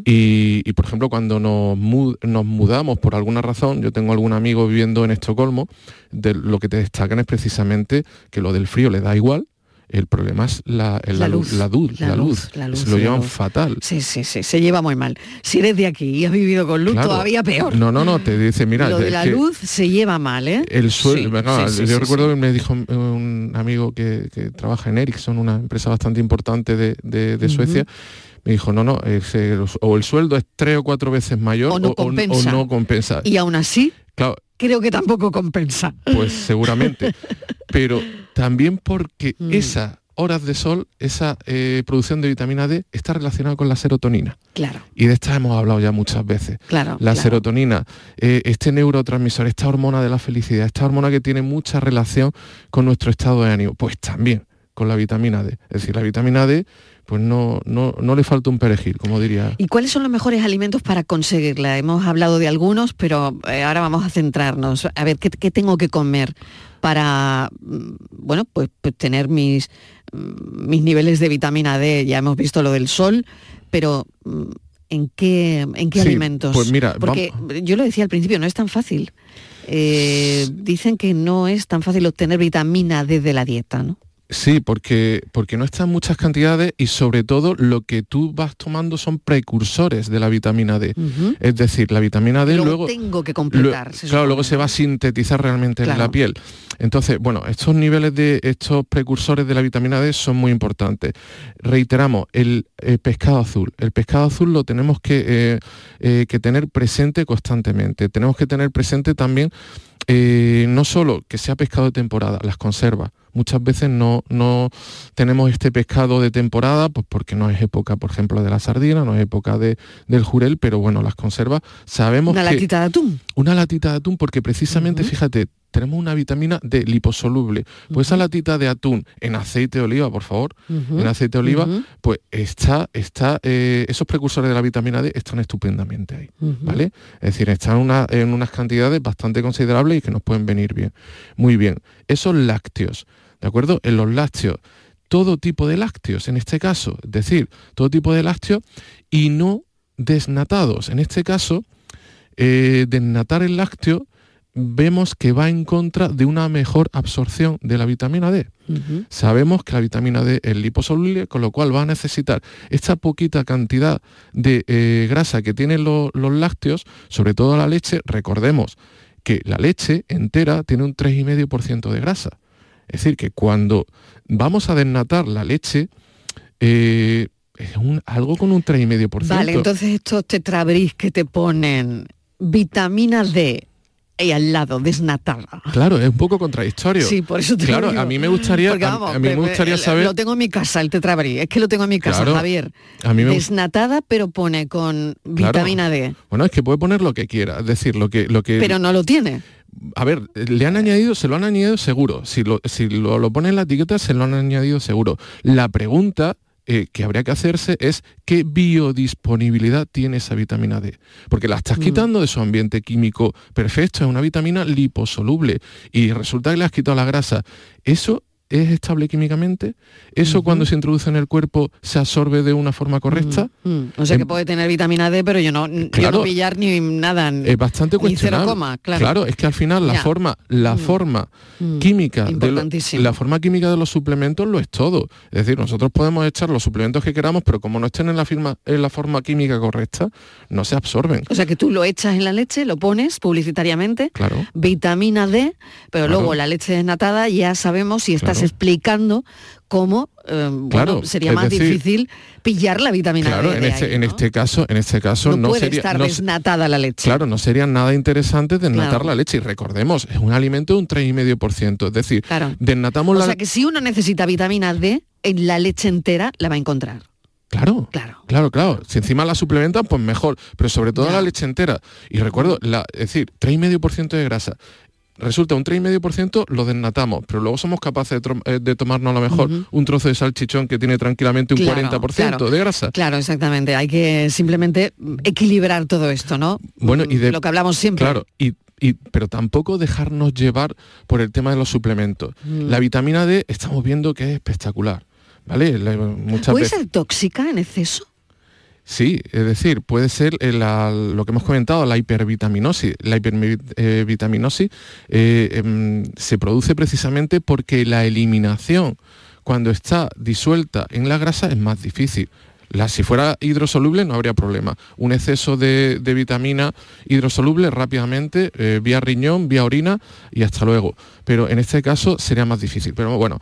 y, 0.04 0.70
por 0.74 0.84
ejemplo 0.84 1.08
cuando 1.08 1.40
nos, 1.40 1.78
nos 1.78 2.44
mudamos 2.44 2.98
por 2.98 3.14
alguna 3.14 3.40
razón, 3.40 3.80
yo 3.80 3.90
tengo 3.90 4.12
algún 4.12 4.34
amigo 4.34 4.68
viviendo 4.68 5.02
en 5.06 5.12
Estocolmo, 5.12 5.66
de, 6.10 6.34
lo 6.34 6.58
que 6.58 6.68
te 6.68 6.76
destacan 6.76 7.20
es 7.20 7.24
precisamente 7.24 8.04
que 8.30 8.42
lo 8.42 8.52
del 8.52 8.66
frío 8.66 8.90
le 8.90 9.00
da 9.00 9.16
igual, 9.16 9.46
el 9.93 10.07
problema 10.07 10.47
es 10.47 10.62
la, 10.64 11.01
luz, 11.28 11.53
la, 11.53 11.68
luz, 11.68 12.01
la, 12.01 12.16
luz, 12.16 12.51
Se 12.74 12.90
lo 12.90 12.97
llevan 12.97 13.22
fatal. 13.22 13.76
Sí, 13.82 14.01
sí, 14.01 14.24
sí, 14.24 14.43
se 14.43 14.61
lleva 14.61 14.80
muy 14.80 14.97
mal. 14.97 15.18
Si 15.43 15.59
eres 15.59 15.76
de 15.76 15.86
aquí 15.86 16.07
y 16.07 16.24
has 16.24 16.32
vivido 16.32 16.66
con 16.66 16.84
luz, 16.84 16.95
todavía 16.95 17.43
peor. 17.43 17.76
No, 17.76 17.93
no, 17.93 18.05
no, 18.05 18.18
te 18.18 18.38
dice, 18.38 18.64
mira... 18.64 18.88
Lo 18.88 18.99
de 18.99 19.11
la 19.11 19.26
luz 19.26 19.59
se 19.59 19.88
lleva 19.88 20.18
mal, 20.18 20.49
¿eh? 20.49 20.64
El 20.68 20.90
suelo, 20.90 21.30
yo 21.84 21.99
recuerdo 21.99 22.28
que 22.28 22.36
me 22.36 22.53
dijo 22.53 22.72
un 22.72 23.53
amigo 23.55 23.93
que, 23.93 24.28
trabaja 24.57 24.90
en 24.90 24.99
Ericsson, 24.99 25.38
una 25.38 25.57
empresa 25.57 25.90
bastante 25.90 26.20
importante 26.20 26.76
de, 26.76 27.49
Suecia, 27.49 27.84
me 28.45 28.53
dijo, 28.53 28.72
no, 28.72 28.82
no, 28.82 28.99
o 29.82 29.97
el 29.97 30.03
sueldo 30.03 30.36
es 30.36 30.45
tres 30.57 30.78
o 30.78 30.82
cuatro 30.82 31.11
veces 31.11 31.38
mayor 31.38 31.72
o 31.72 31.78
no, 31.78 31.95
compensa. 32.66 33.20
Y 33.24 33.36
aún 33.36 33.55
así, 33.55 33.93
creo 34.56 34.80
que 34.80 34.90
tampoco 34.90 35.30
compensa. 35.30 35.94
Pues 36.04 36.32
seguramente. 36.32 37.14
Pero 37.68 38.00
también 38.34 38.78
porque 38.78 39.34
mm. 39.38 39.52
esas 39.52 39.98
horas 40.14 40.44
de 40.44 40.54
sol, 40.54 40.88
esa 40.98 41.38
eh, 41.46 41.82
producción 41.86 42.20
de 42.20 42.28
vitamina 42.28 42.68
D 42.68 42.84
está 42.92 43.12
relacionada 43.14 43.56
con 43.56 43.68
la 43.68 43.76
serotonina. 43.76 44.38
Claro. 44.52 44.80
Y 44.94 45.06
de 45.06 45.14
esta 45.14 45.34
hemos 45.34 45.56
hablado 45.56 45.80
ya 45.80 45.92
muchas 45.92 46.24
veces. 46.24 46.58
Claro. 46.66 46.96
La 47.00 47.16
serotonina, 47.16 47.84
eh, 48.18 48.42
este 48.44 48.72
neurotransmisor, 48.72 49.46
esta 49.46 49.68
hormona 49.68 50.02
de 50.02 50.10
la 50.10 50.18
felicidad, 50.18 50.66
esta 50.66 50.84
hormona 50.84 51.10
que 51.10 51.20
tiene 51.20 51.42
mucha 51.42 51.80
relación 51.80 52.32
con 52.70 52.84
nuestro 52.84 53.10
estado 53.10 53.42
de 53.44 53.52
ánimo, 53.52 53.74
pues 53.74 53.98
también 53.98 54.46
con 54.74 54.88
la 54.88 54.96
vitamina 54.96 55.42
D. 55.42 55.52
Es 55.70 55.82
decir, 55.82 55.96
la 55.96 56.02
vitamina 56.02 56.46
D 56.46 56.66
pues 57.07 57.20
no, 57.20 57.61
no, 57.64 57.94
no, 58.00 58.14
le 58.14 58.24
falta 58.24 58.50
un 58.50 58.59
perejil, 58.59 58.96
como 58.96 59.20
diría. 59.20 59.55
¿Y 59.59 59.66
cuáles 59.66 59.90
son 59.90 60.03
los 60.03 60.11
mejores 60.11 60.44
alimentos 60.44 60.82
para 60.82 61.05
conseguirla? 61.05 61.76
Hemos 61.76 62.07
hablado 62.07 62.38
de 62.38 62.48
algunos, 62.48 62.94
pero 62.94 63.38
eh, 63.48 63.62
ahora 63.64 63.80
vamos 63.80 64.05
a 64.05 64.11
centrarnos. 64.11 64.86
A 64.94 65.05
ver, 65.05 65.18
¿qué, 65.18 65.50
tengo 65.50 65.76
que 65.76 65.88
comer 65.88 66.34
para, 66.80 67.50
mm, 67.61 67.96
bueno, 68.11 68.44
pues, 68.44 68.68
pues, 68.80 68.94
tener 68.96 69.28
mis, 69.28 69.68
mm, 70.12 70.68
mis 70.68 70.82
niveles 70.82 71.18
de 71.18 71.28
vitamina 71.28 71.78
D? 71.78 72.07
Ya 72.07 72.18
hemos 72.18 72.36
visto 72.36 72.62
lo 72.62 72.70
del 72.70 72.88
sol, 72.88 73.26
pero 73.70 74.07
mm, 74.24 74.42
¿en 74.90 75.11
qué, 75.16 75.66
en 75.74 75.90
qué 75.90 76.00
alimentos? 76.00 76.55
Pues 76.55 76.70
mira, 76.70 76.94
Porque 77.00 77.32
yo 77.62 77.76
lo 77.76 77.82
decía 77.82 78.05
al 78.05 78.11
principio, 78.11 78.38
no 78.38 78.46
es 78.46 78.55
tan 78.55 78.68
fácil. 78.68 79.12
Eh, 79.66 80.48
dicen 80.53 80.96
que 80.96 81.14
no 81.14 81.48
es 81.48 81.66
tan 81.66 81.82
fácil 81.82 82.07
obtener 82.07 82.38
vitamina 82.38 83.05
D 83.05 83.20
de 83.20 83.32
la 83.32 83.44
dieta, 83.44 83.82
¿no? 83.82 83.98
Sí, 84.32 84.60
porque, 84.60 85.20
porque 85.30 85.56
no 85.56 85.64
están 85.64 85.90
muchas 85.90 86.16
cantidades 86.16 86.72
y 86.78 86.86
sobre 86.86 87.22
todo 87.22 87.54
lo 87.54 87.82
que 87.82 88.02
tú 88.02 88.32
vas 88.32 88.56
tomando 88.56 88.96
son 88.96 89.18
precursores 89.18 90.08
de 90.08 90.18
la 90.18 90.28
vitamina 90.30 90.78
D. 90.78 90.94
Es 91.40 91.54
decir, 91.54 91.92
la 91.92 92.00
vitamina 92.00 92.46
D 92.46 92.56
luego... 92.56 92.86
tengo 92.86 93.22
que 93.22 93.34
completar. 93.34 93.92
claro, 94.08 94.26
luego 94.26 94.42
se 94.42 94.56
va 94.56 94.64
a 94.64 94.68
sintetizar 94.68 95.42
realmente 95.42 95.82
en 95.82 95.98
la 95.98 96.10
piel. 96.10 96.34
Entonces, 96.78 97.18
bueno, 97.20 97.42
estos 97.46 97.74
niveles 97.74 98.14
de 98.14 98.40
estos 98.42 98.86
precursores 98.88 99.46
de 99.46 99.54
la 99.54 99.60
vitamina 99.60 100.00
D 100.00 100.12
son 100.12 100.36
muy 100.36 100.50
importantes. 100.50 101.12
Reiteramos, 101.58 102.26
el, 102.32 102.66
pescado 103.02 103.38
azul. 103.38 103.72
El 103.78 103.92
pescado 103.92 104.26
azul 104.26 104.52
lo 104.52 104.64
tenemos 104.64 104.98
que, 105.00 105.24
eh, 105.26 105.58
eh, 106.00 106.26
que 106.26 106.40
tener 106.40 106.68
presente 106.68 107.26
constantemente. 107.26 108.08
Tenemos 108.08 108.36
que 108.36 108.46
tener 108.46 108.70
presente 108.70 109.14
también 109.14 109.50
eh, 110.06 110.66
no 110.68 110.84
solo 110.84 111.22
que 111.28 111.38
sea 111.38 111.54
pescado 111.54 111.86
de 111.86 111.92
temporada, 111.92 112.38
las 112.42 112.56
conservas. 112.56 113.10
Muchas 113.32 113.62
veces 113.62 113.88
no, 113.90 114.22
no 114.28 114.68
tenemos 115.14 115.50
este 115.50 115.72
pescado 115.72 116.20
de 116.20 116.30
temporada, 116.30 116.88
pues 116.88 117.06
porque 117.08 117.34
no 117.34 117.50
es 117.50 117.60
época, 117.62 117.96
por 117.96 118.10
ejemplo, 118.10 118.42
de 118.42 118.50
la 118.50 118.58
sardina, 118.58 119.04
no 119.04 119.14
es 119.14 119.20
época 119.22 119.58
de, 119.58 119.76
del 120.06 120.22
jurel, 120.22 120.58
pero 120.58 120.78
bueno, 120.78 121.02
las 121.02 121.14
conservas 121.14 121.60
sabemos 121.84 122.32
Una 122.32 122.42
latita 122.44 122.80
de 122.80 122.86
atún. 122.86 123.20
Una 123.34 123.54
latita 123.54 123.90
de 123.90 123.96
atún, 123.96 124.16
porque 124.16 124.42
precisamente, 124.42 125.02
fíjate, 125.04 125.46
tenemos 125.70 125.98
una 125.98 126.12
vitamina 126.12 126.60
D 126.62 126.84
liposoluble. 126.84 127.64
Pues 127.94 128.06
esa 128.08 128.18
latita 128.18 128.58
de 128.58 128.68
atún 128.68 129.04
en 129.20 129.34
aceite 129.36 129.78
de 129.78 129.84
oliva, 129.84 130.10
por 130.10 130.22
favor, 130.22 130.54
en 130.68 131.06
aceite 131.06 131.38
de 131.38 131.42
oliva, 131.42 131.66
pues 132.02 132.18
está, 132.30 132.90
está 132.92 133.40
eh, 133.42 133.86
esos 133.88 134.06
precursores 134.06 134.50
de 134.50 134.54
la 134.54 134.60
vitamina 134.60 135.00
D 135.00 135.12
están 135.14 135.38
estupendamente 135.38 136.14
ahí, 136.14 136.30
¿vale? 136.60 136.92
Es 137.22 137.32
decir, 137.32 137.48
están 137.48 137.78
una- 137.78 138.06
en 138.10 138.34
unas 138.34 138.50
cantidades 138.50 139.00
bastante 139.00 139.40
considerables 139.40 139.96
y 139.96 140.00
que 140.02 140.10
nos 140.10 140.20
pueden 140.20 140.44
venir 140.44 140.74
bien. 140.74 140.92
Muy 141.36 141.56
bien. 141.56 141.76
Esos 142.06 142.34
lácteos, 142.34 143.06
¿de 143.43 143.49
acuerdo? 143.49 143.78
En 143.82 143.99
los 143.99 144.11
lácteos, 144.11 144.57
todo 145.09 145.36
tipo 145.36 145.68
de 145.68 145.76
lácteos 145.76 146.28
en 146.28 146.38
este 146.38 146.59
caso, 146.59 146.97
es 147.03 147.11
decir, 147.11 147.51
todo 147.74 147.90
tipo 147.90 148.14
de 148.14 148.22
lácteos 148.22 148.62
y 149.11 149.28
no 149.28 149.64
desnatados. 149.99 150.88
En 150.88 150.99
este 150.99 151.22
caso, 151.22 151.64
eh, 152.36 152.86
desnatar 152.88 153.43
el 153.43 153.57
lácteo 153.59 154.07
vemos 154.55 155.14
que 155.14 155.32
va 155.32 155.49
en 155.49 155.64
contra 155.64 156.09
de 156.09 156.26
una 156.26 156.49
mejor 156.51 156.88
absorción 156.93 157.57
de 157.62 157.78
la 157.78 157.86
vitamina 157.86 158.30
D. 158.30 158.49
Sabemos 159.09 159.64
que 159.64 159.72
la 159.72 159.80
vitamina 159.80 160.22
D 160.24 160.40
es 160.43 160.57
liposoluble, 160.57 161.26
con 161.26 161.40
lo 161.40 161.51
cual 161.51 161.74
va 161.74 161.82
a 161.82 161.86
necesitar 161.86 162.43
esta 162.70 162.97
poquita 162.97 163.45
cantidad 163.45 164.03
de 164.34 164.62
eh, 164.66 165.07
grasa 165.11 165.40
que 165.43 165.55
tienen 165.55 165.84
lo- 165.84 166.11
los 166.14 166.32
lácteos, 166.32 166.84
sobre 167.09 167.32
todo 167.34 167.57
la 167.57 167.66
leche. 167.66 168.01
Recordemos 168.05 168.76
que 169.22 169.40
la 169.45 169.57
leche 169.57 170.05
entera 170.09 170.62
tiene 170.64 170.84
un 170.84 170.95
3,5% 170.97 171.90
de 171.90 172.01
grasa. 172.01 172.30
Es 172.93 173.03
decir, 173.03 173.16
que 173.16 173.30
cuando 173.30 173.86
vamos 174.28 174.68
a 174.70 174.74
desnatar 174.74 175.26
la 175.26 175.45
leche, 175.45 175.88
eh, 176.61 177.28
es 177.57 177.76
un- 177.76 178.03
algo 178.07 178.36
con 178.36 178.53
un 178.53 178.62
3,5%. 178.62 179.34
Vale, 179.34 179.53
entonces 179.53 179.90
estos 179.95 180.24
tetrabris 180.26 180.95
que 180.95 181.11
te 181.11 181.24
ponen 181.24 182.07
vitamina 182.38 183.24
D 183.24 183.66
y 184.18 184.30
al 184.30 184.53
lado 184.53 184.78
desnatada. 184.78 185.62
Claro, 185.72 185.99
es 185.99 186.09
un 186.09 186.16
poco 186.16 186.38
contradictorio. 186.38 187.03
Sí, 187.05 187.22
por 187.22 187.40
eso 187.40 187.57
te 187.57 187.66
Claro, 187.66 187.88
digo. 187.90 188.01
a 188.01 188.05
mí 188.05 188.18
me 188.18 188.28
gustaría, 188.28 188.70
Porque, 188.70 188.84
a- 188.84 188.90
vamos, 188.90 189.16
a, 189.16 189.18
mí 189.18 189.28
me 189.28 189.34
gustaría 189.34 189.74
eh, 189.74 189.78
saber. 189.78 190.05
Lo 190.05 190.14
tengo 190.14 190.32
en 190.34 190.38
mi 190.38 190.49
casa, 190.49 190.80
el 190.80 190.90
tetrabrí. 190.90 191.38
Es 191.40 191.49
que 191.49 191.59
lo 191.61 191.66
tengo 191.66 191.84
en 191.84 191.90
mi 191.90 191.99
casa, 191.99 192.18
Claro, 192.22 192.34
Javier. 192.36 192.72
a 193.03 193.14
mí 193.14 193.24
me 193.24 193.30
Desnatada, 193.34 194.01
pero 194.07 194.28
pone 194.28 194.68
con 194.68 195.14
Claro. 195.24 195.53
vitamina 195.53 195.88
D. 195.90 196.14
Bueno, 196.30 196.45
es 196.45 196.51
que 196.53 196.62
puede 196.62 196.78
poner 196.78 197.01
lo 197.01 197.14
que 197.14 197.26
quiera, 197.26 197.61
es 197.61 197.66
decir, 197.66 197.97
lo 197.97 198.11
que, 198.11 198.26
lo 198.28 198.43
que. 198.43 198.59
Pero 198.61 198.78
no 198.78 198.93
lo 198.93 199.03
tiene. 199.03 199.43
A 199.96 200.04
ver, 200.04 200.22
le 200.34 200.66
han 200.66 200.76
añadido, 200.76 201.14
se 201.14 201.28
lo 201.28 201.36
han 201.36 201.44
añadido 201.44 201.76
seguro. 201.76 202.24
Si 202.24 202.44
lo, 202.44 202.60
si 202.64 202.88
lo, 202.88 203.18
lo 203.18 203.30
pone 203.30 203.48
en 203.48 203.56
la 203.56 203.62
etiqueta, 203.62 203.98
se 203.98 204.14
lo 204.14 204.24
han 204.24 204.34
añadido 204.34 204.80
seguro. 204.80 205.16
La 205.42 205.68
pregunta 205.68 206.36
eh, 206.64 206.86
que 206.92 207.02
habría 207.02 207.24
que 207.24 207.32
hacerse 207.32 207.76
es 207.80 208.04
qué 208.24 208.44
biodisponibilidad 208.46 209.88
tiene 209.90 210.18
esa 210.18 210.36
vitamina 210.36 210.80
D. 210.80 210.96
Porque 211.28 211.48
la 211.48 211.56
estás 211.56 211.78
quitando 211.78 212.20
de 212.20 212.28
su 212.28 212.40
ambiente 212.40 212.82
químico 212.82 213.34
perfecto, 213.52 214.04
es 214.04 214.10
una 214.10 214.20
vitamina 214.20 214.64
liposoluble 214.64 215.58
y 215.90 216.12
resulta 216.12 216.52
que 216.52 216.58
le 216.58 216.64
has 216.64 216.70
quitado 216.70 216.94
la 216.94 217.04
grasa. 217.04 217.42
¿Eso 217.82 218.22
es 218.61 218.70
estable 218.70 219.09
químicamente? 219.09 219.74
¿Eso 220.14 220.42
cuando 220.42 220.66
se 220.66 220.74
introduce 220.74 221.09
en 221.09 221.16
el 221.16 221.26
cuerpo 221.26 221.70
se 221.82 221.98
absorbe 221.98 222.42
de 222.42 222.53
una 222.53 222.72
forma 222.72 223.00
correcta? 223.00 223.48
Mm, 223.64 223.80
O 223.96 224.07
sea 224.07 224.16
que 224.16 224.22
Em, 224.22 224.28
puede 224.28 224.44
tener 224.44 224.68
vitamina 224.68 225.11
D, 225.11 225.24
pero 225.24 225.40
yo 225.40 225.53
no, 225.53 225.66
yo 225.68 225.90
Claro. 225.90 226.18
no 226.18 226.24
pillar 226.24 226.57
ni 226.57 226.80
nada. 226.80 227.30
es 227.30 227.57
bastante 227.57 227.98
cuestionable. 227.98 228.46
coma, 228.46 228.78
claro. 228.78 229.26
es 229.26 229.36
que 229.36 229.46
al 229.46 229.53
final 229.53 229.86
la 229.86 229.94
Ya. 229.94 230.03
forma, 230.03 230.36
la 230.48 230.76
forma 230.76 231.28
Mm, 231.61 231.78
química 231.78 232.24
de 232.26 232.50
lo- 232.50 232.62
la 233.00 233.12
forma 233.12 233.38
química 233.40 233.70
de 233.70 233.76
los 233.76 233.88
suplementos 233.90 234.46
lo 234.46 234.59
es 234.59 234.68
todo. 234.68 235.07
Es 235.30 235.46
decir, 235.46 235.59
nosotros 235.59 235.90
podemos 235.92 236.26
echar 236.26 236.50
los 236.50 236.62
suplementos 236.62 237.03
que 237.05 237.12
queramos, 237.14 237.42
pero 237.44 237.61
como 237.61 237.78
no 237.78 237.86
estén 237.86 238.09
en 238.09 238.16
la 238.16 238.24
firma, 238.24 238.57
en 238.66 238.82
la 238.82 238.90
forma 238.90 239.22
química 239.22 239.59
correcta, 239.61 240.09
no 240.48 240.64
se 240.64 240.74
absorben. 240.74 241.22
O 241.30 241.34
sea 241.34 241.46
que 241.46 241.57
tú 241.57 241.70
lo 241.70 241.84
echas 241.84 242.14
en 242.14 242.24
la 242.24 242.32
leche, 242.32 242.64
lo 242.64 242.76
pones 242.76 243.18
publicitariamente, 243.20 244.11
Claro. 244.12 244.36
vitamina 244.55 245.26
D, 245.26 245.55
pero 245.90 246.07
Claro. 246.07 246.20
luego 246.20 246.34
la 246.34 246.46
leche 246.46 246.72
desnatada 246.74 247.28
ya 247.28 247.55
sabemos 247.55 248.03
si 248.05 248.14
estás 248.45 248.51
Claro. 248.51 248.72
explicando 248.72 249.24
cómo 249.68 250.09
eh, 250.28 250.49
bueno, 250.51 250.68
Claro, 250.68 251.01
sería 251.05 251.32
más 251.32 251.51
decir, 251.51 251.62
difícil 251.68 252.09
pillar 252.43 252.80
la 252.80 252.90
vitamina 252.90 253.28
Claro, 253.28 253.51
D. 253.51 253.57
en 253.59 253.64
este, 253.64 253.84
ahí, 253.86 253.95
en 253.95 254.01
¿no? 254.03 254.07
este 254.07 254.30
caso, 254.30 254.66
en 254.68 254.76
este 254.76 255.01
caso 255.01 255.30
no, 255.30 255.36
no, 255.36 255.49
puede 255.49 255.61
sería. 255.62 255.78
estar 255.78 255.99
no 255.99 256.05
desnatada 256.05 256.68
la 256.68 256.78
leche. 256.78 257.05
Claro, 257.05 257.26
no 257.26 257.38
sería 257.38 257.66
nada 257.66 257.93
interesante 257.95 258.59
desnatar 258.59 258.88
Claro. 258.90 259.05
la 259.07 259.14
leche. 259.14 259.38
Y 259.38 259.40
recordemos, 259.40 260.07
es 260.11 260.18
un 260.18 260.32
alimento 260.32 260.74
de 260.74 260.78
un 260.80 260.86
3,5%. 260.86 261.86
Es 261.88 261.93
decir, 261.93 262.22
Claro. 262.22 262.55
desnatamos 262.59 263.16
O 263.16 263.18
la 263.18 263.24
sea 263.26 263.36
que 263.36 263.47
si 263.47 263.64
uno 263.64 263.80
necesita 263.80 264.26
vitamina 264.26 264.74
D, 264.74 265.03
en 265.24 265.47
la 265.47 265.59
leche 265.59 265.88
entera 265.88 266.30
la 266.38 266.49
va 266.49 266.55
a 266.55 266.59
encontrar. 266.59 267.03
Claro, 267.49 267.86
claro, 267.93 268.16
claro, 268.26 268.51
claro. 268.51 268.80
Si 268.88 268.97
encima 268.97 269.26
la 269.26 269.34
suplementan, 269.34 269.84
pues 269.84 270.01
mejor. 270.01 270.36
Pero 270.57 270.70
sobre 270.70 270.95
todo 270.95 271.11
la 271.11 271.20
leche 271.20 271.45
entera. 271.45 271.80
Y 272.09 272.18
recuerdo, 272.20 272.59
la, 272.62 272.86
es 272.95 273.01
decir, 273.01 273.30
3,5% 273.38 274.16
de 274.16 274.24
grasa. 274.24 274.57
Resulta 275.22 275.54
un 275.54 275.64
3,5% 275.64 276.44
lo 276.48 276.64
desnatamos, 276.64 277.24
pero 277.26 277.40
luego 277.40 277.56
somos 277.56 277.78
capaces 277.80 278.20
de, 278.20 278.40
eh, 278.44 278.58
de 278.60 278.76
tomarnos 278.76 279.12
a 279.12 279.14
lo 279.14 279.20
mejor 279.20 279.48
un 279.70 279.84
trozo 279.84 280.08
de 280.08 280.14
salchichón 280.14 280.66
que 280.68 280.78
tiene 280.78 280.98
tranquilamente 280.98 281.54
un 281.54 281.60
Claro, 281.60 281.80
40% 281.80 282.14
claro. 282.14 282.50
de 282.50 282.58
grasa. 282.58 282.90
Claro, 282.90 283.16
exactamente. 283.16 283.76
Hay 283.76 283.86
que 283.88 284.28
simplemente 284.30 284.92
equilibrar 285.24 285.86
todo 285.86 286.10
esto, 286.10 286.38
¿no? 286.38 286.58
Bueno, 286.76 287.04
y 287.08 287.16
de, 287.16 287.30
Lo 287.32 287.40
que 287.40 287.48
hablamos 287.48 287.76
siempre. 287.78 288.04
Claro, 288.04 288.26
y, 288.38 288.54
y- 288.80 288.94
pero 288.94 289.28
tampoco 289.28 289.78
dejarnos 289.78 290.34
llevar 290.34 290.74
por 291.06 291.20
el 291.20 291.30
tema 291.30 291.50
de 291.50 291.56
los 291.56 291.68
suplementos. 291.68 292.34
Mm. 292.44 292.68
La 292.68 292.80
vitamina 292.80 293.24
D 293.24 293.44
estamos 293.48 293.84
viendo 293.84 294.14
que 294.14 294.24
es 294.24 294.30
espectacular. 294.30 295.06
¿Vale? 295.46 295.76
La- 295.78 295.96
muchas 295.96 296.52
¿Puede 296.52 296.64
veces. 296.64 296.78
ser 296.80 296.88
tóxica 296.88 297.48
en 297.50 297.58
exceso? 297.58 298.06
Sí, 298.84 299.20
es 299.30 299.44
decir, 299.44 299.80
puede 299.82 300.08
ser 300.08 300.36
eh, 300.40 300.52
lo 300.52 301.24
que 301.24 301.30
hemos 301.30 301.44
comentado, 301.44 301.86
la 301.86 301.96
hipervitaminosis. 301.96 302.94
La 303.00 303.16
hipervitaminosis 303.16 304.70
eh, 305.08 305.50
em, 305.52 306.04
se 306.16 306.36
produce 306.38 306.74
precisamente 306.74 307.40
porque 307.40 307.84
la 307.86 308.04
eliminación 308.04 308.96
cuando 309.44 309.70
está 309.70 310.08
disuelta 310.16 310.86
en 310.90 311.08
la 311.08 311.18
grasa 311.18 311.48
es 311.48 311.56
más 311.56 311.82
difícil. 311.82 312.28
La, 312.70 312.88
si 312.88 313.02
fuera 313.02 313.36
hidrosoluble 313.40 314.04
no 314.04 314.14
habría 314.14 314.34
problema. 314.34 314.76
Un 314.96 315.12
exceso 315.12 315.56
de, 315.56 316.00
vitamina 316.02 316.72
hidrosoluble 317.04 317.70
rápidamente, 317.70 318.50
eh, 318.56 318.80
vía 318.82 318.98
riñón, 318.98 319.48
vía 319.48 319.64
orina 319.64 319.98
y 320.30 320.42
hasta 320.42 320.64
luego. 320.64 320.96
Pero 321.24 321.48
en 321.50 321.58
este 321.58 321.82
caso 321.82 322.16
sería 322.18 322.46
más 322.46 322.60
difícil. 322.60 322.94
Pero 322.94 323.16
bueno, 323.18 323.40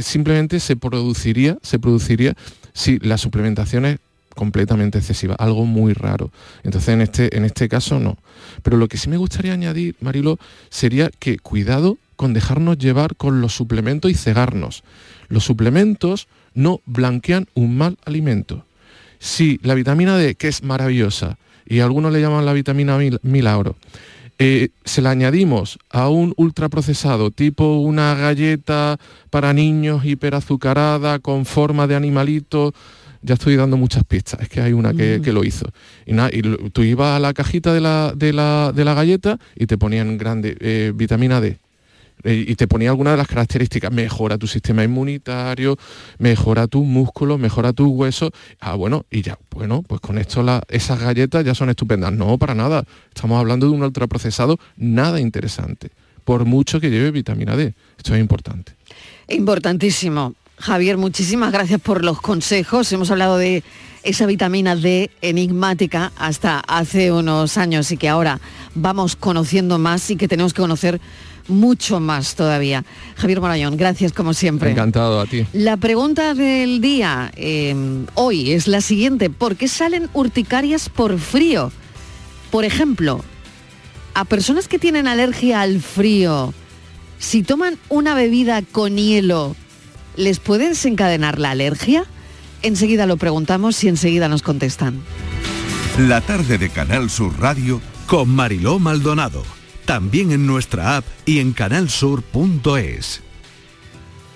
simplemente 0.00 0.58
se 0.58 0.76
produciría, 0.76 1.58
se 1.62 1.78
produciría 1.78 2.34
si 2.72 2.98
la 2.98 3.18
suplementación 3.18 3.84
es 3.84 3.98
completamente 4.36 4.98
excesiva, 4.98 5.34
algo 5.34 5.64
muy 5.64 5.92
raro. 5.92 6.30
Entonces 6.62 6.90
en 6.90 7.00
este, 7.00 7.36
en 7.36 7.44
este 7.44 7.68
caso 7.68 7.98
no. 7.98 8.16
Pero 8.62 8.76
lo 8.76 8.86
que 8.86 8.98
sí 8.98 9.08
me 9.08 9.16
gustaría 9.16 9.52
añadir, 9.52 9.96
Marilo, 10.00 10.38
sería 10.70 11.10
que 11.18 11.38
cuidado 11.40 11.98
con 12.14 12.32
dejarnos 12.32 12.78
llevar 12.78 13.16
con 13.16 13.40
los 13.40 13.56
suplementos 13.56 14.10
y 14.10 14.14
cegarnos. 14.14 14.84
Los 15.28 15.44
suplementos 15.44 16.28
no 16.54 16.80
blanquean 16.86 17.48
un 17.54 17.76
mal 17.76 17.98
alimento. 18.04 18.64
Si 19.18 19.58
la 19.62 19.74
vitamina 19.74 20.16
D, 20.16 20.34
que 20.36 20.48
es 20.48 20.62
maravillosa, 20.62 21.36
y 21.66 21.80
algunos 21.80 22.12
le 22.12 22.20
llaman 22.20 22.46
la 22.46 22.52
vitamina 22.52 22.96
mil- 22.96 23.18
milagro, 23.22 23.76
eh, 24.38 24.68
se 24.84 25.00
la 25.00 25.10
añadimos 25.10 25.78
a 25.90 26.08
un 26.10 26.34
ultraprocesado, 26.36 27.30
tipo 27.30 27.78
una 27.78 28.14
galleta 28.14 28.98
para 29.30 29.52
niños 29.54 30.04
hiperazucarada 30.04 31.18
con 31.18 31.46
forma 31.46 31.86
de 31.86 31.96
animalito, 31.96 32.74
ya 33.26 33.34
estoy 33.34 33.56
dando 33.56 33.76
muchas 33.76 34.04
pistas, 34.04 34.40
es 34.40 34.48
que 34.48 34.60
hay 34.60 34.72
una 34.72 34.94
que, 34.94 35.18
Mm. 35.18 35.22
que 35.22 35.32
lo 35.32 35.42
hizo. 35.44 35.66
Y, 36.06 36.12
nada, 36.12 36.30
y 36.32 36.42
tú 36.70 36.82
ibas 36.82 37.16
a 37.16 37.20
la 37.20 37.34
cajita 37.34 37.74
de 37.74 37.80
la, 37.80 38.12
de 38.16 38.32
la, 38.32 38.72
de 38.74 38.84
la 38.84 38.94
galleta 38.94 39.38
y 39.54 39.66
te 39.66 39.76
ponían 39.76 40.16
grande 40.16 40.56
eh, 40.60 40.92
vitamina 40.94 41.40
D. 41.40 41.58
Eh, 42.24 42.44
y 42.48 42.54
te 42.56 42.66
ponía 42.66 42.88
algunas 42.90 43.12
de 43.12 43.18
las 43.18 43.26
características, 43.28 43.92
mejora 43.92 44.38
tu 44.38 44.46
sistema 44.46 44.82
inmunitario, 44.82 45.76
mejora 46.18 46.66
tus 46.66 46.84
músculos, 46.84 47.38
mejora 47.38 47.72
tus 47.74 47.88
huesos. 47.88 48.30
Ah, 48.58 48.74
bueno, 48.74 49.04
y 49.10 49.20
ya, 49.20 49.38
bueno, 49.50 49.82
pues 49.86 50.00
con 50.00 50.16
esto 50.18 50.42
la- 50.42 50.62
esas 50.68 50.98
galletas 50.98 51.44
ya 51.44 51.54
son 51.54 51.68
estupendas. 51.68 52.12
No, 52.12 52.38
para 52.38 52.54
nada. 52.54 52.84
Estamos 53.14 53.38
hablando 53.38 53.66
de 53.66 53.72
un 53.72 53.82
ultraprocesado 53.82 54.58
nada 54.78 55.20
interesante, 55.20 55.90
por 56.24 56.46
mucho 56.46 56.80
que 56.80 56.90
lleve 56.90 57.10
vitamina 57.10 57.54
D. 57.54 57.74
Esto 57.98 58.14
es 58.14 58.20
importante. 58.20 58.72
Importantísimo. 59.28 60.34
Javier, 60.58 60.96
muchísimas 60.96 61.52
gracias 61.52 61.80
por 61.80 62.04
los 62.04 62.20
consejos. 62.20 62.90
Hemos 62.92 63.10
hablado 63.10 63.36
de 63.36 63.62
esa 64.02 64.26
vitamina 64.26 64.74
D 64.74 65.10
enigmática 65.20 66.12
hasta 66.16 66.60
hace 66.60 67.12
unos 67.12 67.58
años 67.58 67.90
y 67.92 67.96
que 67.96 68.08
ahora 68.08 68.40
vamos 68.74 69.16
conociendo 69.16 69.78
más 69.78 70.10
y 70.10 70.16
que 70.16 70.28
tenemos 70.28 70.54
que 70.54 70.62
conocer 70.62 71.00
mucho 71.48 72.00
más 72.00 72.34
todavía. 72.34 72.84
Javier 73.16 73.40
Morayón, 73.40 73.76
gracias 73.76 74.12
como 74.12 74.32
siempre. 74.32 74.70
Encantado 74.70 75.20
a 75.20 75.26
ti. 75.26 75.46
La 75.52 75.76
pregunta 75.76 76.34
del 76.34 76.80
día 76.80 77.30
eh, 77.36 77.74
hoy 78.14 78.52
es 78.52 78.66
la 78.66 78.80
siguiente. 78.80 79.30
¿Por 79.30 79.56
qué 79.56 79.68
salen 79.68 80.08
urticarias 80.12 80.88
por 80.88 81.18
frío? 81.18 81.70
Por 82.50 82.64
ejemplo, 82.64 83.22
a 84.14 84.24
personas 84.24 84.68
que 84.68 84.78
tienen 84.78 85.06
alergia 85.06 85.60
al 85.60 85.80
frío, 85.80 86.54
si 87.18 87.42
toman 87.42 87.76
una 87.88 88.14
bebida 88.14 88.62
con 88.62 88.96
hielo, 88.96 89.54
¿les 90.16 90.40
puede 90.40 90.68
desencadenar 90.68 91.38
la 91.38 91.50
alergia? 91.50 92.04
Enseguida 92.62 93.06
lo 93.06 93.16
preguntamos 93.16 93.82
y 93.84 93.88
enseguida 93.88 94.28
nos 94.28 94.42
contestan. 94.42 95.00
La 95.98 96.20
tarde 96.20 96.58
de 96.58 96.68
Canal 96.70 97.10
Sur 97.10 97.38
Radio 97.38 97.80
con 98.06 98.28
Mariló 98.28 98.78
Maldonado. 98.78 99.42
también 99.86 100.32
en 100.32 100.46
nuestra 100.46 100.96
app 100.96 101.04
y 101.24 101.38
en 101.38 101.52
canalsur.es. 101.52 103.22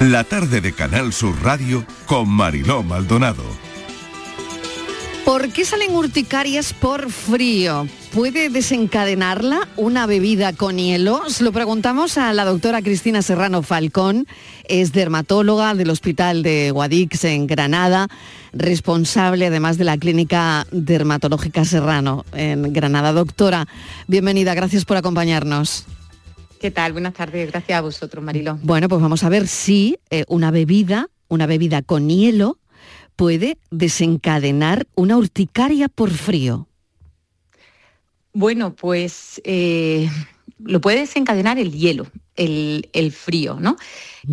La 0.00 0.24
tarde 0.24 0.60
de 0.60 0.74
Canal 0.74 1.10
Sur 1.14 1.42
Radio 1.42 1.82
con 2.04 2.28
Mariló 2.28 2.82
Maldonado. 2.82 3.42
¿Por 5.24 5.48
qué 5.48 5.64
salen 5.64 5.94
urticarias 5.94 6.74
por 6.74 7.10
frío? 7.10 7.88
¿Puede 8.12 8.50
desencadenarla 8.50 9.66
una 9.76 10.06
bebida 10.06 10.52
con 10.52 10.76
hielo? 10.76 11.22
Lo 11.40 11.50
preguntamos 11.50 12.18
a 12.18 12.34
la 12.34 12.44
doctora 12.44 12.82
Cristina 12.82 13.22
Serrano 13.22 13.62
Falcón, 13.62 14.26
es 14.68 14.92
dermatóloga 14.92 15.74
del 15.74 15.88
Hospital 15.88 16.42
de 16.42 16.72
Guadix 16.72 17.24
en 17.24 17.46
Granada, 17.46 18.08
responsable 18.52 19.46
además 19.46 19.78
de 19.78 19.84
la 19.84 19.96
Clínica 19.96 20.66
Dermatológica 20.72 21.64
Serrano 21.64 22.26
en 22.34 22.70
Granada. 22.74 23.12
Doctora, 23.12 23.66
bienvenida, 24.08 24.52
gracias 24.52 24.84
por 24.84 24.98
acompañarnos. 24.98 25.86
¿Qué 26.60 26.70
tal? 26.70 26.92
Buenas 26.92 27.14
tardes, 27.14 27.50
gracias 27.50 27.78
a 27.78 27.82
vosotros, 27.82 28.24
Marilo. 28.24 28.58
Bueno, 28.62 28.88
pues 28.88 29.02
vamos 29.02 29.22
a 29.24 29.28
ver 29.28 29.46
si 29.46 29.98
eh, 30.10 30.24
una 30.28 30.50
bebida, 30.50 31.10
una 31.28 31.46
bebida 31.46 31.82
con 31.82 32.08
hielo, 32.08 32.58
puede 33.14 33.58
desencadenar 33.70 34.86
una 34.94 35.16
urticaria 35.16 35.88
por 35.88 36.10
frío. 36.10 36.66
Bueno, 38.32 38.74
pues 38.74 39.40
eh, 39.44 40.08
lo 40.58 40.80
puede 40.80 41.00
desencadenar 41.00 41.58
el 41.58 41.72
hielo, 41.72 42.06
el, 42.36 42.88
el 42.92 43.12
frío, 43.12 43.58
¿no? 43.60 43.76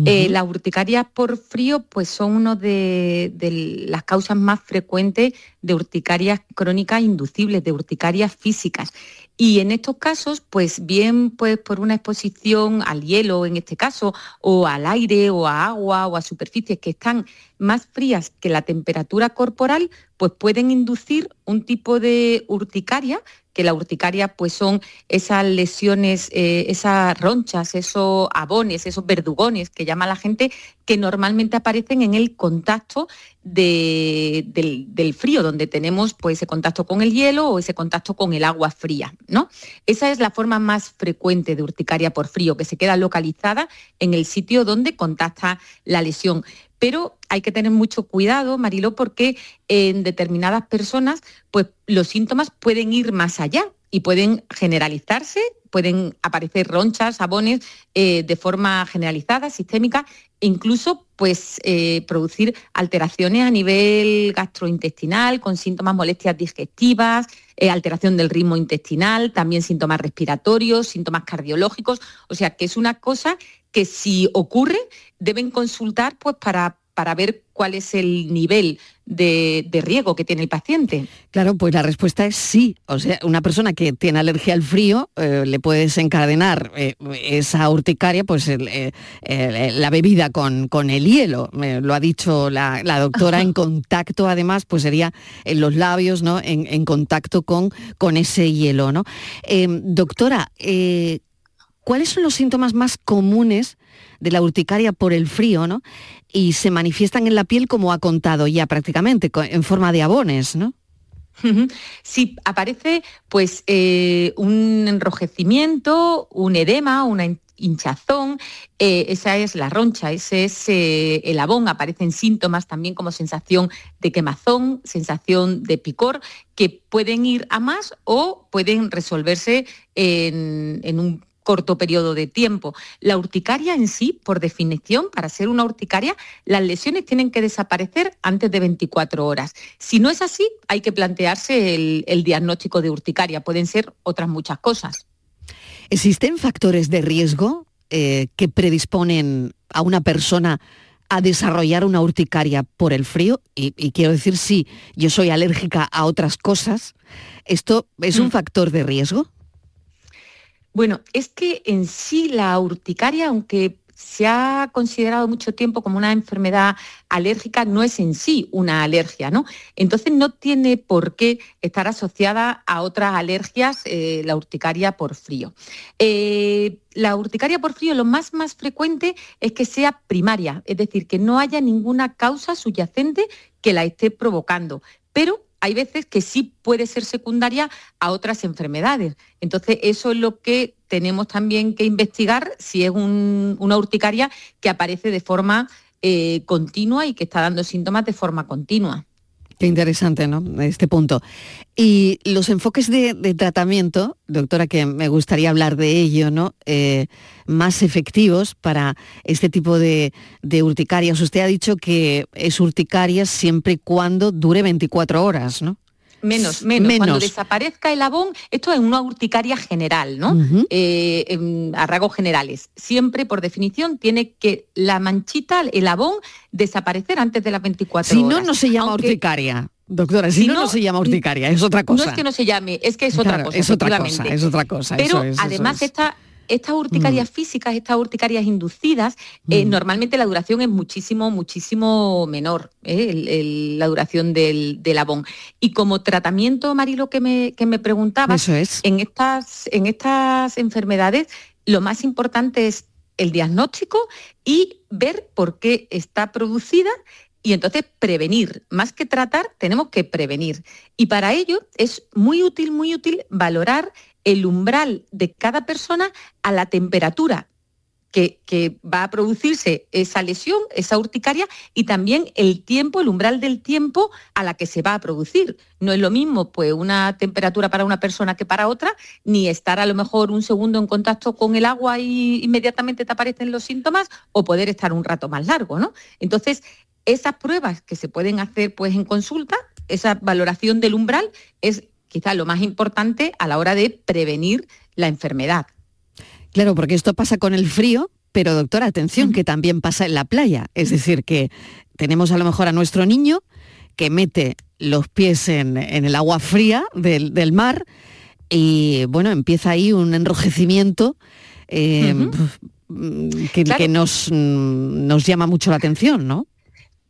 Eh, 0.04 0.28
las 0.28 0.42
urticarias 0.42 1.06
por 1.14 1.36
frío 1.36 1.84
pues 1.88 2.08
son 2.08 2.32
una 2.32 2.56
de, 2.56 3.30
de, 3.34 3.50
las 3.88 4.02
causas 4.02 4.36
más 4.36 4.60
frecuentes 4.60 5.34
de 5.62 5.74
urticarias 5.74 6.40
crónicas 6.54 7.00
inducibles, 7.00 7.62
de 7.62 7.70
urticarias 7.70 8.34
físicas. 8.34 8.92
Y 9.36 9.58
en 9.58 9.72
estos 9.72 9.96
casos, 9.96 10.40
pues 10.40 10.86
bien 10.86 11.30
pues 11.30 11.58
por 11.58 11.80
una 11.80 11.94
exposición 11.94 12.82
al 12.86 13.02
hielo 13.02 13.46
en 13.46 13.56
este 13.56 13.76
caso, 13.76 14.14
o 14.40 14.66
al 14.66 14.86
aire, 14.86 15.30
o 15.30 15.46
a 15.48 15.66
agua, 15.66 16.06
o 16.06 16.16
a 16.16 16.22
superficies 16.22 16.78
que 16.78 16.90
están 16.90 17.26
más 17.58 17.86
frías 17.86 18.30
que 18.40 18.48
la 18.48 18.62
temperatura 18.62 19.30
corporal, 19.30 19.90
pues 20.16 20.32
pueden 20.32 20.70
inducir 20.70 21.28
un 21.44 21.64
tipo 21.64 22.00
de 22.00 22.44
urticaria 22.48 23.22
que 23.54 23.64
la 23.64 23.72
urticaria 23.72 24.28
pues 24.28 24.52
son 24.52 24.82
esas 25.08 25.46
lesiones, 25.46 26.28
eh, 26.32 26.66
esas 26.68 27.18
ronchas, 27.18 27.74
esos 27.74 28.28
abones, 28.34 28.84
esos 28.84 29.06
verdugones 29.06 29.70
que 29.70 29.84
llama 29.84 30.06
la 30.06 30.16
gente, 30.16 30.52
que 30.84 30.98
normalmente 30.98 31.56
aparecen 31.56 32.02
en 32.02 32.14
el 32.14 32.36
contacto 32.36 33.08
de, 33.44 34.44
del, 34.48 34.86
del, 34.88 35.14
frío, 35.14 35.42
donde 35.42 35.66
tenemos 35.66 36.14
pues, 36.14 36.38
ese 36.38 36.46
contacto 36.46 36.84
con 36.84 37.00
el 37.00 37.12
hielo 37.12 37.48
o 37.48 37.58
ese 37.58 37.74
contacto 37.74 38.14
con 38.14 38.32
el 38.32 38.42
agua 38.44 38.70
fría. 38.70 39.14
¿no? 39.28 39.48
Esa 39.86 40.10
es 40.10 40.18
la 40.18 40.30
forma 40.30 40.58
más 40.58 40.90
frecuente 40.90 41.54
de 41.54 41.62
urticaria 41.62 42.12
por 42.12 42.26
frío, 42.26 42.56
que 42.56 42.64
se 42.64 42.76
queda 42.76 42.96
localizada 42.96 43.68
en 44.00 44.14
el 44.14 44.26
sitio 44.26 44.64
donde 44.64 44.96
contacta 44.96 45.60
la 45.84 46.02
lesión. 46.02 46.44
Pero 46.78 47.16
hay 47.28 47.40
que 47.40 47.52
tener 47.52 47.72
mucho 47.72 48.04
cuidado, 48.04 48.58
Mariló, 48.58 48.94
porque 48.94 49.36
en 49.68 50.02
determinadas 50.02 50.66
personas 50.66 51.20
pues, 51.50 51.66
los 51.86 52.08
síntomas 52.08 52.50
pueden 52.50 52.92
ir 52.92 53.12
más 53.12 53.40
allá 53.40 53.64
y 53.90 54.00
pueden 54.00 54.44
generalizarse, 54.50 55.40
pueden 55.74 56.16
aparecer 56.22 56.68
ronchas, 56.68 57.16
sabones 57.16 57.58
eh, 57.96 58.22
de 58.22 58.36
forma 58.36 58.86
generalizada, 58.86 59.50
sistémica, 59.50 60.06
e 60.38 60.46
incluso 60.46 61.04
pues, 61.16 61.60
eh, 61.64 62.04
producir 62.06 62.54
alteraciones 62.74 63.42
a 63.42 63.50
nivel 63.50 64.32
gastrointestinal, 64.36 65.40
con 65.40 65.56
síntomas, 65.56 65.96
molestias 65.96 66.36
digestivas, 66.38 67.26
eh, 67.56 67.70
alteración 67.70 68.16
del 68.16 68.30
ritmo 68.30 68.56
intestinal, 68.56 69.32
también 69.32 69.62
síntomas 69.62 70.00
respiratorios, 70.00 70.86
síntomas 70.86 71.24
cardiológicos. 71.24 72.00
O 72.28 72.36
sea 72.36 72.50
que 72.50 72.66
es 72.66 72.76
una 72.76 73.00
cosa 73.00 73.36
que 73.72 73.84
si 73.84 74.30
ocurre 74.32 74.78
deben 75.18 75.50
consultar 75.50 76.16
pues, 76.20 76.36
para, 76.36 76.78
para 76.94 77.14
ver 77.14 77.42
cuál 77.52 77.74
es 77.74 77.94
el 77.94 78.32
nivel 78.32 78.78
de, 79.06 79.66
de, 79.68 79.80
riesgo 79.80 80.16
que 80.16 80.24
tiene 80.24 80.42
el 80.42 80.48
paciente. 80.48 81.06
Claro, 81.30 81.56
pues 81.56 81.74
la 81.74 81.82
respuesta 81.82 82.24
es 82.24 82.36
sí. 82.36 82.76
O 82.86 82.98
sea, 82.98 83.18
una 83.22 83.42
persona 83.42 83.72
que 83.72 83.92
tiene 83.92 84.18
alergia 84.18 84.54
al 84.54 84.62
frío 84.62 85.10
eh, 85.16 85.44
le 85.46 85.60
puede 85.60 85.80
desencadenar 85.80 86.72
eh, 86.76 86.94
esa 87.22 87.68
urticaria, 87.68 88.24
pues 88.24 88.48
eh, 88.48 88.92
la 89.74 89.90
bebida 89.90 90.30
con, 90.30 90.68
con, 90.68 90.90
el 90.90 91.04
hielo. 91.04 91.50
lo 91.52 91.94
ha 91.94 92.00
dicho 92.00 92.50
la, 92.50 92.82
la 92.82 92.98
doctora, 92.98 93.40
en 93.40 93.52
contacto 93.54 94.28
además, 94.28 94.64
pues 94.64 94.82
sería 94.82 95.12
en 95.44 95.60
los 95.60 95.74
labios, 95.74 96.22
¿no? 96.22 96.40
En, 96.42 96.66
en 96.66 96.84
contacto 96.84 97.42
con, 97.42 97.70
con 97.98 98.16
ese 98.16 98.52
hielo, 98.52 98.92
¿no? 98.92 99.04
doctora, 99.82 100.50
¿cuáles 101.84 102.10
son 102.10 102.22
los 102.22 102.34
síntomas 102.34 102.74
más 102.74 102.98
comunes 102.98 103.78
de 104.20 104.30
la 104.30 104.42
urticaria 104.42 104.92
por 104.92 105.12
el 105.12 105.28
frío, 105.28 105.66
¿no? 105.66 105.82
Y 106.32 106.54
se 106.54 106.70
manifiestan 106.70 107.26
en 107.26 107.34
la 107.34 107.44
piel 107.44 107.68
como 107.68 107.92
ha 107.92 107.98
contado 107.98 108.46
ya 108.46 108.66
prácticamente, 108.66 109.30
en 109.34 109.62
forma 109.62 109.92
de 109.92 110.02
abones, 110.02 110.56
¿no? 110.56 110.74
Sí, 112.02 112.36
aparece 112.44 113.02
pues 113.28 113.64
eh, 113.66 114.32
un 114.36 114.86
enrojecimiento, 114.86 116.28
un 116.30 116.56
edema, 116.56 117.04
una 117.04 117.26
hinchazón, 117.56 118.38
eh, 118.78 119.06
esa 119.08 119.36
es 119.36 119.54
la 119.54 119.68
roncha, 119.68 120.12
ese 120.12 120.44
es 120.44 120.68
eh, 120.68 121.22
el 121.24 121.38
abón, 121.38 121.68
aparecen 121.68 122.12
síntomas 122.12 122.66
también 122.66 122.94
como 122.94 123.12
sensación 123.12 123.70
de 124.00 124.12
quemazón, 124.12 124.80
sensación 124.84 125.62
de 125.62 125.78
picor, 125.78 126.20
que 126.54 126.82
pueden 126.88 127.26
ir 127.26 127.46
a 127.50 127.60
más 127.60 127.94
o 128.04 128.48
pueden 128.50 128.90
resolverse 128.90 129.66
en, 129.94 130.80
en 130.82 131.00
un 131.00 131.24
corto 131.44 131.78
periodo 131.78 132.14
de 132.14 132.26
tiempo. 132.26 132.74
La 132.98 133.16
urticaria 133.16 133.74
en 133.74 133.86
sí, 133.86 134.18
por 134.24 134.40
definición, 134.40 135.06
para 135.14 135.28
ser 135.28 135.48
una 135.48 135.64
urticaria, 135.64 136.16
las 136.44 136.62
lesiones 136.62 137.04
tienen 137.04 137.30
que 137.30 137.40
desaparecer 137.40 138.18
antes 138.22 138.50
de 138.50 138.58
24 138.58 139.24
horas. 139.24 139.54
Si 139.78 140.00
no 140.00 140.10
es 140.10 140.20
así, 140.22 140.48
hay 140.66 140.80
que 140.80 140.90
plantearse 140.90 141.76
el, 141.76 142.04
el 142.08 142.24
diagnóstico 142.24 142.82
de 142.82 142.90
urticaria. 142.90 143.42
Pueden 143.42 143.68
ser 143.68 143.94
otras 144.02 144.28
muchas 144.28 144.58
cosas. 144.58 145.06
¿Existen 145.90 146.38
factores 146.38 146.90
de 146.90 147.02
riesgo 147.02 147.66
eh, 147.90 148.28
que 148.36 148.48
predisponen 148.48 149.52
a 149.68 149.82
una 149.82 150.00
persona 150.00 150.60
a 151.10 151.20
desarrollar 151.20 151.84
una 151.84 152.00
urticaria 152.00 152.62
por 152.62 152.92
el 152.92 153.04
frío? 153.04 153.40
Y, 153.54 153.74
y, 153.76 153.92
quiero 153.92 154.12
decir, 154.12 154.36
si 154.36 154.66
yo 154.96 155.10
soy 155.10 155.30
alérgica 155.30 155.84
a 155.84 156.06
otras 156.06 156.38
cosas, 156.38 156.94
¿esto 157.44 157.86
es 158.00 158.18
un 158.18 158.28
mm. 158.28 158.30
factor 158.30 158.70
de 158.70 158.82
riesgo? 158.82 159.28
Bueno, 160.74 161.00
es 161.12 161.28
que 161.28 161.62
en 161.66 161.86
sí 161.86 162.28
la 162.28 162.58
urticaria, 162.58 163.28
aunque 163.28 163.78
se 163.94 164.26
ha 164.26 164.70
considerado 164.72 165.28
mucho 165.28 165.54
tiempo 165.54 165.82
como 165.82 165.98
una 165.98 166.10
enfermedad 166.10 166.76
alérgica, 167.08 167.64
no 167.64 167.84
es 167.84 168.00
en 168.00 168.14
sí 168.14 168.48
una 168.50 168.82
alergia, 168.82 169.30
¿no? 169.30 169.44
Entonces 169.76 170.12
no 170.12 170.32
tiene 170.32 170.76
por 170.76 171.14
qué 171.14 171.38
estar 171.62 171.86
asociada 171.86 172.64
a 172.66 172.82
otras 172.82 173.14
alergias 173.14 173.82
eh, 173.84 174.22
la 174.24 174.34
urticaria 174.34 174.96
por 174.96 175.14
frío. 175.14 175.54
Eh, 176.00 176.78
la 176.92 177.14
urticaria 177.14 177.60
por 177.60 177.72
frío 177.72 177.94
lo 177.94 178.04
más, 178.04 178.34
más 178.34 178.56
frecuente 178.56 179.14
es 179.38 179.52
que 179.52 179.64
sea 179.64 180.00
primaria, 180.08 180.64
es 180.66 180.76
decir, 180.76 181.06
que 181.06 181.20
no 181.20 181.38
haya 181.38 181.60
ninguna 181.60 182.14
causa 182.14 182.56
subyacente 182.56 183.28
que 183.60 183.72
la 183.72 183.84
esté 183.84 184.10
provocando, 184.10 184.82
pero 185.12 185.43
hay 185.64 185.72
veces 185.72 186.04
que 186.04 186.20
sí 186.20 186.52
puede 186.60 186.86
ser 186.86 187.06
secundaria 187.06 187.70
a 187.98 188.10
otras 188.10 188.44
enfermedades. 188.44 189.16
Entonces, 189.40 189.78
eso 189.80 190.10
es 190.10 190.18
lo 190.18 190.42
que 190.42 190.76
tenemos 190.88 191.26
también 191.26 191.74
que 191.74 191.86
investigar 191.86 192.52
si 192.58 192.84
es 192.84 192.90
una 192.90 193.78
urticaria 193.78 194.30
que 194.60 194.68
aparece 194.68 195.10
de 195.10 195.20
forma 195.20 195.70
eh, 196.02 196.42
continua 196.44 197.06
y 197.06 197.14
que 197.14 197.24
está 197.24 197.40
dando 197.40 197.64
síntomas 197.64 198.04
de 198.04 198.12
forma 198.12 198.46
continua. 198.46 199.06
Qué 199.64 199.68
interesante, 199.68 200.28
¿no? 200.28 200.44
Este 200.60 200.88
punto. 200.88 201.22
Y 201.74 202.18
los 202.24 202.50
enfoques 202.50 202.90
de, 202.90 203.14
tratamiento, 203.34 204.18
doctora, 204.28 204.66
que 204.66 204.84
me 204.84 205.08
gustaría 205.08 205.48
hablar 205.48 205.76
de 205.76 206.00
ello, 206.00 206.30
¿no? 206.30 206.54
Eh, 206.66 207.06
más 207.46 207.82
efectivos 207.82 208.54
para 208.54 208.94
este 209.22 209.48
tipo 209.48 209.78
de, 209.78 210.12
de, 210.42 210.62
urticarias. 210.62 211.18
Usted 211.18 211.40
ha 211.40 211.46
dicho 211.46 211.76
que 211.76 212.26
es 212.34 212.60
urticaria 212.60 213.24
siempre 213.24 213.72
y 213.72 213.78
cuando 213.78 214.32
dure 214.32 214.60
24 214.60 215.24
horas, 215.24 215.62
¿no? 215.62 215.78
Menos, 216.24 216.62
menos, 216.62 216.96
Cuando 216.96 217.18
desaparezca 217.18 217.92
el 217.92 218.00
abón, 218.00 218.28
esto 218.50 218.72
es 218.72 218.78
una 218.78 219.02
urticaria 219.02 219.58
general, 219.58 220.18
¿no? 220.18 220.34
Eh, 220.70 221.70
a 221.74 221.86
rasgos 221.86 222.14
generales. 222.14 222.70
Siempre, 222.76 223.26
por 223.26 223.42
definición, 223.42 223.98
tiene 223.98 224.32
que 224.32 224.66
la 224.74 224.98
manchita, 225.00 225.60
el 225.60 225.86
abón, 225.86 226.14
desaparecer 226.50 227.18
antes 227.18 227.44
de 227.44 227.50
las 227.50 227.60
24 227.60 228.18
horas. 228.18 228.22
Si 228.22 228.22
no, 228.22 228.40
no 228.40 228.54
se 228.54 228.70
llama 228.70 228.94
urticaria. 228.94 229.68
Doctora, 229.86 230.30
si, 230.30 230.46
no, 230.46 230.54
no, 230.54 230.66
se 230.66 230.80
llama 230.80 231.00
urticaria, 231.00 231.50
es 231.50 231.62
otra 231.62 231.84
cosa. 231.84 232.04
No 232.04 232.10
es 232.10 232.16
que 232.16 232.24
no 232.24 232.32
se 232.32 232.46
llame, 232.46 232.80
es 232.82 232.96
que 232.96 233.04
es 233.06 233.18
otra 233.18 233.42
cosa. 233.44 233.58
Es 233.58 233.68
otra 233.68 233.98
cosa, 233.98 234.24
es 234.24 234.42
otra 234.42 234.64
cosa. 234.64 234.96
Pero 234.96 235.22
además 235.36 235.82
esta 235.82 236.16
estas 236.48 236.74
urticarias 236.74 237.30
mm. 237.30 237.32
físicas, 237.32 237.74
estas 237.74 237.96
urticarias 237.96 238.44
inducidas, 238.44 239.16
eh, 239.48 239.64
mm. 239.64 239.68
normalmente 239.70 240.16
la 240.16 240.26
duración 240.26 240.60
es 240.60 240.68
muchísimo, 240.68 241.30
muchísimo 241.30 242.26
menor, 242.26 242.70
eh, 242.82 243.76
la 243.78 243.86
duración 243.86 244.32
del, 244.32 244.82
del, 244.82 244.98
abón. 244.98 245.24
Y 245.60 245.72
como 245.72 246.02
tratamiento, 246.02 246.74
Marilo, 246.74 247.10
que 247.10 247.20
me, 247.20 247.52
que 247.52 247.66
me 247.66 247.78
preguntaba, 247.78 248.36
en, 248.82 249.00
estas, 249.00 249.68
en 249.72 249.86
estas 249.86 250.58
enfermedades 250.58 251.28
lo 251.66 251.80
más 251.80 252.04
importante 252.04 252.66
es 252.66 252.86
el 253.16 253.32
diagnóstico 253.32 253.98
y 254.44 254.80
ver 254.90 255.30
por 255.34 255.58
qué 255.58 255.86
está 255.90 256.32
producida 256.32 256.90
y 257.42 257.52
entonces 257.52 257.84
prevenir, 257.98 258.64
más 258.70 258.94
que 258.94 259.04
tratar, 259.04 259.52
tenemos 259.58 259.88
que 259.90 260.02
prevenir. 260.02 260.64
Y 260.96 261.06
para 261.06 261.34
ello 261.34 261.60
es 261.76 262.04
muy 262.14 262.42
útil, 262.42 262.72
muy 262.72 262.94
útil 262.94 263.24
valorar 263.28 263.92
el 264.24 264.46
umbral 264.46 265.04
de 265.12 265.32
cada 265.32 265.66
persona 265.66 266.10
a 266.42 266.52
la 266.52 266.66
temperatura 266.66 267.48
que, 268.46 268.78
va 268.84 269.02
a 269.02 269.10
producirse 269.10 269.88
esa 269.90 270.22
lesión, 270.22 270.60
esa 270.70 270.96
urticaria, 270.98 271.46
y 271.74 271.84
también 271.84 272.30
el 272.36 272.62
tiempo, 272.62 273.00
el 273.00 273.08
umbral 273.08 273.40
del 273.40 273.60
tiempo 273.60 274.10
a 274.34 274.44
la 274.44 274.54
que 274.54 274.66
se 274.66 274.82
va 274.82 274.94
a 274.94 275.00
producir. 275.00 275.56
No 275.80 275.92
es 275.92 275.98
lo 275.98 276.10
mismo 276.10 276.52
pues, 276.52 276.72
una 276.72 277.18
temperatura 277.18 277.70
para 277.70 277.84
una 277.84 277.98
persona 277.98 278.36
que 278.36 278.44
para 278.44 278.68
otra, 278.68 278.92
ni 279.24 279.48
estar 279.48 279.80
a 279.80 279.86
lo 279.86 279.94
mejor 279.94 280.30
un 280.30 280.42
segundo 280.42 280.78
en 280.78 280.86
contacto 280.86 281.34
con 281.34 281.56
el 281.56 281.64
agua 281.64 281.98
y 281.98 282.44
inmediatamente 282.44 283.04
te 283.04 283.12
aparecen 283.12 283.50
los 283.50 283.64
síntomas, 283.64 284.08
o 284.30 284.44
poder 284.44 284.68
estar 284.68 284.92
un 284.92 285.02
rato 285.02 285.28
más 285.28 285.46
largo. 285.46 285.80
¿no? 285.80 285.92
Entonces, 286.20 286.62
esas 287.06 287.34
pruebas 287.34 287.82
que 287.82 287.96
se 287.96 288.08
pueden 288.08 288.38
hacer 288.38 288.74
pues, 288.76 288.94
en 288.94 289.04
consulta, 289.04 289.56
esa 289.88 290.18
valoración 290.22 290.80
del 290.80 290.94
umbral 290.94 291.30
es 291.60 291.84
quizá 292.14 292.32
lo 292.34 292.46
más 292.46 292.62
importante 292.62 293.32
a 293.40 293.48
la 293.48 293.58
hora 293.58 293.74
de 293.74 293.90
prevenir 293.90 294.68
la 294.94 295.08
enfermedad. 295.08 295.66
Claro, 296.52 296.76
porque 296.76 296.94
esto 296.94 297.12
pasa 297.12 297.38
con 297.38 297.54
el 297.54 297.68
frío, 297.68 298.08
pero 298.30 298.54
doctora, 298.54 298.86
atención, 298.86 299.32
que 299.32 299.42
también 299.42 299.80
pasa 299.80 300.06
en 300.06 300.14
la 300.14 300.24
playa. 300.24 300.66
Es 300.74 300.90
decir, 300.90 301.24
que 301.24 301.50
tenemos 301.96 302.30
a 302.30 302.38
lo 302.38 302.44
mejor 302.44 302.68
a 302.68 302.72
nuestro 302.72 303.04
niño 303.04 303.42
que 303.96 304.10
mete 304.10 304.56
los 304.78 305.08
pies 305.08 305.48
en, 305.48 305.76
el 305.76 306.14
agua 306.14 306.38
fría 306.38 306.84
del, 306.94 307.52
mar 307.52 307.84
y 308.48 309.06
bueno, 309.08 309.32
empieza 309.32 309.70
ahí 309.70 309.92
un 309.92 310.14
enrojecimiento 310.14 311.16
eh, 311.66 312.14
que, 313.52 313.88
nos, 313.88 314.30
nos 314.30 315.26
llama 315.26 315.48
mucho 315.48 315.70
la 315.70 315.78
atención, 315.78 316.28
¿no? 316.28 316.46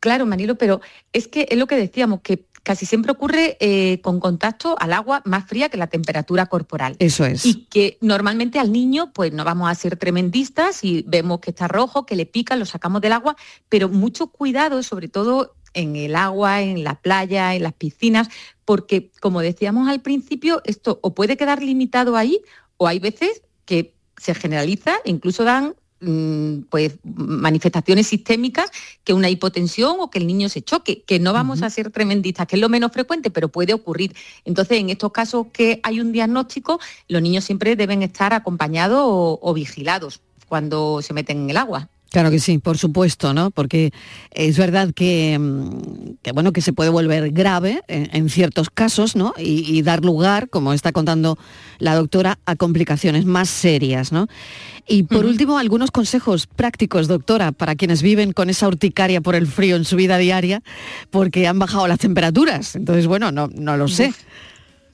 Claro, 0.00 0.24
Manilo, 0.24 0.56
pero 0.56 0.80
es 1.12 1.28
que 1.28 1.46
es 1.50 1.58
lo 1.58 1.66
que 1.66 1.76
decíamos, 1.76 2.20
que 2.22 2.46
casi 2.64 2.86
siempre 2.86 3.12
ocurre 3.12 3.56
eh, 3.60 4.00
con 4.00 4.18
contacto 4.18 4.74
al 4.80 4.92
agua 4.94 5.22
más 5.24 5.46
fría 5.46 5.68
que 5.68 5.76
la 5.76 5.86
temperatura 5.86 6.46
corporal. 6.46 6.96
Eso 6.98 7.24
es. 7.24 7.44
Y 7.46 7.66
que 7.66 7.98
normalmente 8.00 8.58
al 8.58 8.72
niño, 8.72 9.12
pues 9.12 9.32
no 9.32 9.44
vamos 9.44 9.70
a 9.70 9.74
ser 9.74 9.96
tremendistas 9.96 10.82
y 10.82 11.04
vemos 11.06 11.40
que 11.40 11.50
está 11.50 11.68
rojo, 11.68 12.06
que 12.06 12.16
le 12.16 12.26
pica, 12.26 12.56
lo 12.56 12.64
sacamos 12.64 13.02
del 13.02 13.12
agua, 13.12 13.36
pero 13.68 13.88
mucho 13.88 14.28
cuidado, 14.28 14.82
sobre 14.82 15.08
todo 15.08 15.54
en 15.74 15.94
el 15.94 16.16
agua, 16.16 16.62
en 16.62 16.82
la 16.82 16.94
playa, 16.94 17.54
en 17.54 17.62
las 17.64 17.74
piscinas, 17.74 18.28
porque 18.64 19.10
como 19.20 19.40
decíamos 19.40 19.88
al 19.88 20.00
principio, 20.00 20.62
esto 20.64 20.98
o 21.02 21.14
puede 21.14 21.36
quedar 21.36 21.62
limitado 21.62 22.16
ahí 22.16 22.40
o 22.78 22.88
hay 22.88 22.98
veces 22.98 23.42
que 23.66 23.94
se 24.16 24.34
generaliza, 24.34 24.96
incluso 25.04 25.44
dan 25.44 25.74
pues 26.68 26.94
manifestaciones 27.04 28.06
sistémicas 28.06 28.70
que 29.04 29.12
una 29.12 29.30
hipotensión 29.30 29.96
o 30.00 30.10
que 30.10 30.18
el 30.18 30.26
niño 30.26 30.48
se 30.48 30.62
choque, 30.62 31.02
que 31.02 31.18
no 31.18 31.32
vamos 31.32 31.62
a 31.62 31.70
ser 31.70 31.90
tremendistas, 31.90 32.46
que 32.46 32.56
es 32.56 32.60
lo 32.60 32.68
menos 32.68 32.92
frecuente, 32.92 33.30
pero 33.30 33.48
puede 33.48 33.72
ocurrir. 33.72 34.14
Entonces, 34.44 34.78
en 34.78 34.90
estos 34.90 35.12
casos 35.12 35.46
que 35.52 35.80
hay 35.82 36.00
un 36.00 36.12
diagnóstico, 36.12 36.80
los 37.08 37.22
niños 37.22 37.44
siempre 37.44 37.76
deben 37.76 38.02
estar 38.02 38.32
acompañados 38.34 39.02
o 39.04 39.54
vigilados 39.54 40.20
cuando 40.48 41.02
se 41.02 41.14
meten 41.14 41.42
en 41.42 41.50
el 41.50 41.56
agua. 41.56 41.88
Claro 42.14 42.30
que 42.30 42.38
sí, 42.38 42.58
por 42.58 42.78
supuesto, 42.78 43.34
¿no? 43.34 43.50
Porque 43.50 43.92
es 44.30 44.56
verdad 44.56 44.92
que, 44.94 45.36
mm, 45.36 46.32
bueno, 46.32 46.52
que 46.52 46.60
se 46.60 46.72
puede 46.72 46.88
volver 46.88 47.32
grave 47.32 47.80
en, 47.88 48.28
ciertos 48.28 48.70
casos, 48.70 49.16
¿no? 49.16 49.34
Y, 49.36 49.82
dar 49.82 50.04
lugar, 50.04 50.48
como 50.48 50.72
está 50.72 50.92
contando 50.92 51.36
la 51.80 51.96
doctora, 51.96 52.38
a 52.46 52.54
complicaciones 52.54 53.24
más 53.24 53.50
serias, 53.50 54.12
¿no? 54.12 54.28
Y 54.86 55.02
por 55.02 55.26
último, 55.26 55.58
algunos 55.58 55.90
consejos 55.90 56.46
prácticos, 56.46 57.08
doctora, 57.08 57.50
para 57.50 57.74
quienes 57.74 58.00
viven 58.00 58.32
con 58.32 58.48
esa 58.48 58.68
urticaria 58.68 59.20
por 59.20 59.34
el 59.34 59.48
frío 59.48 59.74
en 59.74 59.84
su 59.84 59.96
vida 59.96 60.16
diaria, 60.16 60.62
porque 61.10 61.48
han 61.48 61.58
bajado 61.58 61.88
las 61.88 61.98
temperaturas. 61.98 62.76
Entonces, 62.76 63.08
bueno, 63.08 63.32
no, 63.32 63.48
no 63.48 63.76
lo 63.76 63.88
sé. 63.88 64.14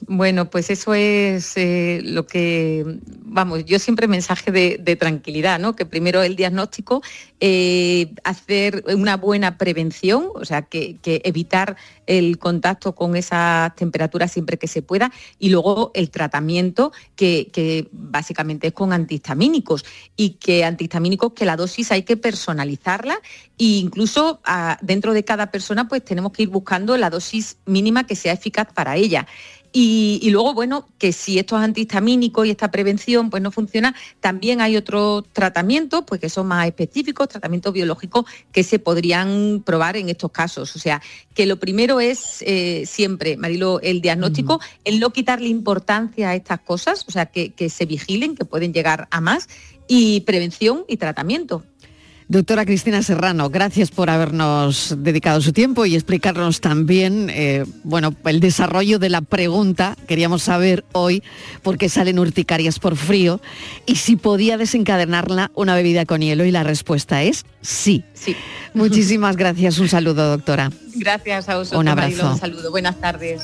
Bueno, 0.07 0.49
pues 0.49 0.69
eso 0.71 0.93
es 0.95 1.55
eh, 1.57 2.01
lo 2.03 2.25
que, 2.25 2.99
vamos, 3.23 3.65
yo 3.65 3.77
siempre 3.77 4.07
mensaje 4.07 4.51
de, 4.51 4.95
tranquilidad, 4.95 5.59
¿no? 5.59 5.75
Que 5.75 5.85
primero 5.85 6.23
el 6.23 6.35
diagnóstico, 6.35 7.01
eh, 7.39 8.13
hacer 8.23 8.83
una 8.95 9.17
buena 9.17 9.57
prevención, 9.57 10.29
o 10.33 10.43
sea, 10.43 10.63
que, 10.63 10.99
evitar 11.03 11.77
el 12.07 12.39
contacto 12.39 12.95
con 12.95 13.15
esas 13.15 13.75
temperaturas 13.75 14.31
siempre 14.31 14.57
que 14.57 14.67
se 14.67 14.81
pueda, 14.81 15.11
y 15.37 15.49
luego 15.49 15.91
el 15.93 16.09
tratamiento, 16.09 16.91
que, 17.15 17.87
básicamente 17.91 18.67
es 18.67 18.73
con 18.73 18.93
antihistamínicos, 18.93 19.85
y 20.17 20.31
que 20.31 20.65
antihistamínicos, 20.65 21.33
que 21.33 21.45
la 21.45 21.57
dosis 21.57 21.91
hay 21.91 22.03
que 22.03 22.17
personalizarla, 22.17 23.19
e 23.59 23.65
incluso 23.65 24.41
ah, 24.45 24.79
dentro 24.81 25.13
de 25.13 25.23
cada 25.23 25.51
persona, 25.51 25.87
pues 25.87 26.03
tenemos 26.03 26.31
que 26.31 26.43
ir 26.43 26.49
buscando 26.49 26.97
la 26.97 27.11
dosis 27.11 27.57
mínima 27.65 28.05
que 28.05 28.15
sea 28.15 28.33
eficaz 28.33 28.67
para 28.73 28.95
ella. 28.95 29.27
Y, 29.73 30.29
luego, 30.31 30.53
bueno, 30.53 30.87
que 30.97 31.13
si 31.13 31.39
estos 31.39 31.59
antihistamínicos 31.59 32.45
y 32.45 32.51
esta 32.51 32.71
prevención 32.71 33.29
pues 33.29 33.41
no 33.41 33.51
funciona, 33.51 33.95
también 34.19 34.59
hay 34.59 34.75
otros 34.75 35.23
tratamientos 35.31 36.03
pues 36.05 36.19
que 36.19 36.27
son 36.27 36.47
más 36.47 36.67
específicos, 36.67 37.29
tratamientos 37.29 37.71
biológicos 37.71 38.25
que 38.51 38.63
se 38.63 38.79
podrían 38.79 39.63
probar 39.65 39.95
en 39.95 40.09
estos 40.09 40.31
casos. 40.31 40.75
O 40.75 40.79
sea, 40.79 41.01
que 41.33 41.45
lo 41.45 41.57
primero 41.57 42.01
es 42.01 42.41
eh, 42.41 42.83
siempre, 42.85 43.37
Marilo, 43.37 43.79
el 43.79 44.01
diagnóstico, 44.01 44.59
el 44.83 44.99
no 44.99 45.11
quitarle 45.11 45.47
importancia 45.47 46.31
a 46.31 46.35
estas 46.35 46.59
cosas, 46.59 47.05
o 47.07 47.11
sea, 47.11 47.27
que 47.27 47.69
se 47.69 47.85
vigilen, 47.85 48.35
que 48.35 48.43
pueden 48.43 48.73
llegar 48.73 49.07
a 49.09 49.21
más, 49.21 49.47
y 49.87 50.21
prevención 50.21 50.85
y 50.87 50.97
tratamiento. 50.97 51.63
Doctora 52.31 52.65
Cristina 52.65 53.03
Serrano, 53.03 53.49
gracias 53.49 53.91
por 53.91 54.09
habernos 54.09 54.95
dedicado 54.99 55.41
su 55.41 55.51
tiempo 55.51 55.85
y 55.85 55.95
explicarnos 55.95 56.61
también, 56.61 57.29
eh, 57.29 57.65
bueno, 57.83 58.15
el 58.23 58.39
desarrollo 58.39 58.99
de 58.99 59.09
la 59.09 59.19
pregunta. 59.19 59.97
Queríamos 60.07 60.43
saber 60.43 60.85
hoy 60.93 61.23
por 61.61 61.77
qué 61.77 61.89
salen 61.89 62.19
urticarias 62.19 62.79
por 62.79 62.95
frío 62.95 63.41
y 63.85 63.97
si 63.97 64.15
podía 64.15 64.55
desencadenarla 64.55 65.51
una 65.55 65.75
bebida 65.75 66.05
con 66.05 66.21
hielo 66.21 66.45
y 66.45 66.51
la 66.51 66.63
respuesta 66.63 67.21
es 67.21 67.43
sí. 67.59 68.05
Sí. 68.13 68.37
Muchísimas 68.73 69.35
gracias. 69.35 69.77
Un 69.79 69.89
saludo, 69.89 70.29
doctora. 70.29 70.71
Gracias 70.95 71.49
a 71.49 71.57
vosotros. 71.57 71.81
Un 71.81 71.89
abrazo. 71.89 72.31
un 72.31 72.39
saludo. 72.39 72.71
Buenas 72.71 72.95
tardes. 73.01 73.41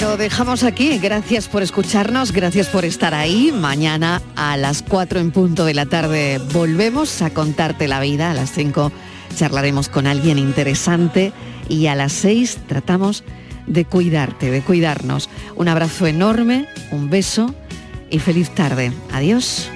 Lo 0.00 0.16
dejamos 0.16 0.62
aquí. 0.62 0.98
Gracias 0.98 1.48
por 1.48 1.62
escucharnos, 1.62 2.32
gracias 2.32 2.68
por 2.68 2.84
estar 2.84 3.14
ahí. 3.14 3.52
Mañana 3.52 4.22
a 4.34 4.56
las 4.56 4.82
4 4.82 5.20
en 5.20 5.30
punto 5.30 5.64
de 5.64 5.74
la 5.74 5.86
tarde 5.86 6.40
volvemos 6.52 7.22
a 7.22 7.30
contarte 7.30 7.88
la 7.88 8.00
vida. 8.00 8.30
A 8.30 8.34
las 8.34 8.52
5 8.52 8.92
charlaremos 9.36 9.88
con 9.88 10.06
alguien 10.06 10.38
interesante 10.38 11.32
y 11.68 11.86
a 11.86 11.94
las 11.94 12.12
6 12.12 12.58
tratamos 12.66 13.24
de 13.66 13.84
cuidarte, 13.84 14.50
de 14.50 14.62
cuidarnos. 14.62 15.28
Un 15.54 15.68
abrazo 15.68 16.06
enorme, 16.06 16.66
un 16.90 17.10
beso 17.10 17.54
y 18.10 18.18
feliz 18.18 18.50
tarde. 18.50 18.92
Adiós. 19.12 19.70